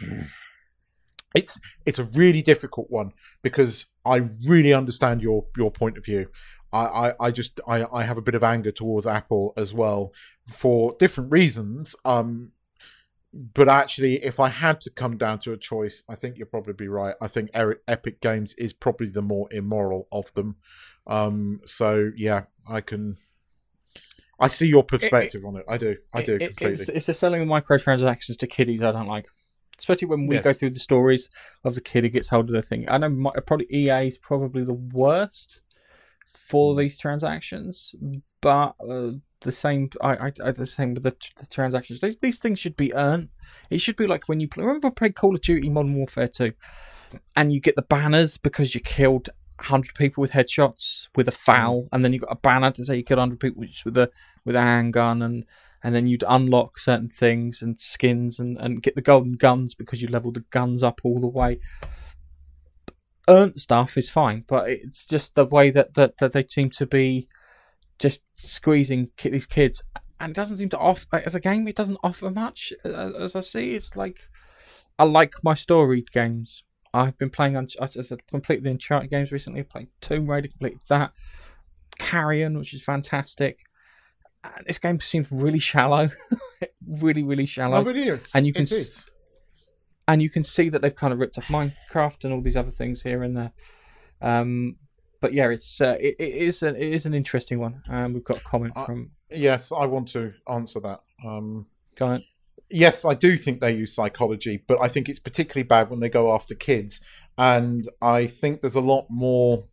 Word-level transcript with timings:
it's 1.35 1.59
it's 1.85 1.99
a 1.99 2.05
really 2.05 2.41
difficult 2.41 2.89
one 2.89 3.11
because 3.41 3.87
I 4.05 4.23
really 4.45 4.73
understand 4.73 5.21
your 5.21 5.45
your 5.57 5.71
point 5.71 5.97
of 5.97 6.05
view. 6.05 6.27
I, 6.71 6.85
I, 6.85 7.13
I 7.19 7.31
just 7.31 7.59
I, 7.67 7.85
I 7.91 8.03
have 8.03 8.17
a 8.17 8.21
bit 8.21 8.35
of 8.35 8.43
anger 8.43 8.71
towards 8.71 9.07
Apple 9.07 9.53
as 9.57 9.73
well 9.73 10.13
for 10.47 10.95
different 10.99 11.31
reasons. 11.31 11.95
Um, 12.05 12.51
but 13.33 13.69
actually, 13.69 14.23
if 14.23 14.39
I 14.39 14.49
had 14.49 14.81
to 14.81 14.89
come 14.89 15.17
down 15.17 15.39
to 15.39 15.53
a 15.53 15.57
choice, 15.57 16.03
I 16.09 16.15
think 16.15 16.37
you'll 16.37 16.47
probably 16.47 16.73
be 16.73 16.87
right. 16.87 17.15
I 17.21 17.27
think 17.27 17.51
Epic 17.53 18.21
Games 18.21 18.55
is 18.57 18.73
probably 18.73 19.09
the 19.09 19.21
more 19.21 19.47
immoral 19.51 20.07
of 20.11 20.33
them. 20.33 20.55
Um, 21.05 21.61
so 21.65 22.11
yeah, 22.15 22.43
I 22.67 22.81
can. 22.81 23.17
I 24.39 24.47
see 24.47 24.67
your 24.67 24.83
perspective 24.83 25.43
it, 25.43 25.47
on 25.47 25.57
it. 25.57 25.65
I 25.67 25.77
do. 25.77 25.97
I 26.13 26.23
do 26.23 26.35
it, 26.35 26.39
completely. 26.39 26.81
It's, 26.81 26.89
it's 26.89 27.05
the 27.05 27.13
selling 27.13 27.41
of 27.41 27.47
microtransactions 27.47 28.37
to 28.37 28.47
kiddies 28.47 28.81
I 28.81 28.91
don't 28.91 29.07
like, 29.07 29.27
especially 29.77 30.07
when 30.07 30.25
we 30.25 30.35
yes. 30.35 30.43
go 30.43 30.53
through 30.53 30.71
the 30.71 30.79
stories 30.79 31.29
of 31.63 31.75
the 31.75 31.81
kid 31.81 32.05
who 32.05 32.09
gets 32.09 32.29
hold 32.29 32.45
of 32.45 32.53
the 32.53 32.63
thing. 32.63 32.89
I 32.89 32.97
know 32.97 33.31
probably 33.45 33.67
EA 33.69 34.07
is 34.07 34.17
probably 34.17 34.63
the 34.63 34.73
worst 34.73 35.61
for 36.25 36.75
these 36.75 36.97
transactions, 36.97 37.93
but 38.41 38.75
uh, 38.89 39.11
the 39.41 39.51
same. 39.51 39.89
I, 40.01 40.31
I, 40.43 40.51
the 40.51 40.65
same 40.65 40.93
with 40.93 41.03
the, 41.03 41.15
the 41.37 41.47
transactions. 41.47 42.01
These, 42.01 42.17
these 42.17 42.37
things 42.37 42.59
should 42.59 42.77
be 42.77 42.93
earned. 42.93 43.29
It 43.69 43.81
should 43.81 43.95
be 43.95 44.07
like 44.07 44.27
when 44.27 44.39
you 44.39 44.47
play. 44.47 44.63
Remember, 44.63 44.87
I 44.87 44.91
played 44.91 45.15
Call 45.15 45.35
of 45.35 45.41
Duty 45.41 45.69
Modern 45.69 45.95
Warfare 45.95 46.27
2, 46.27 46.51
and 47.35 47.53
you 47.53 47.59
get 47.59 47.75
the 47.75 47.81
banners 47.83 48.37
because 48.37 48.75
you 48.75 48.81
killed 48.81 49.29
100 49.57 49.95
people 49.95 50.21
with 50.21 50.31
headshots 50.31 51.07
with 51.15 51.27
a 51.27 51.31
foul, 51.31 51.83
mm. 51.83 51.89
and 51.91 52.03
then 52.03 52.13
you 52.13 52.19
got 52.19 52.31
a 52.31 52.35
banner 52.35 52.71
to 52.71 52.85
say 52.85 52.97
you 52.97 53.03
killed 53.03 53.19
100 53.19 53.39
people 53.39 53.63
with 53.85 53.97
a 53.97 54.09
with 54.45 54.55
a 54.55 54.61
handgun, 54.61 55.21
and 55.21 55.45
and 55.83 55.95
then 55.95 56.07
you'd 56.07 56.25
unlock 56.27 56.77
certain 56.77 57.07
things 57.07 57.61
and 57.61 57.79
skins 57.79 58.39
and, 58.39 58.57
and 58.57 58.83
get 58.83 58.95
the 58.95 59.01
golden 59.01 59.33
guns 59.33 59.73
because 59.75 60.01
you 60.01 60.09
leveled 60.09 60.33
the 60.33 60.43
guns 60.51 60.83
up 60.83 60.99
all 61.05 61.21
the 61.21 61.27
way 61.27 61.59
earned 63.29 63.61
stuff 63.61 63.97
is 63.97 64.09
fine, 64.09 64.43
but 64.47 64.69
it's 64.69 65.05
just 65.05 65.35
the 65.35 65.45
way 65.45 65.69
that, 65.69 65.93
that, 65.93 66.17
that 66.17 66.33
they 66.33 66.43
seem 66.45 66.69
to 66.71 66.85
be 66.85 67.27
just 67.99 68.23
squeezing 68.35 69.11
these 69.21 69.45
kids, 69.45 69.83
and 70.19 70.31
it 70.31 70.35
doesn't 70.35 70.57
seem 70.57 70.69
to 70.69 70.77
offer 70.77 71.21
as 71.25 71.35
a 71.35 71.39
game. 71.39 71.67
It 71.67 71.75
doesn't 71.75 71.99
offer 72.03 72.29
much, 72.29 72.73
as 72.83 73.35
I 73.35 73.41
see. 73.41 73.73
It's 73.75 73.95
like 73.95 74.19
I 74.97 75.03
like 75.03 75.33
my 75.43 75.53
storied 75.53 76.11
games. 76.11 76.63
I've 76.93 77.17
been 77.17 77.29
playing 77.29 77.55
on 77.55 77.67
as 77.79 77.95
I 77.95 78.01
said, 78.01 78.25
completed 78.27 78.63
the 78.63 78.71
Uncharted 78.71 79.11
games 79.11 79.31
recently. 79.31 79.63
Played 79.63 79.89
Tomb 80.01 80.27
Raider, 80.27 80.47
completed 80.47 80.81
that. 80.89 81.11
Carrion, 81.99 82.57
which 82.57 82.73
is 82.73 82.81
fantastic. 82.81 83.65
And 84.43 84.65
this 84.65 84.79
game 84.79 84.99
seems 84.99 85.31
really 85.31 85.59
shallow, 85.59 86.09
really, 86.87 87.23
really 87.23 87.45
shallow. 87.45 87.85
Oh, 87.85 87.89
it 87.89 87.97
is. 87.97 88.31
And 88.33 88.47
you 88.47 88.53
can 88.53 88.63
it 88.63 88.71
is 88.71 89.11
and 90.09 90.23
you 90.23 90.29
can 90.29 90.43
see 90.43 90.69
that 90.69 90.81
they've 90.81 90.95
kind 90.95 91.13
of 91.13 91.19
ripped 91.19 91.37
off 91.37 91.45
Minecraft 91.49 92.23
and 92.23 92.33
all 92.33 92.41
these 92.41 92.57
other 92.57 92.71
things 92.71 93.03
here 93.03 93.21
and 93.21 93.37
there. 93.37 93.51
Um, 94.19 94.77
but 95.21 95.33
yeah, 95.33 95.49
it's 95.49 95.81
uh, 95.81 95.97
it, 95.99 96.15
it 96.19 96.33
is 96.35 96.63
an, 96.63 96.75
it 96.75 96.93
is 96.93 97.05
an 97.05 97.13
interesting 97.13 97.59
one. 97.59 97.81
Um, 97.89 98.13
we've 98.13 98.23
got 98.23 98.37
a 98.37 98.43
comment 98.43 98.73
from. 98.85 99.11
Yes, 99.29 99.71
I 99.71 99.85
want 99.85 100.07
to 100.09 100.33
answer 100.47 100.79
that. 100.79 101.01
Um, 101.25 101.67
Go 101.95 102.07
on. 102.07 102.23
Yes, 102.69 103.03
I 103.03 103.15
do 103.15 103.35
think 103.35 103.59
they 103.59 103.75
use 103.75 103.93
psychology, 103.93 104.63
but 104.67 104.79
I 104.81 104.87
think 104.87 105.09
it's 105.09 105.19
particularly 105.19 105.67
bad 105.67 105.89
when 105.89 105.99
they 105.99 106.09
go 106.09 106.33
after 106.33 106.53
kids. 106.53 107.01
And 107.37 107.87
I 108.01 108.27
think 108.27 108.61
there's 108.61 108.75
a 108.75 108.81
lot 108.81 109.07
more. 109.09 109.65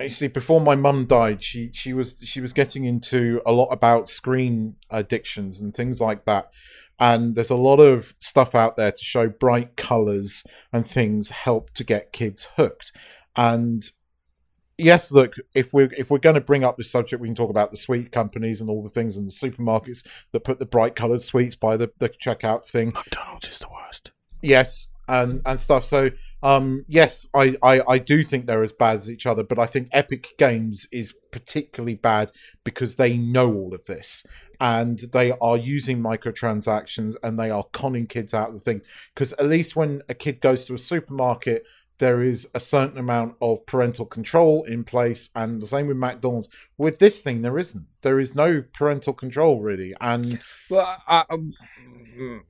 You 0.00 0.10
see, 0.10 0.28
before 0.28 0.60
my 0.60 0.74
mum 0.74 1.06
died, 1.06 1.42
she 1.42 1.70
she 1.72 1.92
was 1.92 2.16
she 2.22 2.40
was 2.40 2.52
getting 2.52 2.84
into 2.84 3.40
a 3.46 3.52
lot 3.52 3.68
about 3.68 4.08
screen 4.08 4.76
addictions 4.90 5.60
and 5.60 5.74
things 5.74 6.00
like 6.00 6.24
that 6.24 6.50
and 6.98 7.34
there's 7.34 7.50
a 7.50 7.56
lot 7.56 7.80
of 7.80 8.14
stuff 8.18 8.54
out 8.54 8.76
there 8.76 8.92
to 8.92 9.02
show 9.02 9.28
bright 9.28 9.76
colors 9.76 10.44
and 10.72 10.86
things 10.86 11.30
help 11.30 11.72
to 11.74 11.82
get 11.82 12.12
kids 12.12 12.48
hooked 12.56 12.92
and 13.36 13.90
yes 14.78 15.12
look 15.12 15.34
if 15.54 15.72
we're 15.72 15.90
if 15.96 16.10
we're 16.10 16.18
going 16.18 16.34
to 16.34 16.40
bring 16.40 16.64
up 16.64 16.76
this 16.76 16.90
subject 16.90 17.20
we 17.20 17.28
can 17.28 17.34
talk 17.34 17.50
about 17.50 17.70
the 17.70 17.76
sweet 17.76 18.10
companies 18.10 18.60
and 18.60 18.68
all 18.68 18.82
the 18.82 18.88
things 18.88 19.16
in 19.16 19.24
the 19.24 19.30
supermarkets 19.30 20.04
that 20.32 20.40
put 20.40 20.58
the 20.58 20.66
bright 20.66 20.96
colored 20.96 21.22
sweets 21.22 21.54
by 21.54 21.76
the, 21.76 21.92
the 21.98 22.08
checkout 22.08 22.66
thing. 22.66 22.92
Mcdonald's 22.92 23.48
is 23.48 23.58
the 23.58 23.68
worst. 23.68 24.10
Yes 24.42 24.88
and 25.08 25.42
and 25.46 25.60
stuff. 25.60 25.84
So 25.84 26.10
um 26.42 26.84
yes 26.88 27.26
I, 27.34 27.56
I 27.62 27.82
i 27.88 27.98
do 27.98 28.22
think 28.22 28.44
they're 28.44 28.62
as 28.62 28.70
bad 28.70 28.98
as 28.98 29.08
each 29.08 29.24
other 29.24 29.42
but 29.42 29.58
i 29.58 29.64
think 29.64 29.88
epic 29.92 30.34
games 30.36 30.86
is 30.92 31.14
particularly 31.32 31.94
bad 31.94 32.32
because 32.64 32.96
they 32.96 33.16
know 33.16 33.50
all 33.50 33.74
of 33.74 33.86
this 33.86 34.26
and 34.60 34.98
they 35.12 35.32
are 35.40 35.56
using 35.56 36.00
microtransactions 36.00 37.16
and 37.22 37.38
they 37.38 37.50
are 37.50 37.64
conning 37.72 38.06
kids 38.06 38.34
out 38.34 38.48
of 38.48 38.54
the 38.54 38.60
thing. 38.60 38.82
Because 39.12 39.32
at 39.34 39.46
least 39.46 39.76
when 39.76 40.02
a 40.08 40.14
kid 40.14 40.40
goes 40.40 40.64
to 40.64 40.74
a 40.74 40.78
supermarket, 40.78 41.64
there 41.98 42.22
is 42.22 42.48
a 42.54 42.60
certain 42.60 42.98
amount 42.98 43.36
of 43.40 43.64
parental 43.66 44.04
control 44.04 44.64
in 44.64 44.84
place, 44.84 45.30
and 45.34 45.62
the 45.62 45.66
same 45.66 45.86
with 45.86 45.96
McDonald's. 45.96 46.48
With 46.76 46.98
this 46.98 47.22
thing, 47.22 47.42
there 47.42 47.58
isn't. 47.58 47.86
There 48.02 48.18
is 48.18 48.34
no 48.34 48.62
parental 48.72 49.12
control 49.12 49.60
really, 49.60 49.94
and 50.00 50.40
well, 50.68 50.96
uh, 51.06 51.24
um, 51.30 51.52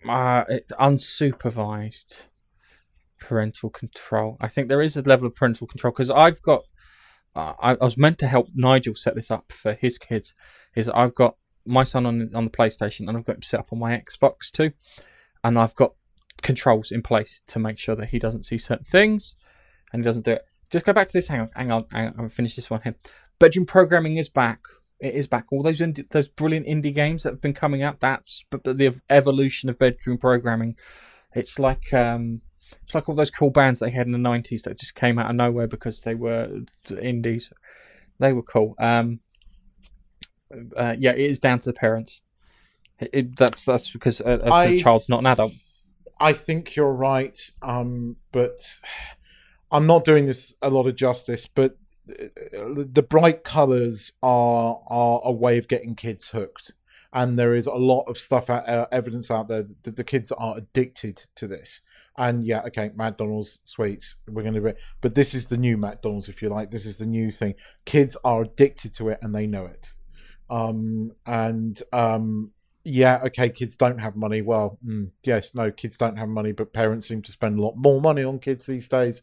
uh, 0.09 0.45
it's 0.49 0.72
unsupervised 0.72 2.26
parental 3.20 3.70
control. 3.70 4.36
I 4.40 4.49
think 4.49 4.68
there 4.68 4.82
is 4.82 4.97
a 4.97 5.03
level 5.03 5.26
of 5.26 5.34
parental 5.34 5.66
control 5.66 5.92
because 5.92 6.11
I've 6.11 6.42
got. 6.42 6.62
Uh, 7.36 7.53
I, 7.61 7.72
I 7.72 7.84
was 7.84 7.97
meant 7.97 8.18
to 8.18 8.28
help 8.28 8.47
Nigel 8.55 8.95
set 8.95 9.16
this 9.16 9.30
up 9.30 9.51
for 9.51 9.74
his 9.74 9.99
kids. 9.99 10.34
Is 10.74 10.88
I've 10.88 11.14
got 11.14 11.36
my 11.66 11.84
son 11.84 12.07
on 12.07 12.30
on 12.34 12.45
the 12.45 12.51
PlayStation, 12.51 13.09
and 13.09 13.16
I've 13.16 13.26
got 13.26 13.36
him 13.36 13.42
set 13.42 13.61
up 13.61 13.72
on 13.72 13.78
my 13.78 13.92
Xbox 13.99 14.51
too, 14.51 14.72
and 15.42 15.59
I've 15.59 15.74
got 15.74 15.95
controls 16.45 16.92
in 16.92 17.03
place 17.03 17.42
to 17.49 17.59
make 17.59 17.78
sure 17.78 17.97
that 17.97 18.11
he 18.11 18.20
doesn't 18.20 18.45
see 18.45 18.59
certain 18.59 18.84
things, 18.84 19.34
and 19.92 20.03
he 20.03 20.05
doesn't 20.05 20.24
do 20.24 20.32
it. 20.32 20.45
Just 20.70 20.84
go 20.84 20.92
back 20.92 21.09
to 21.09 21.12
this. 21.12 21.26
Hang 21.26 21.40
on, 21.40 21.51
hang 21.57 21.72
on, 21.72 21.86
hang 21.90 22.09
on. 22.09 22.14
I'll 22.18 22.28
finish 22.28 22.55
this 22.55 22.70
one 22.70 22.82
here. 22.84 22.95
Bedroom 23.40 23.66
programming 23.66 24.18
is 24.18 24.28
back. 24.28 24.61
It 25.01 25.14
is 25.14 25.26
back. 25.26 25.47
All 25.51 25.62
those 25.62 25.80
indie, 25.80 26.09
those 26.11 26.28
brilliant 26.28 26.66
indie 26.66 26.95
games 26.95 27.24
that 27.24 27.30
have 27.30 27.40
been 27.40 27.55
coming 27.55 27.82
out. 27.82 27.99
That's 27.99 28.45
the 28.51 29.01
evolution 29.11 29.68
of 29.68 29.78
bedroom 29.78 30.18
programming. 30.18 30.76
It's 31.34 31.59
like 31.59 31.92
um, 31.92 32.42
it's 32.82 32.95
like 32.95 33.09
all 33.09 33.14
those 33.14 33.30
cool 33.30 33.51
bands 33.51 33.80
they 33.80 33.90
had 33.90 34.07
in 34.07 34.12
the 34.12 34.18
nineties 34.18 34.62
that 34.62 34.78
just 34.78 34.95
came 34.95 35.18
out 35.18 35.30
of 35.30 35.36
nowhere 35.36 35.66
because 35.66 36.03
they 36.03 36.14
were 36.14 36.61
indies. 37.01 37.53
They 38.20 38.32
were 38.32 38.42
cool. 38.42 38.74
Um, 38.78 39.20
uh, 40.76 40.95
yeah, 40.99 41.12
it 41.12 41.30
is 41.30 41.40
down 41.40 41.59
to 41.61 41.70
the 41.70 41.72
parents. 41.72 42.22
It, 43.01 43.11
it, 43.12 43.36
that's 43.36 43.64
that's 43.64 43.90
because 43.90 44.20
uh, 44.20 44.76
child's 44.78 45.09
not 45.09 45.20
an 45.20 45.26
adult. 45.26 45.53
I 46.19 46.33
think 46.33 46.77
you're 46.77 46.93
right, 46.93 47.39
um, 47.62 48.17
but 48.33 48.81
I'm 49.71 49.87
not 49.87 50.05
doing 50.05 50.27
this 50.27 50.55
a 50.62 50.71
lot 50.71 50.87
of 50.87 50.97
justice. 50.97 51.47
But 51.47 51.77
uh, 52.09 52.85
the 52.91 53.07
bright 53.09 53.45
colours 53.45 54.12
are 54.23 54.81
are 54.87 55.21
a 55.25 55.33
way 55.33 55.59
of 55.59 55.69
getting 55.69 55.95
kids 55.95 56.29
hooked, 56.29 56.73
and 57.12 57.39
there 57.39 57.55
is 57.55 57.67
a 57.67 57.75
lot 57.75 58.05
of 58.05 58.19
stuff 58.19 58.51
out, 58.51 58.69
uh, 58.69 58.87
evidence 58.93 59.31
out 59.31 59.49
there 59.49 59.67
that 59.83 59.97
the 59.97 60.05
kids 60.05 60.33
are 60.33 60.57
addicted 60.57 61.25
to 61.37 61.47
this. 61.47 61.81
And 62.17 62.45
yeah, 62.45 62.62
okay, 62.69 62.93
McDonald's 62.95 63.59
sweets, 63.65 64.17
we're 64.29 64.43
going 64.43 64.55
to, 64.55 64.77
but 65.01 65.17
this 65.17 65.35
is 65.35 65.49
the 65.49 65.57
new 65.57 65.77
McDonald's, 65.77 66.29
if 66.29 66.43
you 66.43 66.49
like. 66.49 66.71
This 66.71 66.87
is 66.87 66.97
the 66.97 67.07
new 67.07 67.33
thing. 67.33 67.55
Kids 67.87 68.17
are 68.25 68.43
addicted 68.43 68.95
to 68.95 69.09
it, 69.09 69.19
and 69.21 69.35
they 69.35 69.49
know 69.49 69.67
it. 69.67 69.95
Um, 70.49 71.12
and 71.27 71.83
um, 71.93 72.53
yeah, 72.85 73.20
okay, 73.26 73.49
kids 73.49 73.76
don't 73.76 73.99
have 73.99 74.16
money. 74.16 74.43
Well, 74.43 74.78
mm, 74.87 75.11
yes, 75.24 75.55
no, 75.55 75.70
kids 75.70 75.97
don't 75.97 76.16
have 76.16 76.28
money, 76.28 76.53
but 76.53 76.72
parents 76.72 77.09
seem 77.09 77.22
to 77.22 77.32
spend 77.32 77.59
a 77.59 77.62
lot 77.62 77.74
more 77.76 78.01
money 78.01 78.22
on 78.22 78.39
kids 78.39 78.66
these 78.66 78.89
days. 78.89 79.22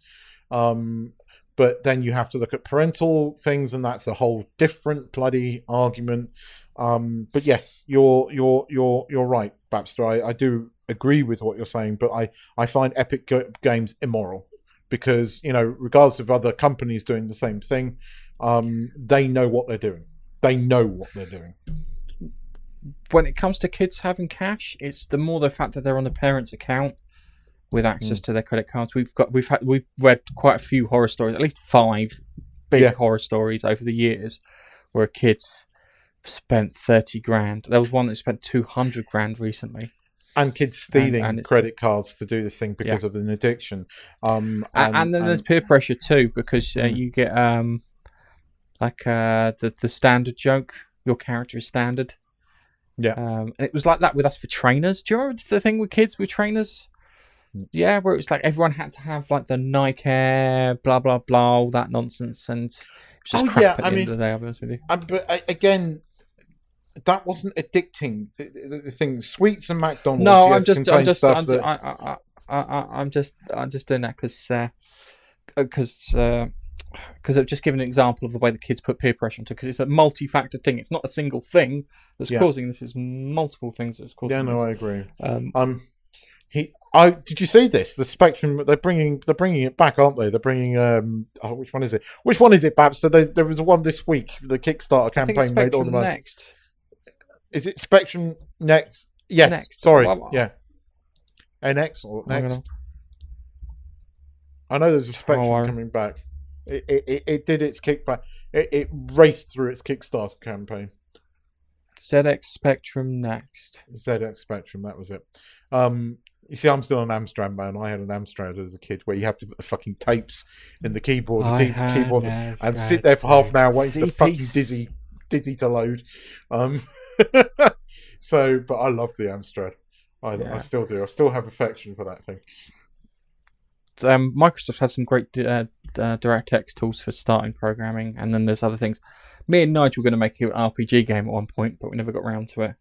Um, 0.49 1.13
but 1.55 1.83
then 1.83 2.01
you 2.01 2.13
have 2.13 2.29
to 2.29 2.37
look 2.37 2.53
at 2.53 2.63
parental 2.63 3.37
things, 3.39 3.73
and 3.73 3.83
that's 3.85 4.07
a 4.07 4.15
whole 4.15 4.45
different 4.57 5.11
bloody 5.11 5.63
argument. 5.67 6.31
Um, 6.77 7.27
but 7.31 7.45
yes, 7.45 7.85
you're 7.87 8.31
you're 8.31 8.65
you're 8.69 9.05
you're 9.09 9.27
right, 9.27 9.53
Babster. 9.71 10.23
I, 10.23 10.29
I 10.29 10.33
do 10.33 10.71
agree 10.89 11.23
with 11.23 11.41
what 11.41 11.57
you're 11.57 11.65
saying, 11.65 11.97
but 11.97 12.11
I 12.11 12.29
I 12.57 12.65
find 12.65 12.93
Epic 12.95 13.31
Games 13.61 13.95
immoral 14.01 14.47
because 14.89 15.39
you 15.43 15.53
know, 15.53 15.63
regardless 15.63 16.19
of 16.19 16.31
other 16.31 16.51
companies 16.51 17.03
doing 17.03 17.27
the 17.27 17.33
same 17.33 17.59
thing, 17.61 17.97
um, 18.39 18.87
they 18.97 19.27
know 19.27 19.47
what 19.47 19.67
they're 19.67 19.77
doing 19.77 20.05
They 20.41 20.55
know 20.55 20.87
what 20.87 21.09
they're 21.13 21.25
doing. 21.25 21.53
When 23.11 23.25
it 23.25 23.35
comes 23.35 23.59
to 23.59 23.67
kids 23.67 24.01
having 24.01 24.27
cash, 24.27 24.75
it's 24.79 25.05
the 25.05 25.17
more 25.17 25.39
the 25.39 25.49
fact 25.49 25.73
that 25.73 25.83
they're 25.83 25.97
on 25.97 26.03
the 26.03 26.11
parents' 26.11 26.53
account 26.53 26.95
with 27.71 27.85
access 27.85 28.19
Mm. 28.19 28.23
to 28.23 28.33
their 28.33 28.41
credit 28.43 28.67
cards. 28.67 28.95
We've 28.95 29.13
got 29.15 29.31
we've 29.31 29.47
had 29.47 29.59
we've 29.63 29.85
read 29.99 30.21
quite 30.35 30.55
a 30.55 30.59
few 30.59 30.87
horror 30.87 31.07
stories, 31.07 31.35
at 31.35 31.41
least 31.41 31.59
five 31.59 32.09
big 32.69 32.81
Yeah. 32.81 32.93
horror 32.93 33.19
stories 33.19 33.63
over 33.63 33.83
the 33.83 33.93
years, 33.93 34.39
where 34.91 35.07
kids 35.07 35.65
spent 36.23 36.75
thirty 36.75 37.19
grand. 37.19 37.65
There 37.69 37.79
was 37.79 37.91
one 37.91 38.07
that 38.07 38.15
spent 38.15 38.41
two 38.41 38.63
hundred 38.63 39.05
grand 39.05 39.39
recently, 39.39 39.91
And 40.35 40.53
kids 40.55 40.77
stealing 40.77 41.23
and 41.23 41.39
it's- 41.39 41.47
credit 41.47 41.77
cards 41.77 42.13
to 42.15 42.25
do 42.25 42.43
this 42.43 42.57
thing 42.57 42.73
because 42.73 43.03
of 43.03 43.15
an 43.15 43.29
addiction. 43.29 43.85
Um, 44.23 44.65
A- 44.73 44.91
and, 44.95 45.13
then 45.13 45.25
there's 45.25 45.41
peer 45.41 45.61
pressure 45.61 45.95
too 45.95 46.31
because 46.35 46.75
uh, 46.77 46.81
Mm. 46.83 46.95
you 46.97 47.11
get 47.11 47.37
um 47.37 47.83
like 48.79 49.05
uh 49.07 49.53
the 49.59 49.73
the 49.81 49.87
standard 49.87 50.35
joke. 50.37 50.73
Your 51.05 51.15
character 51.15 51.57
is 51.57 51.67
standard. 51.67 52.15
Yeah. 53.03 53.13
Um, 53.13 53.53
and 53.57 53.65
it 53.67 53.73
was 53.73 53.85
like 53.85 53.99
that 53.99 54.15
with 54.15 54.25
us 54.25 54.37
for 54.37 54.47
trainers. 54.47 55.03
Do 55.03 55.13
you 55.13 55.19
remember 55.19 55.41
the 55.49 55.59
thing 55.59 55.79
with 55.79 55.89
kids 55.89 56.17
with 56.17 56.29
trainers? 56.29 56.87
Mm. 57.55 57.67
Yeah, 57.71 57.99
where 57.99 58.13
it 58.13 58.17
was 58.17 58.31
like 58.31 58.41
everyone 58.43 58.71
had 58.71 58.91
to 58.93 59.01
have 59.01 59.29
like 59.29 59.47
the 59.47 59.57
Nike 59.57 60.09
Air, 60.09 60.75
blah 60.75 60.99
blah 60.99 61.17
blah, 61.17 61.51
all 61.57 61.71
that 61.71 61.91
nonsense, 61.91 62.47
and 62.49 62.71
it 62.71 62.85
was 63.23 63.31
just 63.31 63.45
Oh, 63.45 63.47
crap 63.47 63.61
yeah, 63.61 63.71
at 63.71 63.77
the 63.77 63.83
I 63.83 63.87
end 63.87 63.95
mean- 63.95 64.09
of 64.09 64.17
the 64.17 64.23
day. 64.23 64.31
I'll 64.31 64.39
be 64.39 64.45
honest 64.45 64.61
with 64.61 64.71
you. 64.71 64.79
And, 64.89 65.07
but 65.07 65.25
uh, 65.29 65.37
again, 65.47 66.01
that 67.05 67.25
wasn't 67.25 67.55
addicting. 67.55 68.27
The, 68.37 68.49
the, 68.49 68.81
the 68.85 68.91
thing, 68.91 69.21
sweets 69.21 69.69
and 69.69 69.79
McDonald's. 69.79 70.23
No, 70.23 70.47
yes, 70.49 70.53
I'm 70.53 70.63
just, 70.75 70.91
I'm 70.91 71.05
just, 71.05 71.23
I'm, 71.23 71.45
that, 71.45 71.65
I, 71.65 71.73
I, 71.75 72.17
I, 72.49 72.61
I, 72.61 72.99
I'm 73.01 73.09
just, 73.11 73.33
I'm 73.53 73.69
just 73.69 73.87
doing 73.87 74.01
that 74.01 74.15
because, 74.17 74.49
because, 75.55 76.13
because 77.17 77.37
I've 77.37 77.45
just 77.45 77.63
given 77.63 77.79
an 77.79 77.87
example 77.87 78.25
of 78.25 78.31
the 78.31 78.37
way 78.39 78.51
the 78.51 78.57
kids 78.57 78.81
put 78.81 78.99
peer 78.99 79.13
pressure 79.13 79.41
onto. 79.41 79.53
Because 79.53 79.67
it's 79.67 79.79
a 79.79 79.85
multi-factor 79.85 80.57
thing. 80.57 80.79
It's 80.79 80.91
not 80.91 81.01
a 81.03 81.07
single 81.09 81.41
thing 81.41 81.85
that's 82.17 82.31
Yeah. 82.31 82.39
causing 82.39 82.67
this. 82.67 82.81
It's 82.81 82.93
multiple 82.95 83.71
things 83.71 83.97
that's 83.97 84.13
causing. 84.13 84.35
yeah, 84.37 84.41
no, 84.43 84.57
this. 84.57 84.65
I 84.65 84.69
agree. 84.71 85.03
Um, 85.21 85.51
Um, 85.55 85.87
he, 86.49 86.73
I 86.93 87.11
did 87.11 87.39
you 87.39 87.47
see 87.47 87.67
this? 87.69 87.95
The 87.95 88.03
Spectrum, 88.03 88.63
they're 88.65 88.75
bringing, 88.75 89.21
they're 89.25 89.33
bringing 89.33 89.63
it 89.63 89.77
back, 89.77 89.97
aren't 89.97 90.17
they? 90.17 90.29
They're 90.29 90.39
bringing, 90.39 90.77
um, 90.77 91.27
oh, 91.41 91.53
which 91.53 91.71
one 91.73 91.83
is 91.83 91.93
it? 91.93 92.01
Which 92.23 92.39
one 92.41 92.51
is 92.53 92.63
it, 92.65 92.75
Babs? 92.75 92.99
So 92.99 93.07
they, 93.07 93.23
there 93.23 93.45
was 93.45 93.59
a 93.59 93.63
one 93.63 93.83
this 93.83 94.05
week. 94.05 94.37
The 94.41 94.59
Kickstarter 94.59 95.13
campaign 95.13 95.53
made 95.53 95.73
all 95.73 95.85
the 95.85 95.91
money. 95.91 96.07
next. 96.07 96.53
Is 97.51 97.65
it 97.65 97.79
Spectrum 97.79 98.35
next? 98.59 99.07
Yes. 99.29 99.51
Next. 99.51 99.81
Sorry. 99.83 100.05
Well, 100.05 100.29
yeah. 100.33 100.49
NX 101.63 102.03
or 102.03 102.23
next? 102.27 102.63
I 104.69 104.77
know 104.77 104.91
there's 104.91 105.09
a 105.09 105.13
Spectrum 105.13 105.47
worry. 105.47 105.65
coming 105.65 105.89
back. 105.89 106.23
It, 106.71 107.03
it, 107.07 107.23
it, 107.27 107.45
did 107.45 107.61
its 107.61 107.79
kickback. 107.79 108.21
It, 108.53 108.69
it 108.71 108.89
raced 108.91 109.51
through 109.51 109.71
its 109.71 109.81
Kickstarter 109.81 110.39
campaign. 110.39 110.89
ZX 111.99 112.45
Spectrum 112.45 113.21
next. 113.21 113.83
ZX 113.93 114.37
Spectrum, 114.37 114.83
that 114.83 114.97
was 114.97 115.11
it. 115.11 115.25
Um, 115.71 116.17
you 116.49 116.55
see, 116.55 116.67
I'm 116.67 116.83
still 116.83 117.01
an 117.01 117.09
Amstrad 117.09 117.55
man. 117.55 117.77
I 117.77 117.91
had 117.91 117.99
an 117.99 118.07
Amstrad 118.07 118.57
as 118.63 118.73
a 118.73 118.79
kid 118.79 119.01
where 119.05 119.15
you 119.15 119.25
had 119.25 119.39
to 119.39 119.45
put 119.47 119.57
the 119.57 119.63
fucking 119.63 119.95
tapes 119.99 120.43
in 120.83 120.93
the 120.93 120.99
keyboard, 120.99 121.45
the 121.45 121.65
te- 121.65 121.93
keyboard, 121.93 122.25
and 122.25 122.75
sit 122.75 123.03
there 123.03 123.15
for 123.15 123.27
half 123.27 123.51
an 123.51 123.57
hour 123.57 123.73
waiting 123.73 124.01
for 124.01 124.07
the 124.07 124.11
fucking 124.11 124.35
dizzy, 124.35 124.89
dizzy 125.29 125.55
to 125.57 125.69
load. 125.69 126.03
Um, 126.49 126.81
so, 128.19 128.59
but 128.59 128.75
I 128.75 128.89
love 128.89 129.11
the 129.17 129.25
Amstrad. 129.25 129.73
I, 130.23 130.35
Yeah. 130.35 130.55
I 130.55 130.57
still 130.57 130.85
do. 130.85 131.01
I 131.01 131.05
still 131.05 131.29
have 131.29 131.47
affection 131.47 131.95
for 131.95 132.05
that 132.05 132.23
thing. 132.23 132.39
um, 134.03 134.33
Microsoft 134.35 134.79
has 134.79 134.93
some 134.93 135.05
great 135.05 135.37
uh, 135.37 135.65
uh, 135.97 136.17
DirectX 136.17 136.73
tools 136.73 137.01
for 137.01 137.11
starting 137.11 137.53
programming, 137.53 138.15
and 138.17 138.33
then 138.33 138.45
there's 138.45 138.63
other 138.63 138.77
things. 138.77 138.99
Me 139.47 139.63
and 139.63 139.73
Nigel 139.73 140.01
were 140.01 140.09
going 140.09 140.11
to 140.11 140.17
make 140.17 140.39
an 140.41 140.49
RPG 140.49 141.07
game 141.07 141.27
at 141.27 141.33
one 141.33 141.47
point, 141.47 141.77
but 141.79 141.89
we 141.89 141.97
never 141.97 142.11
got 142.11 142.23
around 142.23 142.47
to 142.49 142.61
it 142.61 142.75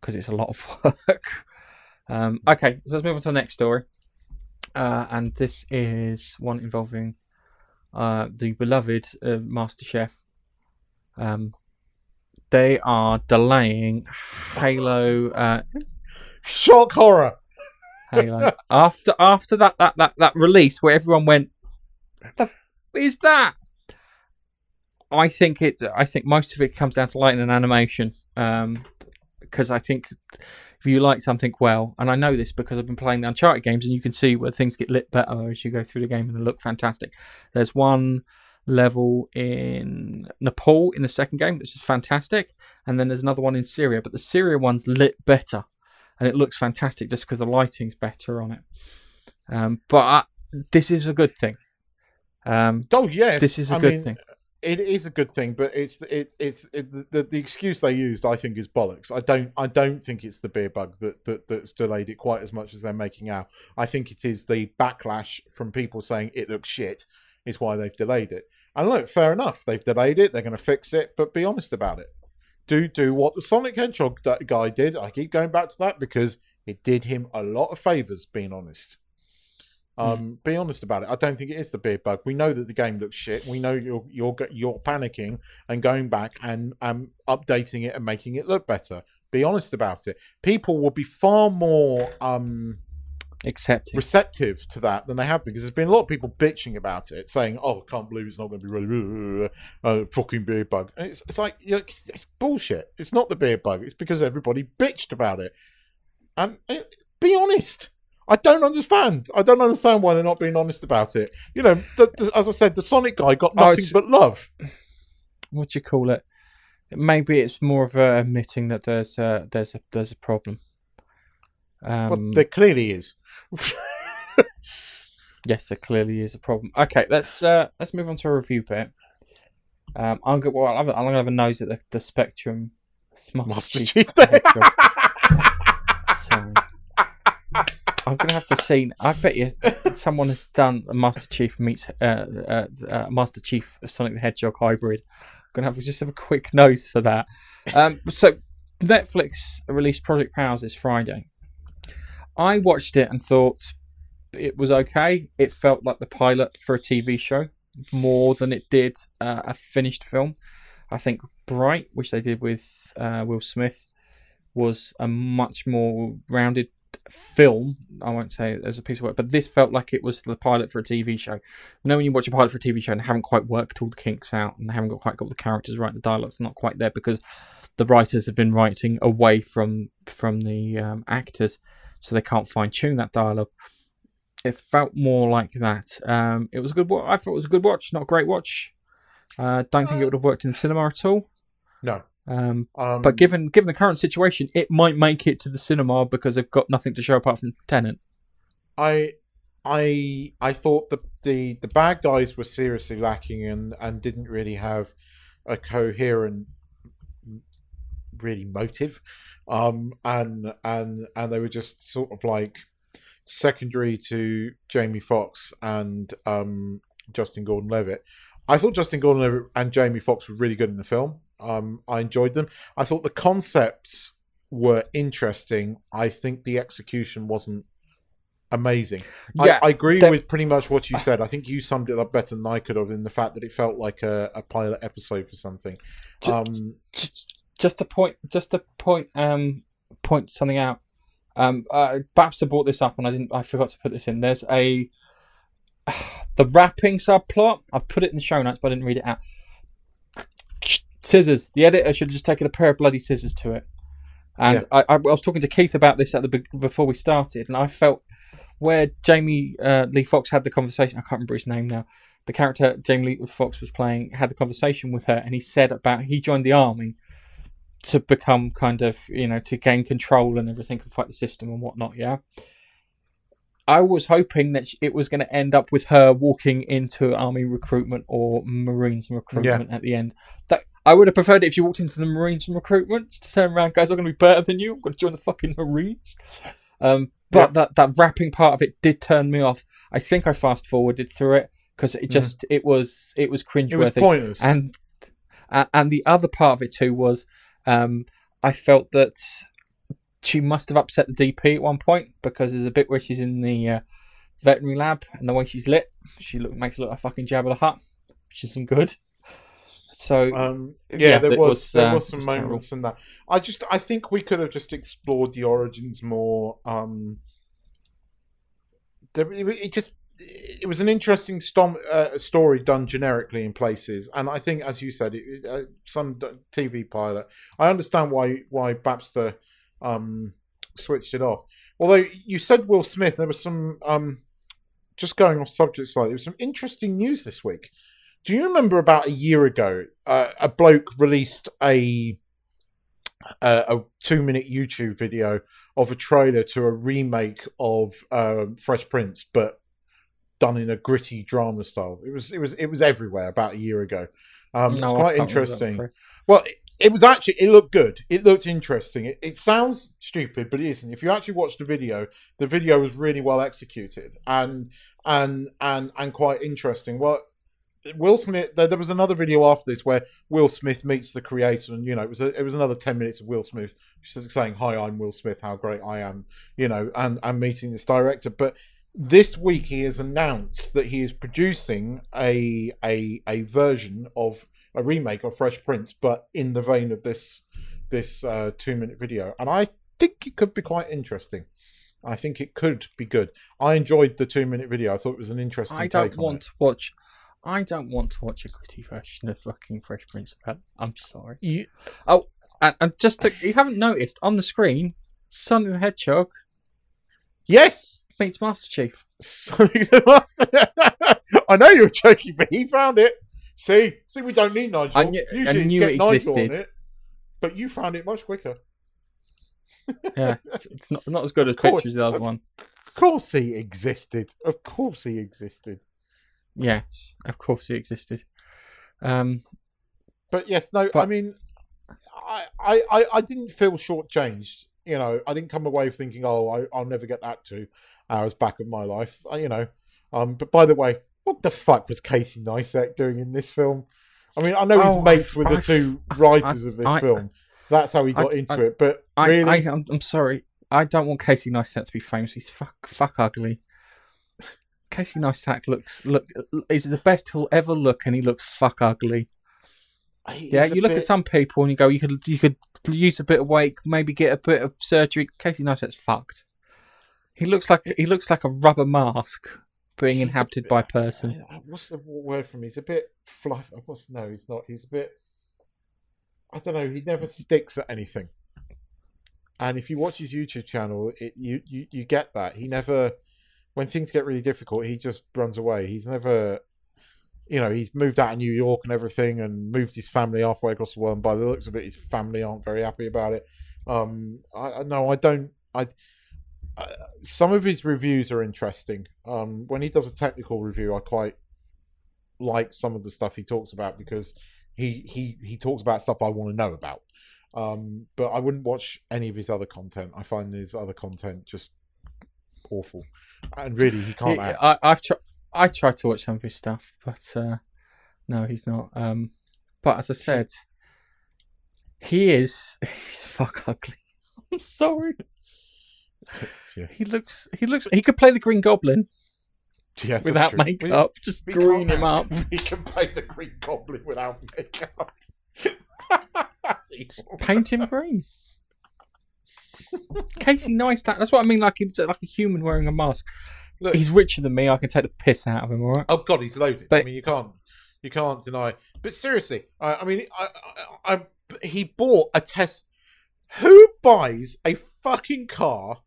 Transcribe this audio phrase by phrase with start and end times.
[0.00, 1.22] because it's a lot of work.
[2.08, 3.82] um, okay, so let's move on to the next story,
[4.74, 7.14] uh, and this is one involving
[7.94, 10.18] uh, the beloved uh, Master Chief.
[11.16, 11.54] Um,
[12.50, 14.06] they are delaying
[14.54, 15.30] Halo.
[15.30, 15.62] Uh,
[16.42, 17.36] Shock horror.
[18.10, 18.52] Halo.
[18.70, 21.50] after after that, that that that release where everyone went,
[22.36, 22.50] "The
[22.94, 23.54] is that?"
[25.10, 25.80] I think it.
[25.96, 28.14] I think most of it comes down to lighting and animation.
[28.36, 28.84] Um,
[29.40, 30.08] because I think
[30.78, 33.62] if you like something well, and I know this because I've been playing the Uncharted
[33.62, 36.08] games, and you can see where things get lit better as you go through the
[36.08, 37.14] game, and they look fantastic.
[37.54, 38.22] There's one
[38.66, 42.54] level in Nepal in the second game, which is fantastic,
[42.86, 45.64] and then there's another one in Syria, but the Syria one's lit better
[46.20, 48.60] and it looks fantastic just because the lighting's better on it.
[49.48, 50.22] Um, but uh,
[50.72, 51.56] this is a good thing.
[52.44, 54.16] Um, Oh yes, this is a I good mean, thing.
[54.60, 58.24] It is a good thing, but it's it's it's it, the the excuse they used.
[58.24, 59.12] I think is bollocks.
[59.12, 62.42] I don't I don't think it's the beer bug that, that that's delayed it quite
[62.42, 63.48] as much as they're making out.
[63.76, 67.06] I think it is the backlash from people saying it looks shit
[67.46, 68.48] is why they've delayed it.
[68.74, 69.64] And look, fair enough.
[69.64, 70.32] They've delayed it.
[70.32, 72.14] They're going to fix it, but be honest about it.
[72.66, 74.96] Do do what the Sonic Hedgehog guy did.
[74.96, 76.36] I keep going back to that because
[76.66, 78.26] it did him a lot of favors.
[78.26, 78.96] Being honest.
[79.98, 81.08] Um, Be honest about it.
[81.08, 82.20] I don't think it is the beer bug.
[82.24, 83.44] We know that the game looks shit.
[83.46, 85.38] We know you're you're you're panicking
[85.68, 89.02] and going back and um updating it and making it look better.
[89.30, 90.16] Be honest about it.
[90.42, 92.78] People will be far more um
[93.46, 93.96] Accepting.
[93.96, 96.76] receptive to that than they have been because there's been a lot of people bitching
[96.76, 99.48] about it, saying, "Oh, I can't believe it's not going to be ready."
[99.84, 100.90] Uh, fucking beer bug.
[100.96, 102.92] And it's it's like it's, it's bullshit.
[102.98, 103.84] It's not the beer bug.
[103.84, 105.52] It's because everybody bitched about it.
[106.36, 106.78] And uh,
[107.20, 107.90] be honest.
[108.28, 109.28] I don't understand.
[109.34, 111.30] I don't understand why they're not being honest about it.
[111.54, 114.06] You know, the, the, as I said, the Sonic guy got Oh, nothing it's- but
[114.08, 114.50] love.
[115.50, 116.24] What do you call it?
[116.90, 120.58] Maybe it's more of a admitting that there's a, there's a there's a problem.
[121.82, 123.14] Um, but there clearly is.
[125.46, 126.70] yes, there clearly is a problem.
[126.76, 128.90] Okay, let's uh, let's move on to a review bit.
[129.96, 130.54] Um, I'm going.
[130.54, 132.72] Well, I'm I'm gonna have a nose at the, the Spectrum
[133.34, 134.12] Master, Master Chief Chief.
[136.30, 136.52] Sorry.
[138.08, 138.90] I'm gonna have to see.
[139.00, 139.50] I bet you
[139.94, 144.54] someone has done a Master Chief meets uh, uh, uh, Master Chief Sonic the Hedgehog
[144.58, 145.02] hybrid.
[145.20, 147.26] I'm gonna have to just have a quick nose for that.
[147.74, 148.38] Um, so
[148.80, 151.26] Netflix released Project Powers this Friday.
[152.36, 153.62] I watched it and thought
[154.32, 155.28] it was okay.
[155.36, 157.48] It felt like the pilot for a TV show
[157.92, 160.36] more than it did uh, a finished film.
[160.90, 163.84] I think Bright, which they did with uh, Will Smith,
[164.54, 166.68] was a much more rounded
[167.12, 167.76] film.
[168.02, 170.36] I won't say as a piece of work, but this felt like it was the
[170.36, 171.34] pilot for a TV show.
[171.34, 171.40] You
[171.84, 173.80] know, when you watch a pilot for a TV show and they haven't quite worked
[173.82, 176.40] all the kinks out and they haven't got quite got the characters right, the dialogue's
[176.40, 177.20] not quite there because
[177.76, 181.58] the writers have been writing away from from the um, actors,
[182.00, 183.48] so they can't fine tune that dialogue.
[184.44, 185.86] It felt more like that.
[186.06, 186.88] Um, it was a good.
[186.88, 188.74] Wa- I thought it was a good watch, not a great watch.
[189.38, 191.30] Uh, don't think it would have worked in cinema at all.
[191.82, 192.02] No.
[192.28, 196.04] Um, Um, but given given the current situation, it might make it to the cinema
[196.04, 197.98] because they've got nothing to show apart from Tenet.
[198.76, 199.14] I
[199.64, 204.54] I I thought the the the bad guys were seriously lacking and and didn't really
[204.54, 204.92] have
[205.46, 206.48] a coherent
[208.20, 209.00] really motive
[209.46, 212.58] um and and and they were just sort of like
[213.24, 216.80] secondary to Jamie Foxx and um
[217.12, 218.04] Justin Gordon-Levitt.
[218.48, 221.20] I thought Justin Gordon-Levitt and Jamie Foxx were really good in the film.
[221.40, 222.48] Um I enjoyed them.
[222.76, 224.12] I thought the concepts
[224.50, 225.76] were interesting.
[225.92, 227.64] I think the execution wasn't
[228.50, 229.02] amazing.
[229.34, 231.20] Yeah, I, I agree with pretty much what you said.
[231.20, 233.44] I think you summed it up better than I could have in the fact that
[233.44, 235.76] it felt like a, a pilot episode for something.
[236.22, 236.74] Ju- Um,
[237.58, 239.64] just to point, just to point, um,
[240.02, 240.80] point something out.
[241.36, 243.32] Um, uh, brought this up, and I didn't.
[243.34, 244.20] I forgot to put this in.
[244.20, 244.88] There's a
[246.36, 247.60] the wrapping subplot.
[247.72, 249.18] I've put it in the show notes, but I didn't read it out.
[251.08, 251.50] Scissors.
[251.54, 253.66] The editor should have just taken a pair of bloody scissors to it.
[254.36, 257.48] And I, I, I was talking to Keith about this at the before we started,
[257.48, 258.02] and I felt
[258.58, 260.98] where Jamie uh, Lee Fox had the conversation.
[260.98, 261.86] I can't remember his name now.
[262.26, 265.72] The character Jamie Lee Fox was playing had the conversation with her, and he said
[265.72, 266.94] about he joined the army
[267.84, 271.48] to become kind of you know to gain control and everything and fight the system
[271.48, 271.96] and whatnot.
[271.96, 272.18] Yeah.
[273.68, 277.44] I was hoping that it was going to end up with her walking into army
[277.44, 280.14] recruitment or Marines recruitment at the end.
[280.48, 283.52] That I would have preferred it if you walked into the Marines recruitment to turn
[283.52, 283.90] around, guys.
[283.90, 284.72] I'm going to be better than you.
[284.74, 286.16] I'm going to join the fucking Marines.
[286.80, 287.52] Um, but Yeah.
[287.52, 289.64] that that rapping part of it did turn me off.
[289.92, 293.72] I think I fast forwarded through it because it just it was it was cringeworthy.
[293.72, 294.42] it was pointless.
[294.42, 294.74] And
[295.74, 297.26] and the other part of it too was
[297.66, 298.06] um,
[298.42, 299.16] I felt that
[300.22, 303.20] she must have upset the DP at one point because there's a bit where she's
[303.20, 303.80] in the uh,
[304.42, 307.50] veterinary lab and the way she's lit, she look, makes it look like fucking Jabba
[307.50, 307.78] the Hutt,
[308.28, 308.94] which isn't good.
[309.92, 312.46] So um, yeah, yeah, there was, was, there uh, was some was terrible.
[312.46, 312.96] moments in that.
[313.28, 316.58] I just I think we could have just explored the origins more.
[316.64, 317.18] Um,
[319.12, 324.30] there, it, just it was an interesting stom- uh, story done generically in places, and
[324.30, 326.20] I think, as you said, it, uh, some
[326.52, 327.26] TV pilot.
[327.58, 329.34] I understand why why Babster
[329.82, 330.34] um,
[330.76, 331.44] switched it off.
[331.80, 334.22] Although you said Will Smith, there was some um,
[334.96, 336.10] just going off subject slightly.
[336.10, 337.70] There was some interesting news this week.
[338.24, 342.18] Do you remember about a year ago, uh, a bloke released a
[343.42, 345.40] a, a two minute YouTube video
[345.76, 349.60] of a trailer to a remake of um, Fresh Prince, but
[350.38, 352.00] done in a gritty drama style.
[352.04, 354.08] It was it was it was everywhere about a year ago.
[354.54, 355.88] Um, no, it's quite can't remember that interesting.
[356.26, 356.44] Well,
[356.78, 358.04] it, was actually it looked good.
[358.08, 359.04] It looked interesting.
[359.06, 360.92] It, it sounds stupid, but it isn't.
[360.92, 362.06] If you actually watch the video,
[362.38, 364.70] the video was really well executed and
[365.04, 366.98] and and and quite interesting.
[366.98, 367.22] Well,
[367.96, 368.54] Will Smith.
[368.54, 371.94] There, there was another video after this where Will Smith meets the creator, and you
[371.94, 374.98] know it was a, it was another ten minutes of Will Smith saying, "Hi, I'm
[374.98, 375.40] Will Smith.
[375.40, 376.26] How great I am,"
[376.56, 378.54] you know, and and meeting this director, but.
[379.00, 384.44] This week, he has announced that he is producing a a a version of
[384.78, 387.42] a remake of Fresh Prince, but in the vein of this
[387.90, 389.68] this uh, two minute video, and I
[389.98, 391.44] think it could be quite interesting.
[392.04, 393.30] I think it could be good.
[393.58, 394.94] I enjoyed the two minute video.
[394.94, 395.78] I thought it was an interesting.
[395.78, 396.46] I don't want it.
[396.46, 396.92] to watch.
[397.44, 400.62] I don't want to watch a gritty version of fucking Fresh Prince of Bel.
[400.78, 401.38] I'm sorry.
[401.40, 401.66] You,
[402.06, 404.94] And, and just to, you haven't noticed on the screen,
[405.30, 406.30] Sonic the Hedgehog
[407.46, 408.02] yes.
[408.18, 409.04] meets Master Chief.
[409.22, 413.14] Sonic the Master- I know you were joking, but he found it.
[413.60, 414.96] See, see, we don't need Nigel.
[414.96, 416.54] I knew- I Usually, it's knew get it Nigel existed.
[416.54, 416.72] on it,
[417.40, 418.54] but you found it much quicker.
[420.16, 421.72] Yeah, it's, it's not not as good as Cool.
[421.72, 422.40] pictures the other Of- one.
[422.86, 424.32] Of course, he existed.
[424.44, 425.80] Of course, he existed.
[426.54, 428.22] Yes, of course he existed.
[429.02, 429.42] Um,
[430.30, 430.88] But yes, no.
[430.94, 431.34] I mean,
[432.14, 434.66] I, I, I, I didn't feel shortchanged.
[434.84, 437.66] You know, I didn't come away thinking, "Oh, I, I'll never get that two
[438.08, 439.66] hours back of my life." I, you know,
[440.12, 440.34] um.
[440.34, 440.98] But by the way,
[441.28, 443.84] what the fuck was Casey Neistat doing in this film?
[444.36, 446.76] I mean, I know he's Oh, mates I- with the I- two writers I- of
[446.76, 447.30] this I- film.
[447.70, 448.78] That's how he got I- into I- it.
[448.78, 450.44] But I, really, I, I'm, I'm sorry.
[450.70, 452.32] I don't want Casey Neistat to be famous.
[452.34, 453.60] He's fuck, fuck ugly.
[454.90, 456.26] Casey Neistat looks look
[456.68, 459.28] is the best he'll ever look, and he looks fuck ugly.
[460.30, 462.56] he's Yeah, you look bit- at some people and you go, you could you could
[462.88, 465.28] use a bit of weight, maybe get a bit of surgery.
[465.38, 466.44] Casey Neistat's fucked.
[467.34, 469.48] He looks like he looks like a rubber mask
[469.98, 471.44] being He's inhabited bit- by person.
[471.66, 472.60] What's the word from?
[472.60, 472.64] Him?
[472.64, 473.70] He's a bit fluff.
[473.86, 474.28] What's no?
[474.30, 474.62] He's not.
[474.66, 475.10] He's a bit.
[476.52, 476.88] I don't know.
[476.88, 478.28] He never sticks at anything.
[479.60, 483.12] And if you watch his YouTube channel, it, you, you you get that he never.
[483.74, 485.86] When things get really difficult, he just runs away.
[485.86, 486.60] He's never.
[487.50, 490.72] You know, he's moved out of New York and everything, and moved his family halfway
[490.72, 491.16] across the world.
[491.16, 493.46] And by the looks of it, his family aren't very happy about it.
[493.86, 495.50] Um, I I- no, I don't.
[495.74, 495.86] I
[497.22, 499.06] some of his reviews are interesting.
[499.26, 501.36] Um, when he does a technical review, I quite
[502.40, 504.34] like some of the stuff he talks about because
[504.76, 507.02] he he he talks about stuff I want to know about.
[507.54, 510.12] Um, but I wouldn't watch any of his other content.
[510.14, 511.72] I find his other content just
[512.70, 513.04] awful,
[513.56, 514.58] and really he can't act.
[514.60, 515.18] I, I've tried.
[515.52, 517.56] I tried to watch some of his stuff, but uh,
[518.28, 518.90] no, he's not.
[518.94, 519.30] Um,
[519.82, 520.48] but as I said,
[521.98, 522.76] he is.
[523.08, 523.94] He's fuck ugly.
[524.52, 525.14] I'm sorry.
[526.76, 526.86] Yeah.
[526.92, 527.48] He looks.
[527.58, 527.88] He looks.
[527.92, 529.08] He could play the Green Goblin
[530.00, 530.58] Yes, without true.
[530.64, 531.10] makeup.
[531.24, 532.26] Just We- we green him up.
[532.52, 535.10] He can play the Green Goblin without makeup.
[536.62, 537.36] That's evil.
[537.40, 538.24] Paint him green.
[540.38, 541.18] Casey Neistat.
[541.18, 541.60] That's what I mean.
[541.60, 543.24] Like he's like a human wearing a mask.
[543.80, 544.68] Look, He's richer than me.
[544.68, 545.82] I can take the piss out of him.
[545.82, 546.06] All right.
[546.08, 546.88] Oh God, he's loaded.
[546.88, 547.50] But, I mean, you can't,
[548.02, 548.74] you can't deny.
[549.02, 550.48] But seriously, I, I mean, I,
[551.04, 551.26] I, I,
[551.66, 552.88] he bought a test.
[553.60, 555.98] Who buys a fucking car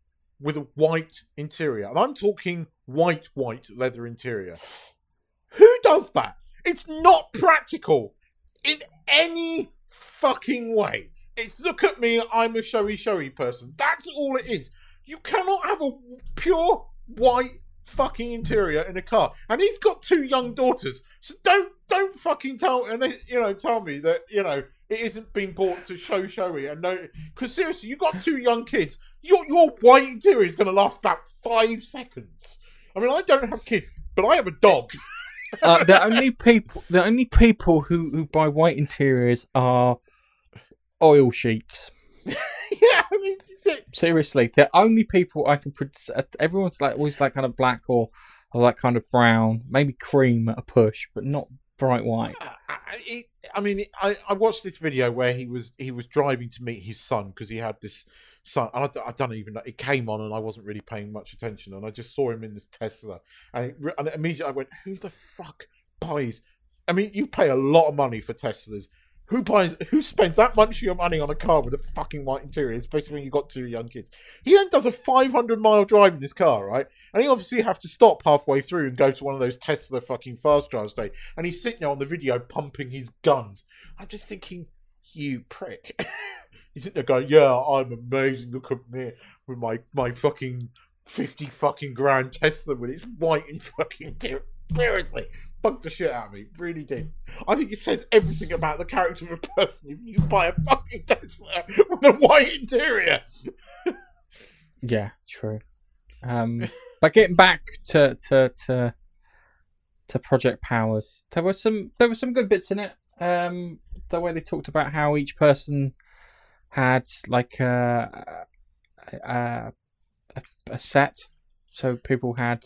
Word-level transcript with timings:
with 0.42 0.56
a 0.56 0.66
white 0.74 1.22
interior? 1.36 1.88
And 1.88 1.98
I'm 1.98 2.14
talking 2.14 2.66
white, 2.86 3.28
white 3.34 3.68
leather 3.74 4.06
interior. 4.06 4.56
Who 5.50 5.78
does 5.82 6.12
that? 6.12 6.36
It's 6.64 6.86
not 6.88 7.32
practical 7.32 8.14
in 8.64 8.82
any 9.08 9.72
fucking 9.88 10.74
way. 10.74 11.10
It's 11.36 11.60
look 11.60 11.82
at 11.82 12.00
me, 12.00 12.22
I'm 12.32 12.56
a 12.56 12.62
showy, 12.62 12.96
showy 12.96 13.30
person. 13.30 13.74
That's 13.76 14.06
all 14.08 14.36
it 14.36 14.46
is. 14.46 14.70
You 15.04 15.18
cannot 15.18 15.64
have 15.64 15.80
a 15.82 15.90
pure 16.36 16.86
white 17.06 17.60
fucking 17.86 18.32
interior 18.32 18.82
in 18.82 18.96
a 18.96 19.02
car. 19.02 19.32
And 19.48 19.60
he's 19.60 19.78
got 19.78 20.02
two 20.02 20.24
young 20.24 20.54
daughters. 20.54 21.02
So 21.20 21.34
don't 21.42 21.72
don't 21.88 22.18
fucking 22.18 22.58
tell 22.58 22.86
and 22.86 23.02
they, 23.02 23.14
you 23.26 23.40
know 23.40 23.52
tell 23.52 23.82
me 23.82 23.98
that 23.98 24.22
you 24.30 24.42
know 24.42 24.62
it 24.88 25.00
isn't 25.00 25.32
being 25.32 25.52
bought 25.52 25.84
to 25.86 25.96
show 25.96 26.26
showy 26.26 26.66
and 26.66 26.80
no 26.80 26.98
because 27.34 27.54
seriously 27.54 27.88
you 27.88 27.96
got 27.96 28.20
two 28.22 28.38
young 28.38 28.64
kids. 28.64 28.98
Your 29.22 29.46
your 29.46 29.70
white 29.80 30.04
interior 30.08 30.46
is 30.46 30.56
going 30.56 30.66
to 30.66 30.72
last 30.72 30.98
about 31.00 31.18
five 31.42 31.82
seconds. 31.82 32.58
I 32.96 33.00
mean 33.00 33.10
I 33.10 33.22
don't 33.22 33.48
have 33.48 33.64
kids, 33.64 33.88
but 34.14 34.26
I 34.26 34.36
have 34.36 34.46
a 34.46 34.52
dog. 34.52 34.90
Uh, 35.62 35.84
the 35.84 36.02
only 36.02 36.30
people, 36.30 36.82
the 36.88 37.04
only 37.04 37.26
people 37.26 37.82
who, 37.82 38.08
who 38.10 38.24
buy 38.24 38.48
white 38.48 38.78
interiors 38.78 39.46
are 39.54 39.98
oil 41.02 41.30
sheiks. 41.30 41.90
yeah, 42.24 42.34
I 42.80 43.04
mean. 43.20 43.36
Seriously, 43.92 44.50
the 44.56 44.70
only 44.72 45.04
people 45.04 45.46
I 45.46 45.56
can. 45.56 45.72
pred- 45.72 46.08
uh, 46.16 46.22
Everyone's 46.40 46.80
like 46.80 46.96
always 46.96 47.20
like 47.20 47.34
kind 47.34 47.44
of 47.44 47.54
black 47.54 47.82
or 47.88 48.08
or 48.54 48.62
like 48.62 48.78
kind 48.78 48.96
of 48.96 49.04
brown, 49.10 49.60
maybe 49.68 49.92
cream 49.92 50.48
at 50.48 50.58
a 50.58 50.62
push, 50.62 51.06
but 51.14 51.24
not 51.24 51.48
bright 51.78 52.04
white. 52.06 52.34
I, 52.40 52.54
I- 52.96 53.24
I 53.54 53.60
mean, 53.60 53.84
I, 54.00 54.16
I 54.26 54.32
watched 54.32 54.62
this 54.64 54.78
video 54.78 55.10
where 55.10 55.34
he 55.34 55.46
was 55.46 55.72
he 55.76 55.90
was 55.90 56.06
driving 56.06 56.48
to 56.48 56.62
meet 56.62 56.82
his 56.82 56.98
son 56.98 57.28
because 57.28 57.50
he 57.50 57.58
had 57.58 57.76
this 57.82 58.06
And 58.56 58.68
I, 58.74 58.90
I 59.06 59.12
don't 59.12 59.34
even 59.34 59.54
know. 59.54 59.62
It 59.64 59.78
came 59.78 60.08
on 60.08 60.20
and 60.20 60.34
I 60.34 60.38
wasn't 60.38 60.66
really 60.66 60.80
paying 60.80 61.12
much 61.12 61.32
attention, 61.32 61.74
and 61.74 61.86
I 61.86 61.90
just 61.90 62.14
saw 62.14 62.30
him 62.30 62.44
in 62.44 62.54
this 62.54 62.66
Tesla, 62.66 63.20
and, 63.54 63.66
it, 63.70 63.94
and 63.98 64.08
immediately 64.08 64.46
I 64.46 64.50
went, 64.50 64.68
"Who 64.84 64.96
the 64.96 65.12
fuck 65.36 65.68
buys?" 66.00 66.42
I 66.88 66.92
mean, 66.92 67.10
you 67.14 67.26
pay 67.26 67.48
a 67.48 67.54
lot 67.54 67.88
of 67.88 67.94
money 67.94 68.20
for 68.20 68.34
Teslas. 68.34 68.88
Who 69.26 69.42
buys? 69.42 69.76
Who 69.88 70.02
spends 70.02 70.36
that 70.36 70.56
much 70.56 70.76
of 70.76 70.82
your 70.82 70.94
money 70.94 71.18
on 71.18 71.30
a 71.30 71.34
car 71.34 71.62
with 71.62 71.72
a 71.72 71.78
fucking 71.94 72.24
white 72.24 72.42
interior, 72.42 72.76
especially 72.76 73.14
when 73.14 73.22
you've 73.22 73.32
got 73.32 73.48
two 73.48 73.66
young 73.66 73.88
kids? 73.88 74.10
He 74.42 74.52
then 74.54 74.68
does 74.68 74.84
a 74.84 74.92
500 74.92 75.60
mile 75.60 75.84
drive 75.84 76.14
in 76.14 76.20
his 76.20 76.34
car, 76.34 76.66
right? 76.66 76.86
And 77.14 77.22
he 77.22 77.28
obviously 77.28 77.62
have 77.62 77.78
to 77.78 77.88
stop 77.88 78.22
halfway 78.24 78.60
through 78.60 78.88
and 78.88 78.96
go 78.96 79.10
to 79.10 79.24
one 79.24 79.34
of 79.34 79.40
those 79.40 79.56
Tesla 79.56 80.00
fucking 80.00 80.36
fast 80.36 80.70
charge 80.70 80.92
day. 80.94 81.12
And 81.36 81.46
he's 81.46 81.62
sitting 81.62 81.80
there 81.80 81.88
on 81.88 81.98
the 81.98 82.04
video 82.04 82.40
pumping 82.40 82.90
his 82.90 83.10
guns. 83.22 83.64
I'm 83.98 84.08
just 84.08 84.28
thinking, 84.28 84.66
you 85.14 85.44
prick. 85.48 85.98
sitting 86.80 86.94
there 86.94 87.02
going, 87.02 87.28
yeah, 87.28 87.54
I'm 87.54 87.92
amazing. 87.92 88.50
Look 88.50 88.70
at 88.72 88.78
me 88.90 89.12
with 89.46 89.58
my, 89.58 89.80
my 89.92 90.12
fucking 90.12 90.70
50 91.04 91.46
fucking 91.46 91.94
grand 91.94 92.32
Tesla 92.32 92.74
with 92.74 92.90
its 92.90 93.02
white 93.02 93.48
and 93.48 93.62
fucking 93.62 94.06
interior. 94.08 94.44
Seriously, 94.74 95.26
bugged 95.60 95.82
the 95.82 95.90
shit 95.90 96.10
out 96.10 96.28
of 96.28 96.32
me. 96.32 96.46
Really 96.56 96.82
did. 96.84 97.12
I 97.46 97.56
think 97.56 97.72
it 97.72 97.78
says 97.78 98.06
everything 98.10 98.52
about 98.52 98.78
the 98.78 98.86
character 98.86 99.26
of 99.26 99.32
a 99.32 99.60
person 99.60 99.90
if 99.90 99.98
you 100.02 100.16
buy 100.26 100.46
a 100.46 100.52
fucking 100.52 101.04
Tesla 101.04 101.64
with 101.68 102.04
a 102.04 102.12
white 102.12 102.54
interior. 102.54 103.20
Yeah, 104.82 105.10
true. 105.28 105.60
Um, 106.24 106.68
but 107.00 107.12
getting 107.12 107.36
back 107.36 107.62
to 107.86 108.16
to 108.28 108.52
to 108.66 108.94
to 110.08 110.18
Project 110.18 110.60
Powers, 110.60 111.22
there 111.30 111.42
were 111.42 111.52
some 111.52 111.92
there 111.98 112.08
were 112.08 112.16
some 112.16 112.32
good 112.32 112.48
bits 112.48 112.70
in 112.70 112.80
it. 112.80 112.92
Um, 113.20 113.78
the 114.08 114.20
way 114.20 114.32
they 114.32 114.40
talked 114.40 114.68
about 114.68 114.92
how 114.92 115.16
each 115.16 115.36
person 115.36 115.94
had 116.72 117.04
like 117.28 117.60
a 117.60 118.46
a, 119.24 119.72
a, 120.36 120.42
a 120.70 120.78
set, 120.78 121.16
so 121.70 121.96
people 121.96 122.34
had 122.34 122.64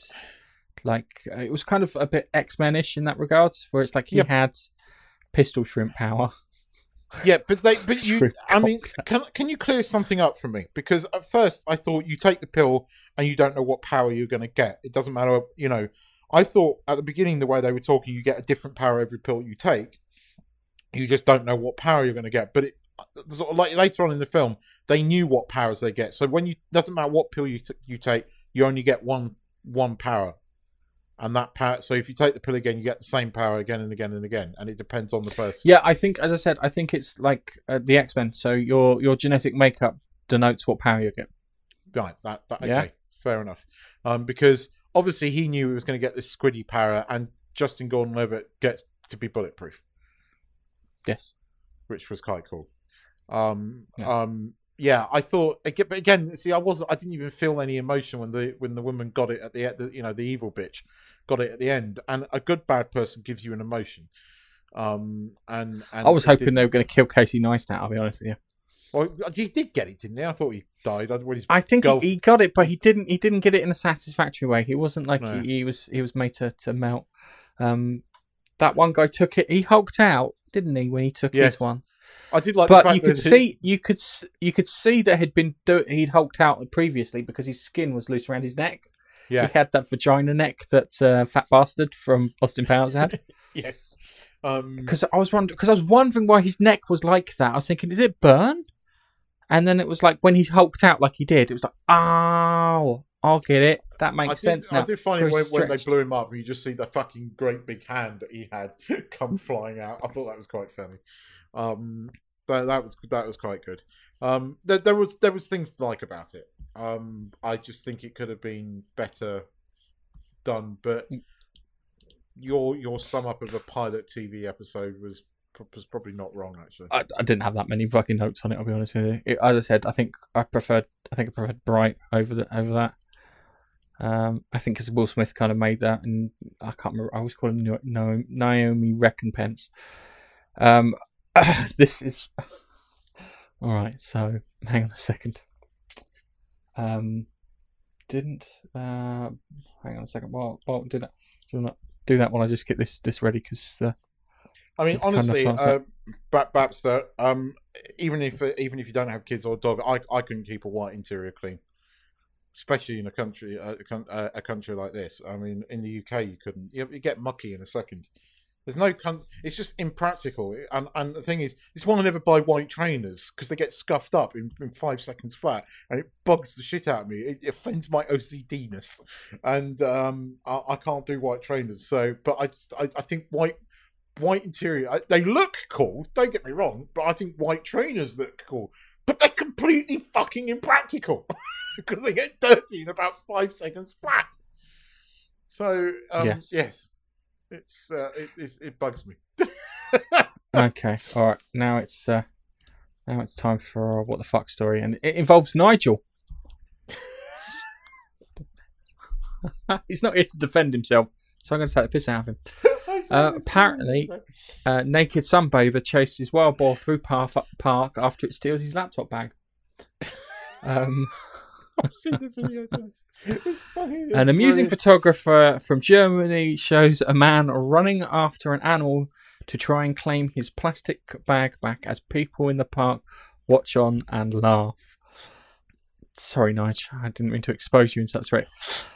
like 0.84 1.09
it 1.38 1.50
was 1.50 1.64
kind 1.64 1.82
of 1.82 1.96
a 1.96 2.07
bit 2.07 2.28
X 2.32 2.59
Men 2.59 2.76
ish 2.76 2.96
in 2.96 3.04
that 3.04 3.18
regard, 3.18 3.52
where 3.70 3.82
it's 3.82 3.94
like 3.94 4.09
he 4.09 4.16
Yep. 4.16 4.28
had 4.28 4.57
pistol 5.32 5.64
shrimp 5.64 5.94
power. 5.94 6.32
Yeah, 7.24 7.38
but 7.46 7.62
they, 7.62 7.76
but 7.86 8.04
you, 8.04 8.32
I 8.48 8.59
mean, 8.59 8.80
can 9.04 9.22
can 9.32 9.48
you 9.48 9.57
clear 9.57 9.82
something 9.82 10.20
up 10.20 10.38
for 10.38 10.48
me? 10.48 10.66
Because 10.74 11.07
at 11.14 11.30
first 11.30 11.64
I 11.68 11.76
thought 11.76 12.07
you 12.07 12.16
take 12.16 12.40
the 12.40 12.46
pill 12.46 12.88
and 13.16 13.26
you 13.26 13.36
don't 13.36 13.54
know 13.54 13.62
what 13.62 13.80
power 13.82 14.12
you're 14.12 14.26
going 14.26 14.42
to 14.42 14.48
get. 14.48 14.80
It 14.82 14.92
doesn't 14.92 15.12
matter, 15.12 15.40
you 15.57 15.68
know. 15.68 15.88
I 16.32 16.42
thought 16.42 16.78
at 16.88 16.96
the 16.96 17.02
beginning 17.04 17.38
the 17.38 17.46
way 17.46 17.61
they 17.61 17.70
were 17.70 17.80
talking, 17.80 18.12
you 18.14 18.22
get 18.22 18.38
a 18.38 18.42
different 18.42 18.76
power 18.76 18.98
every 19.00 19.18
pill 19.18 19.40
you 19.42 19.54
take. 19.54 20.00
You 20.92 21.07
just 21.07 21.24
don't 21.24 21.44
know 21.44 21.54
what 21.54 21.76
power 21.76 22.04
you're 22.04 22.14
going 22.14 22.24
to 22.24 22.30
get. 22.30 22.52
But 22.52 22.64
it 22.64 22.76
sort 23.28 23.51
of 23.51 23.57
like 23.57 23.74
later 23.74 24.05
on 24.05 24.11
in 24.11 24.18
the 24.18 24.26
film, 24.26 24.57
they 24.86 25.03
knew 25.03 25.26
what 25.26 25.49
powers 25.49 25.80
they 25.80 25.92
get. 25.92 26.14
So 26.14 26.26
when 26.26 26.47
you 26.47 26.57
doesn't 26.72 26.94
matter 26.94 27.09
what 27.09 27.30
pill 27.30 27.47
you 27.47 27.59
t- 27.59 27.74
you 27.86 27.99
take, 27.99 28.24
you 28.53 28.64
only 28.64 28.82
get 28.82 29.03
one 29.03 29.36
one 29.64 29.97
power. 29.97 30.34
And 31.18 31.34
that 31.34 31.55
power, 31.55 31.80
so 31.80 31.94
if 31.94 32.11
you 32.11 32.14
take 32.14 32.34
the 32.34 32.40
pill 32.40 32.57
again, 32.57 32.76
you 32.76 32.84
get 32.84 32.99
the 32.99 33.05
same 33.05 33.30
power 33.30 33.59
again 33.59 33.80
and 33.80 33.90
again 33.90 34.12
and 34.12 34.22
again, 34.22 34.55
and 34.59 34.68
it 34.68 34.76
depends 34.76 35.14
on 35.14 35.24
the 35.24 35.30
person. 35.30 35.62
Yeah, 35.64 35.80
I 35.82 35.94
think, 35.94 36.18
as 36.18 36.30
I 36.30 36.36
said, 36.36 36.59
I 36.61 36.68
think 36.68 36.92
it's 36.92 37.18
like 37.18 37.59
uh, 37.70 37.78
the 37.82 37.97
X 37.97 38.14
Men. 38.14 38.34
So 38.34 38.53
your 38.53 39.01
your 39.01 39.16
genetic 39.16 39.55
makeup 39.55 39.97
denotes 40.28 40.66
what 40.66 40.78
power 40.78 41.01
you 41.01 41.11
get. 41.16 41.30
Right. 41.94 42.14
That, 42.22 42.42
that 42.49 42.61
okay. 42.61 42.68
Yeah. 42.68 42.86
Fair 43.22 43.40
enough. 43.40 43.64
Um, 44.05 44.24
because 44.24 44.68
obviously 44.94 45.30
he 45.30 45.49
knew 45.49 45.68
he 45.68 45.74
was 45.74 45.84
going 45.84 45.99
to 45.99 46.07
get 46.07 46.14
this 46.14 46.34
squiddy 46.34 46.66
power, 46.66 47.07
and 47.09 47.28
Justin 47.55 47.88
Gordon-Levitt 47.88 48.51
gets 48.61 48.82
to 49.09 49.16
be 49.16 49.26
bulletproof, 49.26 49.80
Yes. 51.07 51.32
which 51.86 52.11
was 52.11 52.20
quite 52.20 52.44
cool. 52.49 52.68
Um, 53.28 53.86
Yeah. 53.98 54.22
um, 54.22 54.54
yeah. 54.78 55.06
I 55.12 55.20
thought 55.20 55.60
again, 55.64 55.86
but 55.88 55.98
again, 55.98 56.36
see, 56.36 56.52
I 56.52 56.58
wasn't. 56.58 56.90
I 56.92 56.94
didn't 56.96 57.14
even 57.14 57.30
feel 57.30 57.60
any 57.60 57.76
emotion 57.76 58.18
when 58.20 58.30
the 58.32 58.54
when 58.58 58.74
the 58.74 58.82
woman 58.82 59.10
got 59.10 59.30
it 59.30 59.40
at 59.40 59.52
the 59.52 59.66
end. 59.66 59.90
You 59.94 60.02
know, 60.02 60.12
the 60.12 60.22
evil 60.22 60.52
bitch 60.52 60.82
got 61.26 61.40
it 61.40 61.50
at 61.52 61.58
the 61.58 61.70
end, 61.70 62.00
and 62.08 62.26
a 62.32 62.40
good 62.40 62.66
bad 62.66 62.90
person 62.90 63.22
gives 63.24 63.44
you 63.44 63.52
an 63.52 63.60
emotion. 63.60 64.08
Um, 64.74 65.32
and, 65.48 65.82
and 65.92 66.06
I 66.06 66.10
was 66.10 66.24
hoping 66.24 66.46
did- 66.46 66.54
they 66.56 66.64
were 66.64 66.68
going 66.70 66.84
to 66.86 66.94
kill 66.94 67.06
Casey 67.06 67.40
Neistat. 67.40 67.78
I'll 67.80 67.88
be 67.88 67.96
honest 67.96 68.20
with 68.20 68.28
you. 68.30 68.36
Well, 68.92 69.08
he 69.34 69.48
did 69.48 69.72
get 69.72 69.88
it, 69.88 69.98
didn't 69.98 70.16
he? 70.18 70.24
I 70.24 70.32
thought 70.32 70.50
he 70.54 70.64
died. 70.84 71.10
I- 71.10 71.18
he's 71.34 71.46
I 71.48 71.60
think 71.60 71.84
Golf- 71.84 72.02
he, 72.02 72.10
he 72.10 72.16
got 72.16 72.40
it, 72.40 72.52
but 72.54 72.66
he 72.68 72.76
didn't. 72.76 73.08
He 73.08 73.18
didn't 73.18 73.40
get 73.40 73.54
it 73.54 73.62
in 73.62 73.70
a 73.70 73.74
satisfactory 73.74 74.46
way. 74.48 74.62
He 74.64 74.74
wasn't 74.74 75.06
like 75.06 75.22
No. 75.22 75.40
he, 75.40 75.56
he 75.58 75.64
was. 75.64 75.86
He 75.86 76.02
was 76.02 76.14
made 76.14 76.34
to, 76.34 76.52
to 76.62 76.72
melt. 76.72 77.06
Um, 77.58 78.02
that 78.58 78.76
one 78.76 78.92
guy 78.92 79.06
took 79.06 79.36
it. 79.38 79.50
He 79.50 79.62
hulked 79.62 79.98
out, 80.00 80.34
didn't 80.52 80.76
he? 80.76 80.88
When 80.90 81.02
he 81.04 81.10
took 81.10 81.34
Yes. 81.34 81.54
his 81.54 81.60
one. 81.60 81.82
I 82.32 82.40
did 82.40 82.56
like 82.56 82.68
the 82.68 82.80
but 82.82 82.94
you 82.94 83.00
could 83.00 83.16
that 83.16 83.22
he- 83.22 83.30
see 83.30 83.58
you 83.60 83.78
could 83.78 84.00
you 84.40 84.52
could 84.52 84.68
see 84.68 85.02
that 85.02 85.18
he'd 85.18 85.34
been 85.34 85.54
do- 85.64 85.84
he'd 85.88 86.10
hulked 86.10 86.40
out 86.40 86.70
previously 86.70 87.22
because 87.22 87.46
his 87.46 87.62
skin 87.62 87.94
was 87.94 88.08
loose 88.08 88.28
around 88.28 88.42
his 88.42 88.56
neck. 88.56 88.88
Yeah. 89.28 89.46
He 89.48 89.52
had 89.58 89.72
that 89.72 89.88
vagina 89.88 90.34
neck 90.34 90.68
that 90.70 91.00
uh, 91.02 91.24
fat 91.24 91.46
bastard 91.50 91.94
from 91.94 92.32
Austin 92.40 92.66
Powers 92.66 92.92
had. 92.92 93.20
yes. 93.54 93.94
Um, 94.44 94.76
Because 94.76 95.02
I 95.12 95.16
was 95.16 95.32
wondering, 95.32 95.56
because 95.56 95.68
I 95.68 95.72
was 95.72 95.82
wondering 95.82 96.28
why 96.28 96.40
his 96.40 96.60
neck 96.60 96.88
was 96.88 97.02
like 97.02 97.34
that. 97.38 97.52
I 97.52 97.56
was 97.56 97.66
thinking, 97.66 97.90
is 97.90 97.98
it 97.98 98.20
burn? 98.20 98.64
And 99.50 99.66
then 99.66 99.80
it 99.80 99.88
was 99.88 100.02
like 100.02 100.18
when 100.20 100.34
he 100.36 100.44
hulked 100.44 100.84
out 100.84 101.00
like 101.00 101.16
he 101.16 101.24
did, 101.24 101.50
it 101.50 101.54
was 101.54 101.64
like, 101.64 101.72
oh, 101.88 103.04
I'll 103.22 103.40
get 103.40 103.62
it. 103.62 103.80
That 103.98 104.14
makes 104.14 104.30
I 104.30 104.34
did, 104.34 104.40
sense 104.40 104.72
now. 104.72 104.82
I 104.82 104.84
did 104.84 105.00
find 105.00 105.24
it 105.24 105.32
when, 105.32 105.44
when 105.46 105.68
they 105.68 105.76
blew 105.78 105.98
him 105.98 106.12
up, 106.12 106.28
and 106.30 106.38
you 106.38 106.44
just 106.44 106.62
see 106.62 106.72
the 106.74 106.86
fucking 106.86 107.32
great 107.36 107.66
big 107.66 107.84
hand 107.86 108.20
that 108.20 108.30
he 108.30 108.48
had 108.52 108.72
come 109.10 109.38
flying 109.38 109.80
out. 109.80 110.00
I 110.04 110.08
thought 110.08 110.26
that 110.26 110.38
was 110.38 110.46
quite 110.46 110.70
funny. 110.70 110.98
Um, 111.57 112.11
that, 112.46 112.66
that 112.66 112.84
was 112.84 112.96
that 113.11 113.26
was 113.26 113.36
quite 113.36 113.64
good. 113.64 113.82
Um, 114.22 114.59
there, 114.64 114.78
there 114.78 114.94
was 114.94 115.18
there 115.18 115.32
was 115.32 115.48
things 115.48 115.70
to 115.72 115.84
like 115.84 116.02
about 116.02 116.34
it. 116.34 116.48
Um, 116.76 117.32
I 117.42 117.57
just 117.57 117.84
think 117.84 118.04
it 118.04 118.14
could 118.14 118.28
have 118.28 118.40
been 118.40 118.84
better 118.94 119.44
done, 120.44 120.78
but 120.82 121.09
your 122.38 122.76
your 122.76 122.98
sum 122.98 123.26
up 123.26 123.42
of 123.42 123.54
a 123.54 123.61
pilot 123.61 124.09
TV 124.14 124.46
episode 124.46 125.00
was 125.00 125.22
was 125.74 125.86
probably 125.86 126.12
not 126.12 126.34
wrong 126.34 126.57
actually. 126.61 126.88
I, 126.90 127.02
I 127.18 127.22
didn't 127.22 127.42
have 127.42 127.54
that 127.54 127.68
many 127.68 127.86
fucking 127.86 128.18
notes 128.18 128.42
on 128.44 128.52
it. 128.52 128.57
I'll 128.59 128.64
be 128.64 128.72
honest 128.72 128.94
with 128.94 129.07
you. 129.07 129.22
It, 129.24 129.38
as 129.42 129.57
I 129.57 129.61
said, 129.61 129.86
I 129.86 129.90
think 129.90 130.14
I 130.34 130.42
preferred. 130.42 130.84
I 131.11 131.16
think 131.16 131.30
I 131.30 131.32
preferred 131.32 131.64
Bright 131.64 131.96
over 132.12 132.34
the 132.34 132.57
over 132.57 132.74
that. 132.74 132.94
Um, 133.98 134.44
I 134.52 134.59
think 134.59 134.76
because 134.76 134.90
Will 134.90 135.07
Smith 135.07 135.34
kind 135.34 135.50
of 135.50 135.57
made 135.57 135.80
that, 135.80 136.02
and 136.04 136.30
I 136.61 136.72
can't 136.72 136.92
remember. 136.94 137.14
I 137.14 137.18
always 137.18 137.34
call 137.34 137.50
him 137.50 137.62
No- 137.62 137.78
No- 137.82 138.22
Naomi 138.28 138.92
Recompense. 138.92 139.70
Um, 140.59 140.94
this 141.78 142.03
is 142.03 142.28
all 143.61 143.72
right. 143.72 144.01
So 144.01 144.41
hang 144.66 144.84
on 144.84 144.91
a 144.91 144.97
second. 144.97 145.41
Um, 146.76 147.26
didn't 148.09 148.47
uh, 148.74 149.30
hang 149.82 149.97
on 149.97 150.05
a 150.05 150.07
second. 150.07 150.32
Well, 150.32 150.61
well, 150.66 150.84
do 150.84 150.99
that. 150.99 151.12
Do 151.51 151.61
not 151.61 151.76
do 152.07 152.18
that 152.18 152.32
while 152.32 152.43
I 152.43 152.47
just 152.47 152.66
get 152.66 152.78
this 152.78 153.01
this 153.01 153.22
ready 153.22 153.41
because 153.41 153.76
the 153.80 153.95
I 154.78 154.84
mean, 154.84 154.99
kind 154.99 155.14
of 155.14 155.18
honestly, 155.18 155.47
uh, 155.47 155.78
Bap 156.30 156.53
Bapster, 156.53 157.05
um, 157.18 157.55
even 157.99 158.22
if 158.22 158.43
even 158.59 158.78
if 158.78 158.87
you 158.87 158.93
don't 158.93 159.09
have 159.09 159.24
kids 159.24 159.47
or 159.47 159.55
a 159.55 159.59
dog, 159.59 159.80
I 159.87 160.01
I 160.14 160.22
couldn't 160.22 160.45
keep 160.45 160.64
a 160.64 160.68
white 160.68 160.95
interior 160.95 161.32
clean, 161.32 161.59
especially 162.55 162.99
in 162.99 163.07
a 163.07 163.11
country 163.11 163.59
uh, 163.59 163.74
a, 163.91 163.95
uh, 164.11 164.28
a 164.34 164.43
country 164.43 164.74
like 164.74 164.93
this. 164.93 165.22
I 165.26 165.37
mean, 165.37 165.64
in 165.70 165.80
the 165.80 165.99
UK, 165.99 166.26
you 166.26 166.37
couldn't. 166.43 166.72
You, 166.72 166.89
you 166.91 166.99
get 166.99 167.18
mucky 167.18 167.55
in 167.55 167.62
a 167.62 167.66
second. 167.66 168.09
There's 168.66 168.76
no. 168.76 168.92
Con- 168.92 169.22
it's 169.44 169.56
just 169.56 169.72
impractical. 169.78 170.54
And 170.72 170.88
and 170.94 171.14
the 171.14 171.22
thing 171.22 171.40
is, 171.40 171.54
is 171.74 171.86
why 171.86 171.96
I 171.96 172.02
never 172.02 172.18
buy 172.20 172.40
white 172.40 172.68
trainers 172.68 173.30
because 173.34 173.48
they 173.48 173.56
get 173.56 173.72
scuffed 173.72 174.14
up 174.14 174.34
in, 174.34 174.50
in 174.60 174.70
five 174.72 175.00
seconds 175.00 175.34
flat, 175.36 175.64
and 175.88 176.00
it 176.00 176.10
bugs 176.24 176.56
the 176.56 176.62
shit 176.64 176.88
out 176.88 177.02
of 177.02 177.08
me. 177.08 177.18
It, 177.18 177.46
offends 177.48 177.88
my 177.88 178.02
OCDness, 178.04 179.00
and 179.44 179.80
um, 179.82 180.36
I, 180.44 180.60
I 180.70 180.76
can't 180.76 181.06
do 181.06 181.20
white 181.20 181.42
trainers. 181.42 181.86
So, 181.88 182.16
but 182.24 182.36
I 182.40 182.48
just 182.48 182.74
I, 182.78 182.90
I 182.96 183.02
think 183.02 183.26
white 183.30 183.56
white 184.18 184.44
interior. 184.44 184.90
I- 184.90 185.00
They 185.08 185.22
look 185.22 185.54
cool. 185.70 186.06
Don't 186.14 186.32
get 186.32 186.44
me 186.44 186.50
wrong, 186.52 186.88
but 186.92 187.02
I 187.02 187.12
think 187.12 187.36
white 187.36 187.64
trainers 187.64 188.18
look 188.18 188.42
cool. 188.48 188.72
But 189.06 189.20
they're 189.20 189.28
completely 189.28 189.98
fucking 190.12 190.48
impractical 190.48 191.24
because 191.76 192.02
they 192.02 192.12
get 192.12 192.40
dirty 192.40 192.82
in 192.82 192.88
about 192.88 193.24
five 193.28 193.54
seconds 193.54 193.94
flat. 194.02 194.38
So 195.48 195.92
um, 196.10 196.26
Yes. 196.26 196.48
yes. 196.50 196.88
It's 197.51 197.90
uh, 197.90 198.11
it, 198.16 198.30
it's, 198.36 198.59
it 198.59 198.78
bugs 198.78 199.05
me. 199.07 199.14
Okay, 200.55 200.97
all 201.14 201.26
right. 201.26 201.40
Now 201.53 201.76
it's 201.76 202.09
uh, 202.09 202.22
now 203.07 203.20
it's 203.20 203.34
time 203.34 203.59
for 203.59 204.01
uh, 204.01 204.05
what 204.05 204.16
the 204.16 204.24
fuck 204.24 204.49
story, 204.49 204.80
and 204.80 204.99
it 205.03 205.14
involves 205.14 205.55
Nigel. 205.55 206.03
He's 209.86 210.03
not 210.03 210.14
here 210.14 210.24
to 210.30 210.38
defend 210.38 210.72
himself, 210.72 211.09
so 211.42 211.55
I'm 211.55 211.61
going 211.61 211.68
to 211.68 211.74
take 211.74 211.84
the 211.84 211.88
piss 211.90 212.09
out 212.09 212.20
of 212.20 212.28
him. 212.28 212.36
Uh, 213.11 213.32
apparently- 213.36 214.09
Uh, 214.64 214.82
naked 214.86 215.22
sunbather 215.24 215.84
chases 215.84 216.32
wild 216.32 216.57
boar 216.57 216.74
through 216.74 216.99
park 216.99 217.92
after 217.99 218.26
it 218.26 218.32
steals 218.32 218.62
his 218.62 218.74
laptop 218.74 219.11
bag. 219.11 219.32
Um, 220.62 221.07
I've 221.84 221.92
seen 221.92 222.12
the 222.12 222.28
video. 222.28 222.66
It's 223.24 223.60
funny. 223.74 223.96
It's 223.96 224.14
an 224.14 224.28
amusing 224.28 224.64
brilliant. 224.64 224.70
photographer 224.70 225.58
from 225.64 225.80
Germany 225.80 226.56
shows 226.56 227.02
a 227.02 227.14
man 227.14 227.48
running 227.48 228.02
after 228.02 228.52
an 228.52 228.60
animal 228.62 229.08
to 229.46 229.58
try 229.58 229.84
and 229.84 229.96
claim 229.96 230.30
his 230.34 230.50
plastic 230.50 231.00
bag 231.26 231.56
back 231.60 231.84
as 231.86 232.00
people 232.00 232.48
in 232.48 232.56
the 232.56 232.64
park 232.64 233.02
watch 233.46 233.76
on 233.76 234.02
and 234.08 234.34
laugh. 234.34 234.96
Sorry, 236.14 236.54
Nige, 236.54 236.88
I 236.94 237.10
didn't 237.10 237.30
mean 237.30 237.42
to 237.42 237.52
expose 237.52 237.94
you 237.94 238.00
in 238.00 238.08
such 238.08 238.32
a 238.32 238.36
way. 238.36 238.46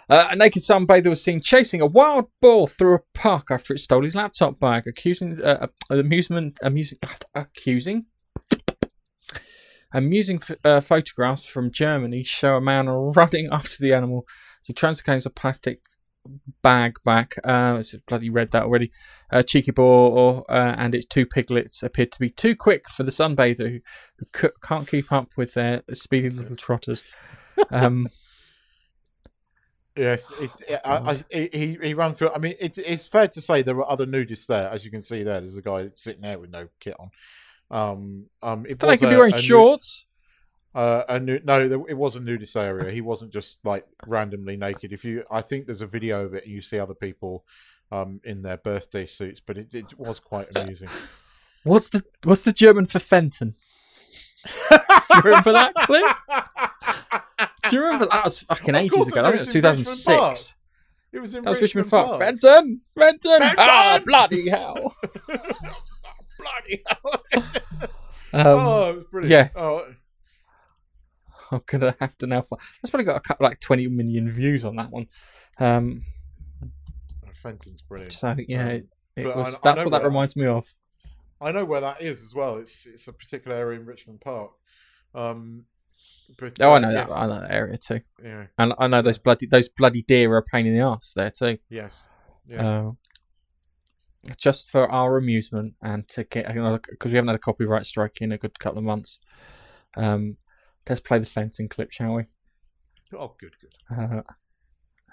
Uh, 0.08 0.28
a 0.30 0.36
naked 0.36 0.62
sunbather 0.62 1.10
was 1.10 1.22
seen 1.22 1.42
chasing 1.42 1.82
a 1.82 1.86
wild 1.86 2.26
boar 2.40 2.66
through 2.66 2.94
a 2.94 3.00
park 3.12 3.48
after 3.50 3.74
it 3.74 3.78
stole 3.80 4.02
his 4.02 4.14
laptop 4.14 4.58
bag, 4.58 4.86
accusing 4.86 5.40
uh, 5.42 5.66
uh, 5.90 5.96
amusement, 5.98 6.58
amusing, 6.62 6.98
accusing. 7.34 8.06
Amusing 9.92 10.38
ph- 10.38 10.58
uh, 10.64 10.80
photographs 10.80 11.46
from 11.46 11.72
Germany 11.72 12.22
show 12.22 12.56
a 12.56 12.60
man 12.60 12.88
running 12.88 13.48
after 13.52 13.76
the 13.80 13.92
animal 13.92 14.26
as 14.60 14.66
he 14.68 14.72
claim 14.72 15.20
a 15.24 15.30
plastic 15.30 15.80
bag 16.62 16.96
back. 17.04 17.34
Uh, 17.44 17.76
it's 17.78 17.94
bloody 18.06 18.30
read 18.30 18.50
that 18.52 18.64
already. 18.64 18.90
Uh, 19.32 19.42
cheeky 19.42 19.70
boar 19.70 20.44
uh, 20.48 20.74
and 20.76 20.94
its 20.94 21.06
two 21.06 21.26
piglets 21.26 21.82
appeared 21.82 22.12
to 22.12 22.20
be 22.20 22.30
too 22.30 22.54
quick 22.54 22.88
for 22.88 23.02
the 23.02 23.10
sunbather, 23.10 23.70
who, 23.70 23.80
who 24.18 24.26
c- 24.36 24.54
can't 24.62 24.88
keep 24.88 25.10
up 25.10 25.30
with 25.36 25.54
their 25.54 25.82
speedy 25.92 26.30
little 26.30 26.56
trotters. 26.56 27.04
Um, 27.70 28.08
Yes, 29.96 30.32
it, 30.40 30.50
it, 30.68 30.80
I, 30.84 31.10
I, 31.32 31.48
he 31.48 31.76
he 31.82 31.94
ran 31.94 32.14
through. 32.14 32.30
I 32.30 32.38
mean, 32.38 32.54
it, 32.60 32.78
it's 32.78 33.06
fair 33.06 33.26
to 33.26 33.40
say 33.40 33.60
there 33.62 33.74
were 33.74 33.90
other 33.90 34.06
nudists 34.06 34.46
there, 34.46 34.70
as 34.70 34.84
you 34.84 34.90
can 34.90 35.02
see 35.02 35.24
there. 35.24 35.40
There's 35.40 35.56
a 35.56 35.62
guy 35.62 35.90
sitting 35.94 36.22
there 36.22 36.38
with 36.38 36.50
no 36.50 36.68
kit 36.78 36.94
on. 36.98 37.10
Um, 37.70 38.26
um, 38.42 38.66
it 38.66 38.82
was 38.82 38.98
could 39.00 39.10
be 39.10 39.16
wearing 39.16 39.32
nu- 39.32 39.38
shorts. 39.38 40.06
Uh, 40.74 41.02
a 41.08 41.18
nu- 41.18 41.40
no, 41.44 41.84
it 41.88 41.96
was 41.96 42.16
a 42.16 42.20
nudist 42.20 42.56
area. 42.56 42.92
He 42.92 43.00
wasn't 43.00 43.32
just 43.32 43.58
like 43.64 43.86
randomly 44.06 44.56
naked. 44.56 44.92
If 44.92 45.04
you, 45.04 45.24
I 45.30 45.42
think 45.42 45.66
there's 45.66 45.80
a 45.80 45.86
video 45.86 46.24
of 46.24 46.34
it, 46.34 46.44
and 46.44 46.52
you 46.52 46.62
see 46.62 46.78
other 46.78 46.94
people, 46.94 47.44
um, 47.92 48.20
in 48.24 48.42
their 48.42 48.56
birthday 48.56 49.06
suits. 49.06 49.40
But 49.40 49.58
it, 49.58 49.74
it 49.74 49.98
was 49.98 50.20
quite 50.20 50.48
amusing. 50.54 50.88
What's 51.64 51.90
the 51.90 52.02
What's 52.24 52.42
the 52.42 52.52
German 52.52 52.86
for 52.86 52.98
Fenton? 52.98 53.54
Do 54.70 54.78
you 55.16 55.20
remember 55.22 55.52
that 55.52 55.74
clip? 55.74 56.16
Do 57.68 57.76
you 57.76 57.82
remember 57.82 58.06
that 58.06 58.24
was 58.24 58.38
fucking 58.38 58.74
Of 58.74 58.80
ages 58.80 59.12
ago? 59.12 59.20
I 59.22 59.28
I 59.28 59.32
think 59.32 59.34
it 59.34 59.38
was 59.38 59.46
it's 59.46 59.52
2006. 59.52 60.54
It 61.12 61.18
was 61.18 61.34
in 61.34 61.42
That 61.42 61.50
was 61.50 61.60
Richmond, 61.60 61.90
Park. 61.90 62.18
Fenton, 62.18 62.80
Fenton! 62.96 63.40
ah, 63.58 64.00
bloody 64.04 64.48
hell! 64.48 64.94
Um, 68.32 68.46
oh, 68.46 68.90
it 68.90 68.94
was 68.96 69.04
brilliant. 69.10 69.30
yes. 69.30 69.56
Oh, 69.58 69.84
I'm 71.50 71.62
gonna 71.66 71.96
have 71.98 72.16
to 72.18 72.28
now. 72.28 72.42
Find... 72.42 72.60
That's 72.80 72.90
probably 72.90 73.06
got 73.06 73.16
a 73.16 73.20
couple, 73.20 73.42
like 73.44 73.58
20 73.58 73.88
million 73.88 74.30
views 74.30 74.64
on 74.64 74.76
that 74.76 74.90
one. 74.90 75.06
Um, 75.58 76.02
Fenton's 77.42 77.82
brilliant. 77.82 78.12
so 78.12 78.36
yeah, 78.46 78.68
Um, 78.74 78.82
it, 79.16 79.26
was. 79.26 79.54
I 79.56 79.58
that's 79.64 79.78
know 79.78 79.84
what 79.84 79.90
that 79.90 80.04
reminds 80.04 80.36
me 80.36 80.46
of. 80.46 80.72
I 81.40 81.50
know 81.52 81.64
where 81.64 81.80
that 81.80 82.02
is 82.02 82.22
as 82.22 82.34
well. 82.34 82.58
It's 82.58 82.86
it's 82.86 83.08
a 83.08 83.12
particular 83.12 83.56
area 83.56 83.80
in 83.80 83.86
Richmond 83.86 84.20
Park. 84.20 84.52
Um, 85.14 85.64
but, 86.38 86.52
Oh, 86.60 86.70
uh, 86.70 86.74
I 86.76 86.78
know 86.78 86.90
yes, 86.90 87.08
that. 87.08 87.18
I 87.18 87.26
know 87.26 87.40
that 87.40 87.50
area 87.50 87.78
too, 87.78 88.00
Yeah. 88.22 88.46
and 88.58 88.74
I 88.78 88.86
know 88.86 89.02
those 89.02 89.18
bloody 89.18 89.46
those 89.46 89.68
bloody 89.68 90.02
deer 90.02 90.30
are 90.32 90.36
a 90.38 90.42
pain 90.44 90.66
in 90.66 90.74
the 90.74 90.84
ass 90.84 91.14
there 91.14 91.32
too. 91.32 91.58
Yes. 91.68 92.04
Yeah. 92.46 92.68
Uh, 92.68 92.90
just 94.36 94.70
for 94.70 94.90
our 94.90 95.16
amusement 95.16 95.74
and 95.82 96.06
to 96.08 96.24
get 96.24 96.46
because 96.46 97.10
we 97.10 97.16
haven't 97.16 97.28
had 97.28 97.36
a 97.36 97.38
copyright 97.38 97.86
strike 97.86 98.18
in 98.20 98.32
a 98.32 98.38
good 98.38 98.58
couple 98.58 98.78
of 98.78 98.84
months. 98.84 99.18
Um, 99.96 100.36
let's 100.88 101.00
play 101.00 101.18
the 101.18 101.26
Fenton 101.26 101.68
clip, 101.68 101.90
shall 101.92 102.14
we? 102.14 102.24
oh, 103.18 103.34
good, 103.38 103.54
good. 103.60 103.74
Uh, 103.96 104.22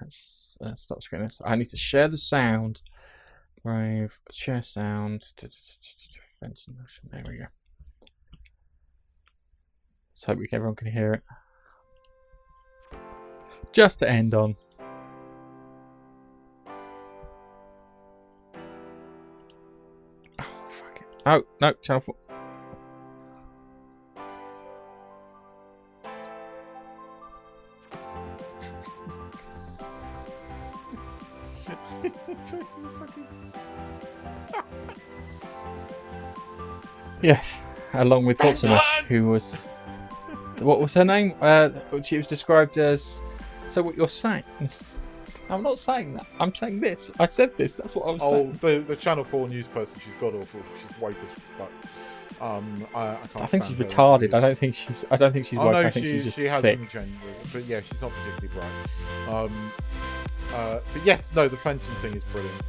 let's 0.02 0.58
uh, 0.62 0.76
stop 0.76 1.02
screen 1.02 1.24
this. 1.24 1.42
I 1.44 1.56
need 1.56 1.70
to 1.70 1.78
share 1.78 2.08
the 2.08 2.18
sound. 2.18 2.82
Brave 3.64 4.20
share 4.32 4.62
sound. 4.62 5.24
Fencing 6.40 6.76
motion. 6.80 7.10
There 7.12 7.24
we 7.28 7.38
go. 7.38 7.46
Let's 10.14 10.24
hope 10.26 10.40
everyone 10.52 10.76
can 10.76 10.92
hear 10.92 11.14
it. 11.14 11.24
Just 13.72 14.00
to 14.00 14.10
end 14.10 14.34
on. 14.34 14.56
It! 21.36 21.46
No, 21.60 21.68
no, 21.68 21.74
channel 21.82 22.02
four. 22.02 22.16
Yes. 37.22 37.60
along 37.94 38.26
with 38.26 38.40
what's 38.40 38.62
who 39.08 39.28
was 39.28 39.68
what 40.60 40.80
was 40.80 40.94
her 40.94 41.04
name? 41.06 41.36
Uh, 41.42 41.70
she 42.04 42.18
was 42.18 42.28
described 42.28 42.78
as. 42.78 43.22
So 43.68 43.82
what 43.82 43.98
you're 43.98 44.08
saying? 44.08 44.44
I'm 45.50 45.64
not 45.64 45.78
saying 45.80 46.14
that. 46.14 46.26
I'm 46.40 46.54
saying 46.54 46.80
this. 46.80 47.12
I 47.20 47.28
said 47.28 47.56
this. 47.58 47.76
That's 47.76 47.96
what 47.96 48.08
I 48.08 48.12
was 48.12 48.22
Oh, 48.24 48.32
saying. 48.32 48.60
Oh, 48.64 48.68
the, 48.68 48.80
the 48.80 48.96
Channel 48.96 49.24
4 49.24 49.48
news 49.50 49.68
person, 49.68 50.00
she's 50.04 50.16
god 50.16 50.36
awful. 50.36 50.62
She's 50.82 51.00
woke 51.00 51.16
as 51.24 51.44
fuck. 51.58 52.42
Um, 52.42 52.86
I, 52.94 53.00
I, 53.08 53.18
I 53.42 53.46
think 53.48 53.64
she's 53.64 53.78
retarded. 53.78 54.34
I 54.36 54.40
don't 54.40 54.58
think 54.58 54.76
she's. 54.76 55.06
I 55.10 55.18
don't 55.18 55.34
think 55.34 55.46
she's 55.48 55.58
Oh 55.58 55.66
woke. 55.66 55.74
no, 55.74 55.80
I 55.80 55.90
think 55.90 56.06
she 56.06 56.12
she's 56.14 56.24
just 56.26 56.36
she 56.38 56.46
has 56.46 56.62
thick. 56.62 56.88
gender, 56.90 57.10
but 57.52 57.66
yeah, 57.66 57.82
she's 57.82 58.00
not 58.00 58.12
particularly 58.12 58.60
bright. 58.60 59.34
Um, 59.36 59.72
uh, 60.54 60.80
but 60.94 61.04
yes, 61.04 61.34
no, 61.34 61.48
the 61.48 61.58
Fenton 61.58 61.96
thing 61.96 62.14
is 62.14 62.24
brilliant. 62.26 62.62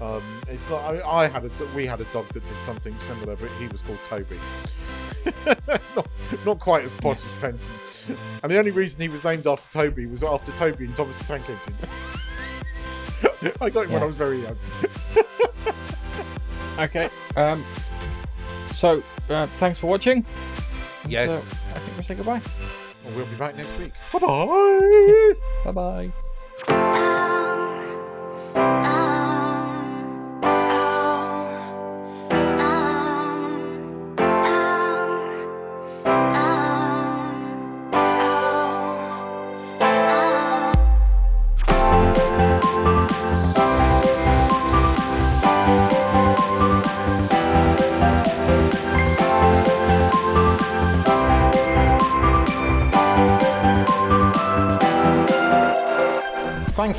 Um, 0.00 0.22
it's 0.48 0.68
not. 0.70 0.80
I, 0.94 1.22
I 1.24 1.26
had 1.26 1.44
a 1.44 1.50
we 1.74 1.86
had 1.86 2.00
a 2.00 2.04
dog 2.12 2.28
that 2.28 2.46
did 2.48 2.62
something 2.62 2.96
similar, 3.00 3.34
but 3.34 3.50
he 3.58 3.66
was 3.66 3.82
called 3.82 3.98
Toby. 4.08 4.38
not, 5.96 6.06
not 6.44 6.58
quite 6.60 6.84
as 6.84 6.92
posh 6.92 7.18
as 7.18 7.34
Fenton. 7.34 7.66
And 8.42 8.52
the 8.52 8.58
only 8.58 8.70
reason 8.70 9.00
he 9.00 9.08
was 9.08 9.22
named 9.24 9.46
after 9.46 9.72
Toby 9.72 10.06
was 10.06 10.22
after 10.22 10.52
Toby 10.52 10.84
and 10.86 10.96
Thomas 10.96 11.18
the 11.18 11.24
Tank 11.24 11.44
Engine. 11.48 11.74
I 13.60 13.70
got 13.70 13.86
him 13.86 13.92
when 13.92 14.02
I 14.02 14.06
was 14.06 14.16
very 14.16 14.40
young. 14.42 14.56
Okay. 16.78 17.08
Um. 17.36 17.64
So, 18.74 19.02
uh, 19.30 19.46
thanks 19.56 19.78
for 19.78 19.86
watching. 19.86 20.26
And, 21.04 21.12
Yes. 21.12 21.30
uh, 21.30 21.54
I 21.74 21.78
think 21.78 21.96
we'll 21.96 22.02
say 22.04 22.14
goodbye. 22.14 22.42
And 23.06 23.16
we'll 23.16 23.24
be 23.24 23.34
back 23.36 23.56
next 23.56 23.78
week. 23.78 23.92
Bye 24.12 24.18
bye. 24.18 25.32
Bye 25.64 25.72
bye. 25.72 26.12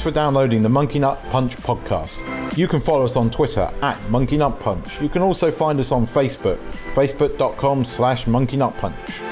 For 0.08 0.14
downloading 0.14 0.62
the 0.62 0.70
Monkey 0.70 1.00
Nut 1.00 1.22
Punch 1.32 1.58
podcast. 1.58 2.18
You 2.58 2.70
can 2.70 2.80
follow 2.80 3.04
us 3.04 3.18
on 3.18 3.30
Twitter 3.30 3.70
at 3.82 4.02
Monkey 4.10 4.38
Nut 4.38 4.58
Punch. 4.58 5.02
You 5.02 5.10
can 5.10 5.22
also 5.22 5.52
find 5.52 5.82
us 5.82 5.92
on 5.92 6.08
Facebook, 6.08 6.60
facebook.com 6.94 7.84
slash 7.84 8.26
Monkey 8.26 8.56
Nut 8.56 8.74
Punch. 8.78 9.27